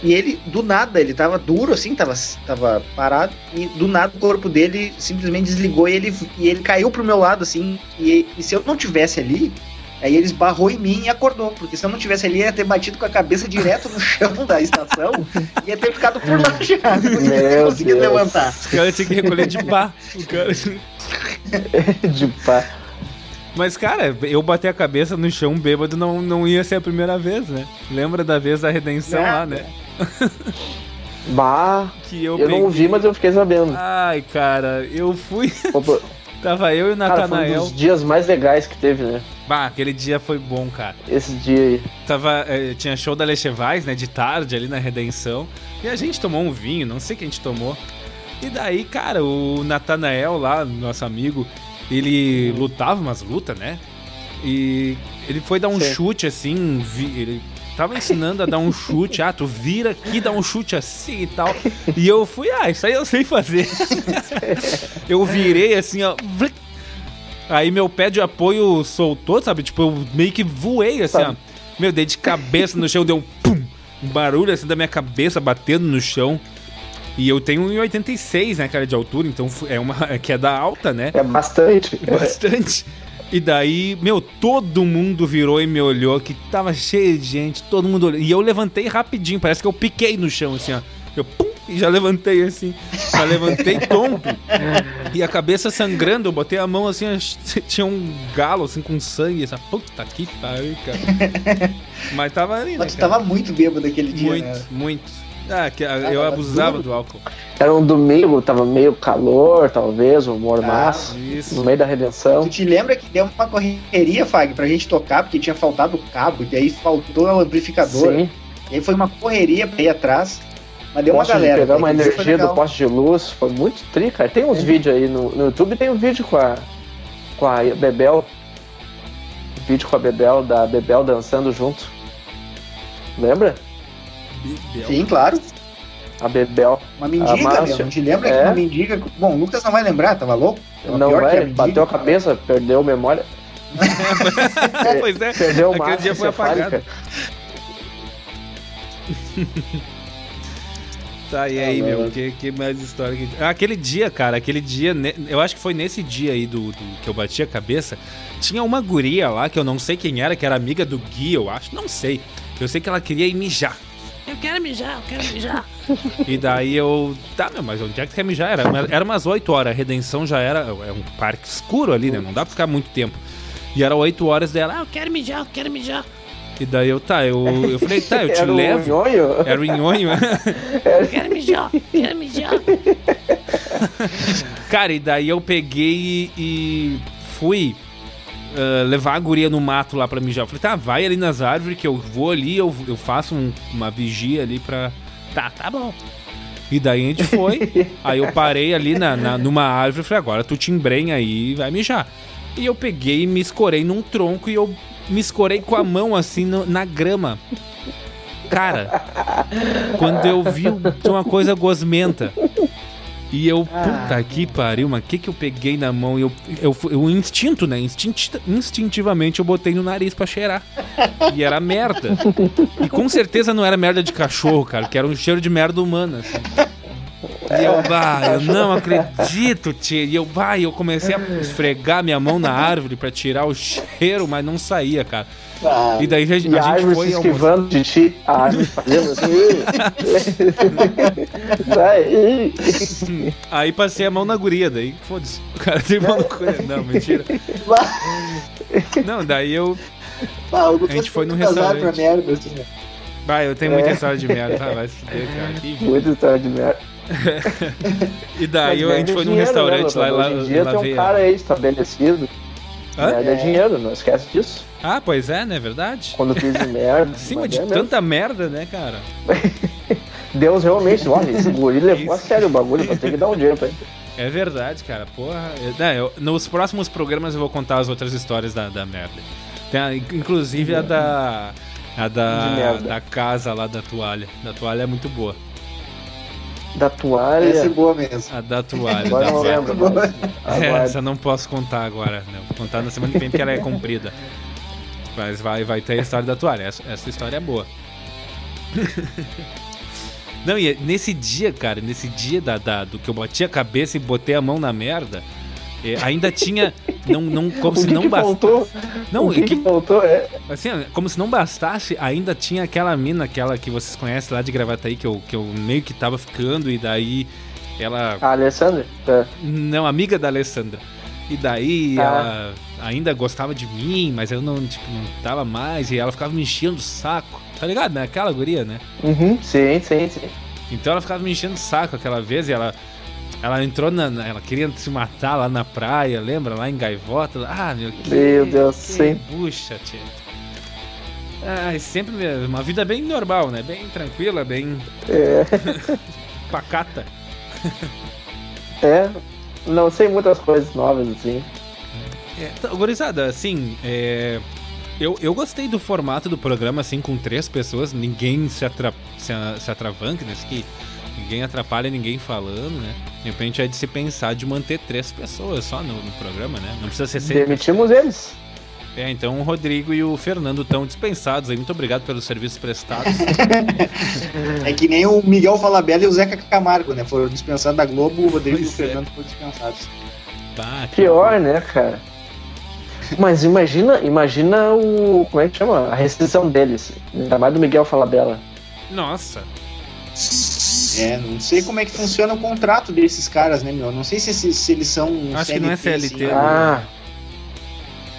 [0.01, 2.15] E ele, do nada, ele tava duro assim, tava,
[2.47, 3.33] tava parado.
[3.53, 7.19] E do nada o corpo dele simplesmente desligou e ele, e ele caiu pro meu
[7.19, 7.81] lado, assim.
[7.99, 9.51] E, e se eu não tivesse ali,
[10.05, 11.51] aí ele esbarrou em mim e acordou.
[11.53, 14.47] Porque se eu não tivesse ali, ia ter batido com a cabeça direto no chão
[14.47, 15.13] da estação.
[15.67, 16.77] e ia ter ficado por lá já.
[17.01, 17.81] Não Deus.
[17.81, 18.51] levantar.
[18.51, 19.93] Os caras tinham que recolher de pá.
[20.15, 20.51] O cara-
[22.13, 22.65] De pá.
[23.57, 27.17] Mas, cara, eu bater a cabeça no chão bêbado não, não ia ser a primeira
[27.17, 27.67] vez, né?
[27.91, 29.39] Lembra da vez da redenção Nada.
[29.39, 29.65] lá, né?
[31.29, 33.73] Bah, Que eu, eu não vi, mas eu fiquei sabendo.
[33.77, 35.51] Ai, cara, eu fui.
[35.73, 35.99] Opa,
[36.43, 37.61] Tava eu e o Cara, foi um Natanael.
[37.63, 39.23] dos dias mais legais que teve, né?
[39.47, 40.97] Bah, aquele dia foi bom, cara.
[41.07, 41.83] Esse dia aí.
[42.07, 45.47] Tava, eh, tinha show da Lechevais, né, de tarde ali na Redenção.
[45.83, 47.77] E a gente tomou um vinho, não sei o que a gente tomou.
[48.43, 51.47] E daí, cara, o Natanael lá, nosso amigo,
[51.91, 53.79] ele lutava umas lutas, né?
[54.43, 54.97] E
[55.29, 55.95] ele foi dar um Sim.
[55.95, 57.41] chute assim, ele
[57.77, 61.27] tava ensinando a dar um chute, ah, tu vira aqui, dá um chute assim e
[61.27, 61.55] tal.
[61.97, 63.69] E eu fui, ah, isso aí eu sei fazer.
[65.09, 66.17] eu virei assim, ó.
[67.49, 69.63] Aí meu pé de apoio soltou, sabe?
[69.63, 71.37] Tipo, eu meio que voei assim, Sabe.
[71.39, 71.55] ó.
[71.79, 73.63] Meu, dei de cabeça no chão, deu um pum,
[74.03, 76.41] um barulho assim da minha cabeça batendo no chão.
[77.17, 80.93] E eu tenho 1,86, né, cara, de altura, então é uma que é da alta,
[80.93, 81.11] né?
[81.15, 81.97] É bastante.
[82.07, 82.85] Bastante.
[83.33, 87.89] E daí, meu, todo mundo virou e me olhou, que tava cheio de gente, todo
[87.89, 88.21] mundo olhou.
[88.21, 90.81] E eu levantei rapidinho, parece que eu piquei no chão, assim, ó.
[91.17, 92.75] Eu, pum, e já levantei, assim.
[93.13, 94.29] Já levantei tonto.
[95.15, 97.07] E a cabeça sangrando, eu botei a mão, assim,
[97.69, 99.45] tinha um galo, assim, com sangue.
[99.45, 101.71] Essa puta que pariu, cara.
[102.13, 103.13] Mas tava ali, né, Mas tu cara?
[103.13, 104.63] tava muito bêbado aquele dia, Muito, né?
[104.71, 105.25] muito.
[105.49, 106.85] Ah, que, eu tava abusava tudo.
[106.85, 107.21] do álcool.
[107.61, 111.19] Era um domingo, tava meio calor, talvez, um mormaço.
[111.19, 111.55] Isso.
[111.55, 112.45] No meio da redenção.
[112.45, 116.03] Tu te lembra que deu uma correria, Fag, pra gente tocar, porque tinha faltado o
[116.11, 118.11] cabo, e aí faltou o amplificador.
[118.13, 118.31] Sim.
[118.71, 120.41] E aí foi uma correria pra ir atrás.
[120.95, 121.61] Mas deu uma Poste de galera.
[121.63, 123.31] pegar uma dia foi energia do poste de luz.
[123.31, 124.31] Foi muito tri, cara.
[124.31, 126.55] Tem uns vídeos aí no, no YouTube, tem um vídeo com a,
[127.37, 128.25] com a Bebel.
[129.67, 131.89] Vídeo com a Bebel, da Bebel dançando junto.
[133.19, 133.55] Lembra?
[134.87, 135.41] Sim, claro.
[136.21, 136.81] A Bebel.
[136.99, 137.77] Uma mendiga, Ah, Márcio.
[137.79, 137.89] meu.
[137.89, 138.43] Te lembra que É.
[138.45, 139.03] uma mendiga.
[139.19, 140.61] Bom, o Lucas não vai lembrar, tava louco?
[140.85, 141.57] Tava Não pior que a vai, mendiga.
[141.67, 143.25] bateu a cabeça, perdeu a memória.
[145.01, 145.33] pois é.
[145.33, 146.83] Perdeu o Aquele massa dia foi apagado.
[151.35, 153.29] Tá, e aí, meu, que, que mais história que.
[153.43, 154.95] Ah, aquele dia, cara, aquele dia,
[155.29, 157.99] eu acho que foi nesse dia aí do, do- que eu bati a cabeça.
[158.41, 161.35] Tinha uma guria lá que eu não sei quem era, que era amiga do Gui,
[161.35, 162.21] eu acho, não sei.
[162.61, 163.77] Eu sei que ela queria ir mijar.
[164.29, 165.69] Eu quero mijar, eu quero mijar.
[166.29, 167.17] e daí eu.
[167.37, 168.53] Tá, meu, mas onde é que tu quer mijar?
[168.53, 170.61] Era, era umas 8 horas, a redenção já era.
[170.87, 172.21] É um parque escuro ali, né?
[172.21, 173.19] Não dá pra ficar muito tempo.
[173.75, 176.05] E era 8 horas dela, ah, eu quero mijar, eu quero mijar.
[176.61, 178.89] E daí eu, tá, eu, eu falei, tá, eu te Era um levo.
[178.89, 179.29] nhonho?
[179.45, 180.09] Era o nhonho,
[181.11, 182.53] Quero mijar, quero mijar.
[184.71, 186.99] Cara, e daí eu peguei e, e
[187.39, 187.75] fui
[188.57, 190.43] ah, levar a guria no mato lá pra mijar.
[190.43, 193.53] Eu falei, tá, vai ali nas árvores que eu vou ali, eu, eu faço um-
[193.73, 194.91] uma vigia ali pra.
[195.35, 195.93] Tá, tá bom.
[196.71, 197.87] E daí a gente foi.
[198.03, 201.51] aí eu parei ali na, na- numa árvore e falei, agora tu te embrenha aí
[201.51, 202.07] e vai mijar.
[202.57, 204.73] E eu peguei e me escorei num tronco e eu
[205.09, 207.39] me escorei com a mão assim no- na grama.
[208.51, 209.05] Cara,
[209.99, 210.65] quando eu vi
[211.05, 212.33] uma coisa gosmenta.
[213.33, 216.17] E eu, puta que pariu, mas o que que eu peguei na mão?
[216.17, 216.31] E eu,
[216.63, 217.81] eu, o instinto, né?
[217.81, 220.63] Instinti- instintivamente eu botei no nariz pra cheirar.
[221.35, 222.11] E era merda.
[222.81, 225.83] E com certeza não era merda de cachorro, cara, que era um cheiro de merda
[225.83, 226.39] humana, assim.
[227.51, 230.05] E eu, bah, eu não acredito, tia.
[230.05, 234.27] E eu, bah, eu comecei a esfregar minha mão na árvore pra tirar o cheiro,
[234.29, 235.27] mas não saía, cara.
[235.65, 237.31] Ah, E daí a, gente- E a a árvore foi se almoçar.
[237.33, 239.65] esquivando de ti, a árvore fazendo assim.
[241.67, 242.55] Daí.
[243.51, 245.41] Aí passei a mão na guria, daí foda-se.
[245.57, 246.45] O cara tem mão no cu.
[246.69, 247.25] Não, mentira.
[249.07, 249.79] Não, daí eu.
[250.53, 251.81] ah, A gente foi num restaurante.
[251.81, 252.51] pra merda, assim?
[253.27, 253.75] Vai, eu tenho É.
[253.75, 254.59] muita história de merda.
[254.63, 255.53] Ah, vai se fuder, cara.
[255.81, 256.79] Muita história de merda.
[258.39, 260.71] E daí a gente foi num dinheiro, restaurante né, lá lá, Hoje em dia lá
[260.71, 260.97] tem um veio.
[260.97, 262.29] cara aí estabelecido.
[262.99, 263.07] Hã?
[263.07, 264.65] Merda é dinheiro, não esquece disso.
[264.83, 265.59] Ah, pois é, né?
[265.59, 266.15] Verdade?
[266.17, 267.11] Quando fiz merda.
[267.17, 269.01] Acima de é tanta merda, né, cara?
[270.35, 273.35] Deus realmente, olha, esse guri levou a sério o bagulho, vou ter que dar um
[273.35, 273.77] dinheiro pra ele.
[274.17, 275.07] É verdade, cara.
[275.17, 275.51] Porra.
[275.61, 279.15] Eu- né, eu- nos próximos programas eu vou contar as outras histórias da, da merda.
[279.71, 281.51] Tem a- inclusive a da.
[281.97, 284.27] A da, da casa lá da toalha.
[284.43, 285.35] Da toalha é muito boa.
[286.77, 287.45] Da toalha.
[287.49, 288.37] Essa é boa mesmo.
[288.37, 289.07] A da toalha.
[289.07, 289.61] Agora da eu não toalha.
[289.61, 290.15] lembro mais.
[290.63, 292.21] É, essa eu não posso contar agora.
[292.33, 292.41] Né?
[292.49, 294.13] Vou contar na semana que vem porque ela é comprida.
[295.17, 296.65] Mas vai, vai ter a história da toalha.
[296.65, 297.65] Essa, essa história é boa.
[300.45, 303.97] Não, e nesse dia, cara, nesse dia da, da- do que eu bati a cabeça
[303.97, 305.23] e botei a mão na merda,
[305.85, 306.73] eh, ainda tinha.
[307.07, 308.39] Não, não, como o se que não que bastasse.
[308.41, 308.69] faltou?
[309.13, 310.27] Não, o é que, que- que faltou é...
[310.49, 314.51] Assim, como se não bastasse, ainda tinha aquela mina, aquela que vocês conhecem lá de
[314.51, 317.27] Gravataí, que eu, que eu meio que tava ficando, e daí
[317.79, 318.17] ela.
[318.21, 318.87] A Alessandra?
[319.07, 319.25] É.
[319.43, 320.79] Não, amiga da Alessandra.
[321.31, 322.03] E daí Ah.
[322.03, 326.33] ela ainda gostava de mim, mas eu não, tipo, não tava mais, e ela ficava
[326.33, 327.41] me enchendo o saco.
[327.59, 328.03] Tá ligado, né?
[328.03, 328.79] Aquela guria, né?
[329.03, 330.29] Uhum, sim, sim, sim.
[330.73, 332.75] Então ela ficava me enchendo o saco aquela vez e ela.
[333.43, 334.11] Ela entrou na.
[334.11, 336.55] na- Ela queria se matar lá na praia, lembra?
[336.55, 337.47] Lá em Gaivota.
[337.49, 339.15] Ah, meu que, Meu Deus, que sim.
[339.31, 340.01] Bucha, tia.
[341.43, 342.15] Ah, sempre
[342.47, 343.63] uma vida bem normal, né?
[343.63, 344.79] Bem tranquila, bem
[345.09, 345.45] É,
[346.51, 347.05] pacata.
[348.83, 349.11] é,
[349.67, 351.45] não sei muitas coisas novas assim.
[352.41, 354.41] É, tá, gurizada, assim, é,
[354.99, 359.33] eu, eu gostei do formato do programa, assim, com três pessoas, ninguém se, atra, se,
[359.61, 360.35] se atravanca, né?
[360.49, 360.65] Que
[361.19, 362.95] ninguém atrapalha ninguém falando, né?
[363.23, 366.77] De repente é de se pensar de manter três pessoas só no, no programa, né?
[366.81, 367.45] Não precisa ser sempre.
[367.45, 368.35] Demitimos eles.
[368.97, 371.57] É, então o Rodrigo e o Fernando estão dispensados aí.
[371.57, 373.13] Muito obrigado pelos serviços prestados.
[374.65, 377.05] É que nem o Miguel Falabella e o Zeca Camargo, né?
[377.05, 378.87] Foram dispensados da Globo, o Rodrigo e o Pois é.
[378.87, 379.89] Fernando foram dispensados.
[380.91, 382.01] Que Pior, né, cara?
[383.19, 385.27] Mas imagina, imagina o.
[385.31, 385.89] Como é que chama?
[385.89, 386.93] A restrição deles.
[387.15, 388.39] Ainda mais do Miguel Falabella.
[388.91, 389.43] Nossa.
[390.99, 393.91] É, não sei como é que funciona o contrato desses caras, né, meu?
[393.93, 395.09] Não sei se, se, se eles são.
[395.35, 396.33] Acho que não é CLT, assim, né?
[396.33, 396.83] Ah,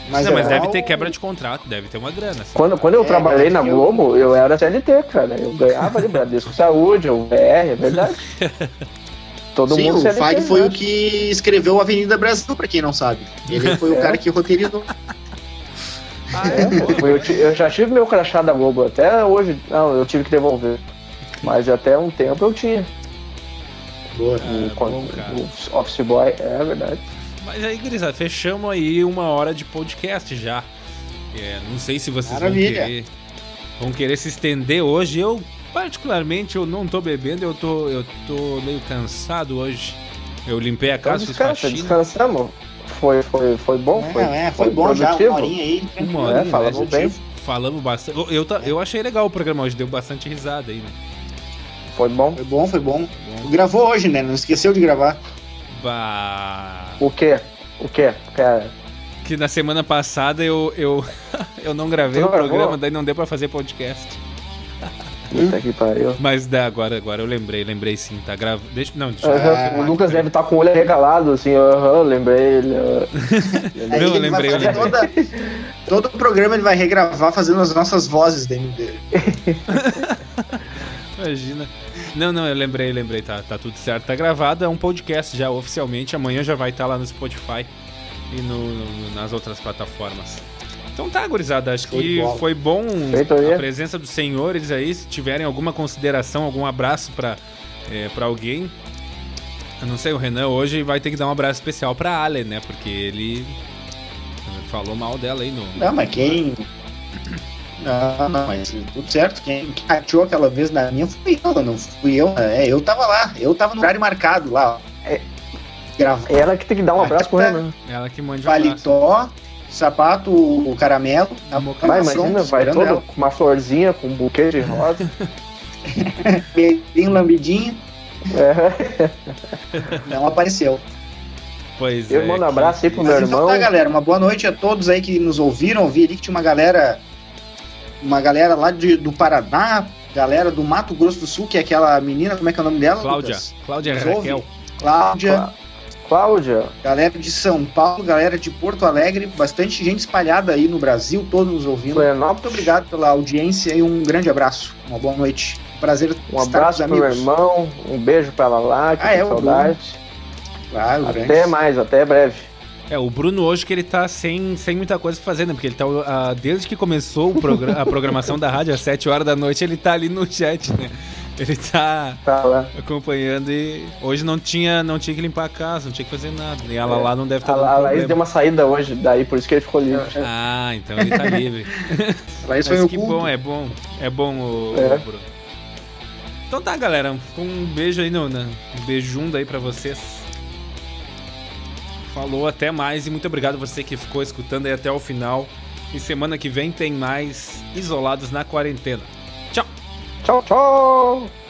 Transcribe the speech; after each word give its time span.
mas, 0.10 0.26
não, 0.26 0.34
mas 0.34 0.46
é 0.46 0.50
deve 0.50 0.68
o- 0.68 0.72
ter 0.72 0.82
quebra 0.84 1.10
de 1.10 1.20
contrato, 1.20 1.68
deve 1.68 1.88
ter 1.88 1.98
uma 1.98 2.12
grana. 2.12 2.42
assim. 2.42 2.52
quando, 2.54 2.78
quando 2.78 2.94
eu 2.96 3.04
É, 3.04 3.06
trabalhei 3.06 3.50
na 3.50 3.60
eu- 3.62 3.76
Globo, 3.76 4.16
eu 4.16 4.36
era 4.36 4.58
CLT, 4.58 5.04
cara. 5.12 5.36
Eu 5.40 5.52
ganhava 5.54 5.98
ali 5.98 6.08
Bradesco 6.08 6.54
Saúde, 6.54 7.10
o 7.10 7.26
VR, 7.26 7.70
é 7.72 7.76
verdade. 7.76 8.16
Todo 9.56 9.74
Sim, 9.76 9.84
mundo 9.84 9.98
o 9.98 10.02
CLT. 10.02 10.20
Fag 10.20 10.42
foi 10.42 10.62
né? 10.62 10.68
o 10.68 10.70
que 10.70 11.30
escreveu 11.32 11.80
Avenida 11.80 12.18
Brasil, 12.18 12.56
pra 12.56 12.68
quem 12.68 12.82
não 12.82 12.92
sabe. 12.92 13.20
Ele 13.50 13.76
foi 13.78 13.92
o 13.92 13.98
É. 13.98 14.02
cara 14.02 14.18
que 14.18 14.30
roteirizou. 14.30 14.84
Ah, 16.34 16.44
É, 16.50 16.66
eu, 17.02 17.36
eu 17.48 17.56
já 17.56 17.70
tive 17.70 17.92
meu 17.92 18.06
crachá 18.06 18.42
da 18.42 18.52
Globo, 18.54 18.86
até 18.86 19.24
hoje. 19.24 19.58
Não, 19.70 19.96
eu 19.96 20.06
tive 20.06 20.24
que 20.26 20.30
devolver. 20.32 20.78
Mas 21.46 21.70
até 21.70 21.98
um 21.98 22.10
tempo 22.10 22.44
eu 22.44 22.52
tinha. 22.54 22.86
Boa. 24.18 24.38
Ah, 24.42 24.72
o, 24.74 24.76
bom, 24.76 25.06
o 25.72 25.78
Office 25.78 26.06
Boy, 26.06 26.34
é 26.40 26.64
verdade. 26.64 27.00
Mas 27.46 27.64
aí, 27.64 27.78
gurizada, 27.78 28.12
fechamos 28.14 28.70
aí 28.72 29.04
uma 29.04 29.24
hora 29.30 29.54
de 29.54 29.64
podcast 29.64 30.36
já. 30.36 30.64
É, 31.40 31.60
não 31.70 31.78
sei 31.78 32.00
se 32.00 32.10
vocês 32.10 32.34
Maravilha. 32.34 32.80
vão 32.80 32.88
querer, 32.88 33.06
vão 33.82 33.92
querer 33.92 34.18
se 34.18 34.30
estender 34.30 34.82
hoje. 34.82 35.20
Eu, 35.20 35.40
particularmente, 35.72 36.56
eu 36.56 36.66
não 36.66 36.88
tô 36.88 37.00
bebendo, 37.02 37.44
eu 37.44 37.54
tô, 37.54 37.88
eu 37.90 38.04
tô 38.26 38.62
meio 38.62 38.80
cansado 38.90 39.58
hoje. 39.58 39.96
Eu 40.48 40.60
limpei 40.60 40.92
a 40.92 40.96
Então 40.96 41.12
casa, 41.12 41.20
fiz 41.26 41.30
descansa, 41.36 41.56
faxina. 41.62 41.74
descansamos. 41.82 42.50
Foi, 43.00 43.22
foi, 43.22 43.58
foi 43.58 43.78
bom? 43.78 44.04
É, 44.08 44.14
Foi, 44.14 44.24
é, 44.24 44.52
foi, 44.52 44.70
bom 44.70 44.96
já, 44.96 45.08
produtivo? 45.08 45.30
uma 45.32 45.40
horinha 45.42 45.62
aí. 45.64 45.84
Uma 46.00 46.20
É, 46.20 46.24
horinha, 46.38 46.46
falamos 46.46 46.80
né? 46.80 46.86
bem. 46.86 47.10
Falamos 47.46 47.82
bastante. 47.84 48.18
Eu, 48.18 48.30
eu, 48.32 48.48
eu 48.64 48.80
achei 48.80 49.04
legal 49.04 49.26
o 49.26 49.30
programa 49.30 49.64
hoje, 49.64 49.76
deu 49.76 49.86
bastante 49.88 50.30
risada 50.30 50.72
aí, 50.72 50.78
né? 50.78 50.90
Foi 51.96 52.10
bom. 52.10 52.34
Foi 52.36 52.46
bom, 52.46 52.68
foi 52.68 52.80
bom. 52.80 53.08
Gravou 53.50 53.88
hoje, 53.90 54.08
né? 54.08 54.22
Não 54.22 54.34
esqueceu 54.34 54.74
de 54.74 54.80
gravar. 54.80 55.18
Bah. 55.84 56.94
O 57.00 57.10
quê? 57.12 57.40
O 57.80 57.88
quê? 57.88 58.14
Cara, 58.36 58.70
Que 59.24 59.38
na 59.38 59.48
semana 59.48 59.84
passada 59.84 60.44
eu, 60.44 60.74
eu, 60.78 61.06
eu 61.64 61.74
não 61.74 61.90
gravei 61.90 62.22
o 62.22 62.26
não 62.26 62.32
gravou? 62.32 62.50
programa, 62.50 62.78
daí 62.78 62.92
não 62.92 63.04
deu 63.04 63.14
pra 63.16 63.26
fazer 63.26 63.48
podcast. 63.50 64.08
puta 65.32 65.60
que 65.60 65.74
pariu. 65.74 66.16
Mas 66.20 66.48
da, 66.48 66.66
agora, 66.66 66.96
agora 66.98 67.22
eu 67.22 67.26
lembrei, 67.26 67.64
lembrei 67.64 67.98
sim, 67.98 68.20
tá 68.26 68.36
gravando. 68.36 68.70
Deixa, 68.74 68.94
não, 68.96 69.12
deixa 69.12 69.28
o 69.78 69.82
Lucas 69.84 70.12
deve 70.12 70.28
estar 70.30 70.44
com 70.44 70.56
o 70.56 70.60
olho 70.60 70.74
regalado, 70.74 71.32
assim, 71.32 71.54
aham, 71.56 72.02
lembrei. 72.04 72.60
Aí 73.92 74.00
Não, 74.02 74.14
lembrei, 74.18 74.52
eu 74.54 74.58
lembrei. 74.58 74.74
toda- 74.74 75.10
todo 75.88 76.06
o 76.06 76.18
programa 76.18 76.56
ele 76.56 76.64
vai 76.64 76.76
regravar 76.76 77.32
fazendo 77.34 77.60
as 77.62 77.74
nossas 77.76 78.08
vozes 78.08 78.46
dentro 78.48 78.70
dele. 78.72 79.00
Imagina. 81.28 81.68
Não, 82.16 82.32
não, 82.32 82.48
eu 82.48 82.56
lembrei, 82.56 82.92
lembrei, 82.92 83.22
tá, 83.22 83.42
tá 83.48 83.58
tudo 83.58 83.76
certo. 83.78 84.06
Tá 84.06 84.16
gravado, 84.16 84.64
é 84.64 84.68
um 84.68 84.78
podcast 84.78 85.36
já 85.36 85.50
oficialmente. 85.50 86.16
Amanhã 86.16 86.44
já 86.44 86.56
vai 86.56 86.70
estar 86.70 86.86
lá 86.86 86.98
no 86.98 87.06
Spotify 87.06 87.66
e 88.36 88.42
no, 88.42 88.58
no- 88.74 89.12
nas 89.16 89.34
outras 89.34 89.60
plataformas. 89.60 90.42
Então 90.94 91.10
tá, 91.10 91.28
gurizada, 91.28 91.74
acho 91.74 91.88
que 91.90 91.96
foi 92.38 92.54
bom 92.54 92.84
a 93.54 93.58
presença 93.58 94.00
dos 94.00 94.10
senhores 94.10 94.72
aí. 94.72 94.94
Se 94.96 95.06
tiverem 95.08 95.46
alguma 95.46 95.74
consideração, 95.74 96.44
algum 96.44 96.66
abraço 96.66 97.12
pra, 97.14 97.36
é, 97.92 98.08
pra 98.16 98.26
alguém. 98.28 98.72
Eu 99.82 99.88
não 99.88 99.98
sei, 99.98 100.14
o 100.14 100.18
Renan 100.18 100.48
hoje 100.48 100.82
vai 100.84 101.02
ter 101.02 101.10
que 101.12 101.18
dar 101.18 101.28
um 101.28 101.32
abraço 101.32 101.60
especial 101.60 101.94
pra 101.94 102.24
Allen, 102.24 102.46
né? 102.46 102.62
Porque 102.66 102.90
ele 102.90 103.46
falou 104.72 104.96
mal 104.96 105.18
dela 105.18 105.44
aí 105.44 105.52
no. 105.52 105.66
Não, 105.78 105.94
mas 105.94 106.10
quem. 106.10 106.54
Não, 107.86 108.30
não, 108.30 108.48
mas 108.48 108.76
tudo 108.94 109.12
certo. 109.12 109.42
Quem, 109.44 109.74
achou 109.88 110.24
aquela 110.24 110.50
vez 110.50 110.72
na 110.72 110.92
minha 110.92 111.06
fui 111.08 111.40
eu, 111.44 111.54
não 111.64 111.78
fui 111.78 112.16
eu. 112.16 112.34
É, 112.38 112.66
eu 112.68 112.82
tava 112.82 113.06
lá, 113.06 113.32
eu 113.40 113.54
tava 113.54 113.76
no 113.76 113.82
horário 113.82 114.00
marcado 114.00 114.52
lá, 114.52 114.76
ó. 114.80 115.08
É. 115.10 115.22
Grava- 115.98 116.26
Ela 116.30 116.58
que 116.58 116.66
tem 116.66 116.78
que 116.78 116.84
dar 116.84 116.94
um 116.96 117.02
abraço 117.02 117.30
pro 117.30 117.38
Renan. 117.40 117.72
Ela 117.90 118.10
que 118.10 118.22
mande 118.22 118.46
um 118.46 118.52
abraço. 118.52 118.84
Paletó, 118.90 119.30
sapato, 119.70 120.32
o 120.32 120.76
caramelo. 120.78 121.30
a 121.52 121.60
boca 121.60 121.86
Vai, 121.88 122.02
na 122.02 122.12
imagina, 122.14 122.44
vai 122.44 122.66
todo 122.72 123.02
com 123.02 123.14
uma 123.16 123.32
florzinha, 123.32 123.94
com 123.94 124.08
um 124.08 124.16
buquê 124.16 124.50
de 124.50 124.60
rosa. 124.62 125.10
ela. 125.20 126.44
Bem 126.94 127.08
lambidinho, 127.08 127.78
É. 128.36 129.10
não 130.08 130.26
apareceu. 130.28 130.80
Pois 131.78 132.10
Eu 132.10 132.22
é. 132.22 132.26
mando 132.26 132.40
um 132.44 132.48
que- 132.48 132.52
abraço 132.52 132.86
aí 132.86 132.90
pro 132.90 133.04
Mas 133.04 133.08
meu 133.20 133.26
então 133.28 133.40
irmão. 133.40 133.48
tá, 133.48 133.58
galera. 133.58 133.88
Uma 133.90 134.02
boa 134.02 134.18
noite 134.20 134.48
a 134.48 134.52
todos 134.52 134.90
aí 134.90 135.02
que 135.02 135.20
nos 135.20 135.40
ouviram. 135.40 135.84
Eu 135.84 135.90
Vi 135.90 136.06
ali 136.06 136.16
que 136.16 136.22
tinha 136.22 136.34
uma 136.36 136.42
galera. 136.42 137.00
Uma 138.06 138.22
galera 138.22 138.54
lá 138.56 138.70
de, 138.72 138.96
do 138.96 139.12
Paraná, 139.12 139.86
galera 140.14 140.52
do 140.52 140.64
Mato 140.64 140.94
Grosso 140.94 141.20
do 141.20 141.28
Sul, 141.28 141.48
que 141.48 141.58
é 141.58 141.62
aquela 141.62 142.00
menina, 142.00 142.36
como 142.36 142.48
é 142.48 142.54
que 142.54 142.60
é 142.60 142.62
o 142.62 142.66
nome 142.66 142.80
dela? 142.80 143.02
Cláudia. 143.02 143.30
Lucas? 143.36 143.56
Cláudia 143.66 143.94
Nos 143.96 144.06
ouve? 144.06 144.16
Raquel. 144.30 144.44
Cláudia, 144.80 145.50
Cláudia, 146.08 146.64
galera 146.84 147.18
de 147.18 147.32
São 147.32 147.66
Paulo, 147.66 148.04
galera 148.04 148.38
de 148.38 148.52
Porto 148.52 148.86
Alegre, 148.86 149.26
bastante 149.26 149.84
gente 149.84 150.00
espalhada 150.00 150.52
aí 150.54 150.68
no 150.68 150.78
Brasil, 150.78 151.26
todos 151.32 151.52
nos 151.52 151.66
ouvindo. 151.66 151.96
Muito 151.96 152.06
Florianópolis. 152.06 152.46
obrigado 152.52 152.90
pela 152.90 153.10
audiência 153.10 153.74
e 153.74 153.82
um 153.82 154.04
grande 154.04 154.30
abraço. 154.30 154.76
Uma 154.88 155.00
boa 155.00 155.16
noite. 155.16 155.60
Prazer 155.80 156.12
Um 156.32 156.38
estar 156.44 156.60
abraço 156.60 156.84
com 156.84 156.90
pro 156.90 156.98
meu 157.00 157.10
irmão, 157.10 157.70
um 157.90 157.98
beijo 157.98 158.32
pra 158.34 158.48
Lalá, 158.48 158.96
que 158.96 159.06
Ah, 159.08 159.14
é, 159.14 159.26
saudade. 159.26 160.00
Claro, 160.72 161.10
Até 161.10 161.26
grande. 161.26 161.50
mais, 161.50 161.78
até 161.78 162.06
breve. 162.06 162.36
É, 162.90 163.00
o 163.00 163.10
Bruno 163.10 163.42
hoje 163.44 163.66
que 163.66 163.74
ele 163.74 163.82
tá 163.84 164.08
sem, 164.08 164.56
sem 164.56 164.76
muita 164.76 165.00
coisa 165.00 165.18
pra 165.20 165.26
fazer, 165.26 165.46
né? 165.48 165.54
Porque 165.54 165.68
ele 165.68 165.76
tá. 165.76 165.86
ah, 166.06 166.36
desde 166.40 166.68
que 166.68 166.76
começou 166.76 167.34
progra- 167.34 167.82
a 167.82 167.86
programação 167.86 168.38
da 168.38 168.50
rádio 168.50 168.74
às 168.74 168.82
7 168.82 169.10
horas 169.10 169.26
da 169.26 169.36
noite, 169.36 169.64
ele 169.64 169.76
tá 169.76 169.94
ali 169.94 170.08
no 170.08 170.32
chat, 170.32 170.72
né? 170.74 170.90
Ele 171.38 171.56
tá 171.58 172.16
Tá 172.24 172.44
lá. 172.46 172.66
acompanhando 172.78 173.52
e 173.52 173.84
hoje 174.02 174.24
não 174.24 174.40
tinha, 174.40 174.82
não 174.84 174.98
tinha 175.00 175.14
que 175.14 175.20
limpar 175.20 175.46
a 175.46 175.50
casa, 175.50 175.86
não 175.88 175.92
tinha 175.92 176.06
que 176.06 176.12
fazer 176.12 176.32
nada. 176.32 176.64
E 176.70 176.78
ela 176.78 176.96
lá 176.96 177.14
não 177.16 177.28
deve 177.28 177.42
estar 177.44 177.54
A, 177.54 177.56
dando 177.58 177.66
a 177.68 177.72
Laís 177.74 177.82
problema. 177.88 178.08
deu 178.08 178.16
uma 178.16 178.26
saída 178.26 178.66
hoje, 178.66 178.96
daí 178.96 179.26
por 179.26 179.38
isso 179.40 179.46
que 179.48 179.56
ele 179.56 179.62
ficou 179.62 179.82
livre. 179.82 180.06
Ah, 180.24 180.72
então 180.76 180.98
ele 180.98 181.10
tá 181.10 181.26
livre. 181.26 181.66
Laís 182.48 182.66
foi 182.68 182.78
Mas 182.78 182.90
que 182.90 182.96
culto. 182.98 183.12
bom, 183.14 183.28
é 183.28 183.36
bom. 183.36 183.68
É 184.00 184.10
bom 184.10 184.34
o, 184.36 184.76
É. 184.78 184.96
o 184.96 185.00
Bruno. 185.00 185.20
Então 186.48 186.62
tá, 186.62 186.78
galera. 186.78 187.18
Um 187.38 187.66
beijo 187.66 188.02
aí, 188.02 188.10
no, 188.12 188.28
um 188.28 188.86
beijunda 188.86 189.38
aí 189.40 189.44
pra 189.46 189.60
vocês. 189.60 189.98
Falou, 192.16 192.48
até 192.48 192.72
mais 192.72 193.06
e 193.06 193.12
muito 193.12 193.28
obrigado 193.28 193.58
você 193.58 193.84
que 193.84 193.98
ficou 193.98 194.24
escutando 194.24 194.68
aí 194.68 194.72
até 194.72 194.90
o 194.90 195.00
final. 195.00 195.46
E 195.94 196.00
semana 196.00 196.38
que 196.38 196.48
vem 196.48 196.72
tem 196.72 196.94
mais 196.94 197.62
Isolados 197.76 198.32
na 198.32 198.46
Quarentena. 198.46 199.04
Tchau! 199.52 199.66
Tchau, 200.24 200.42
tchau! 200.44 201.45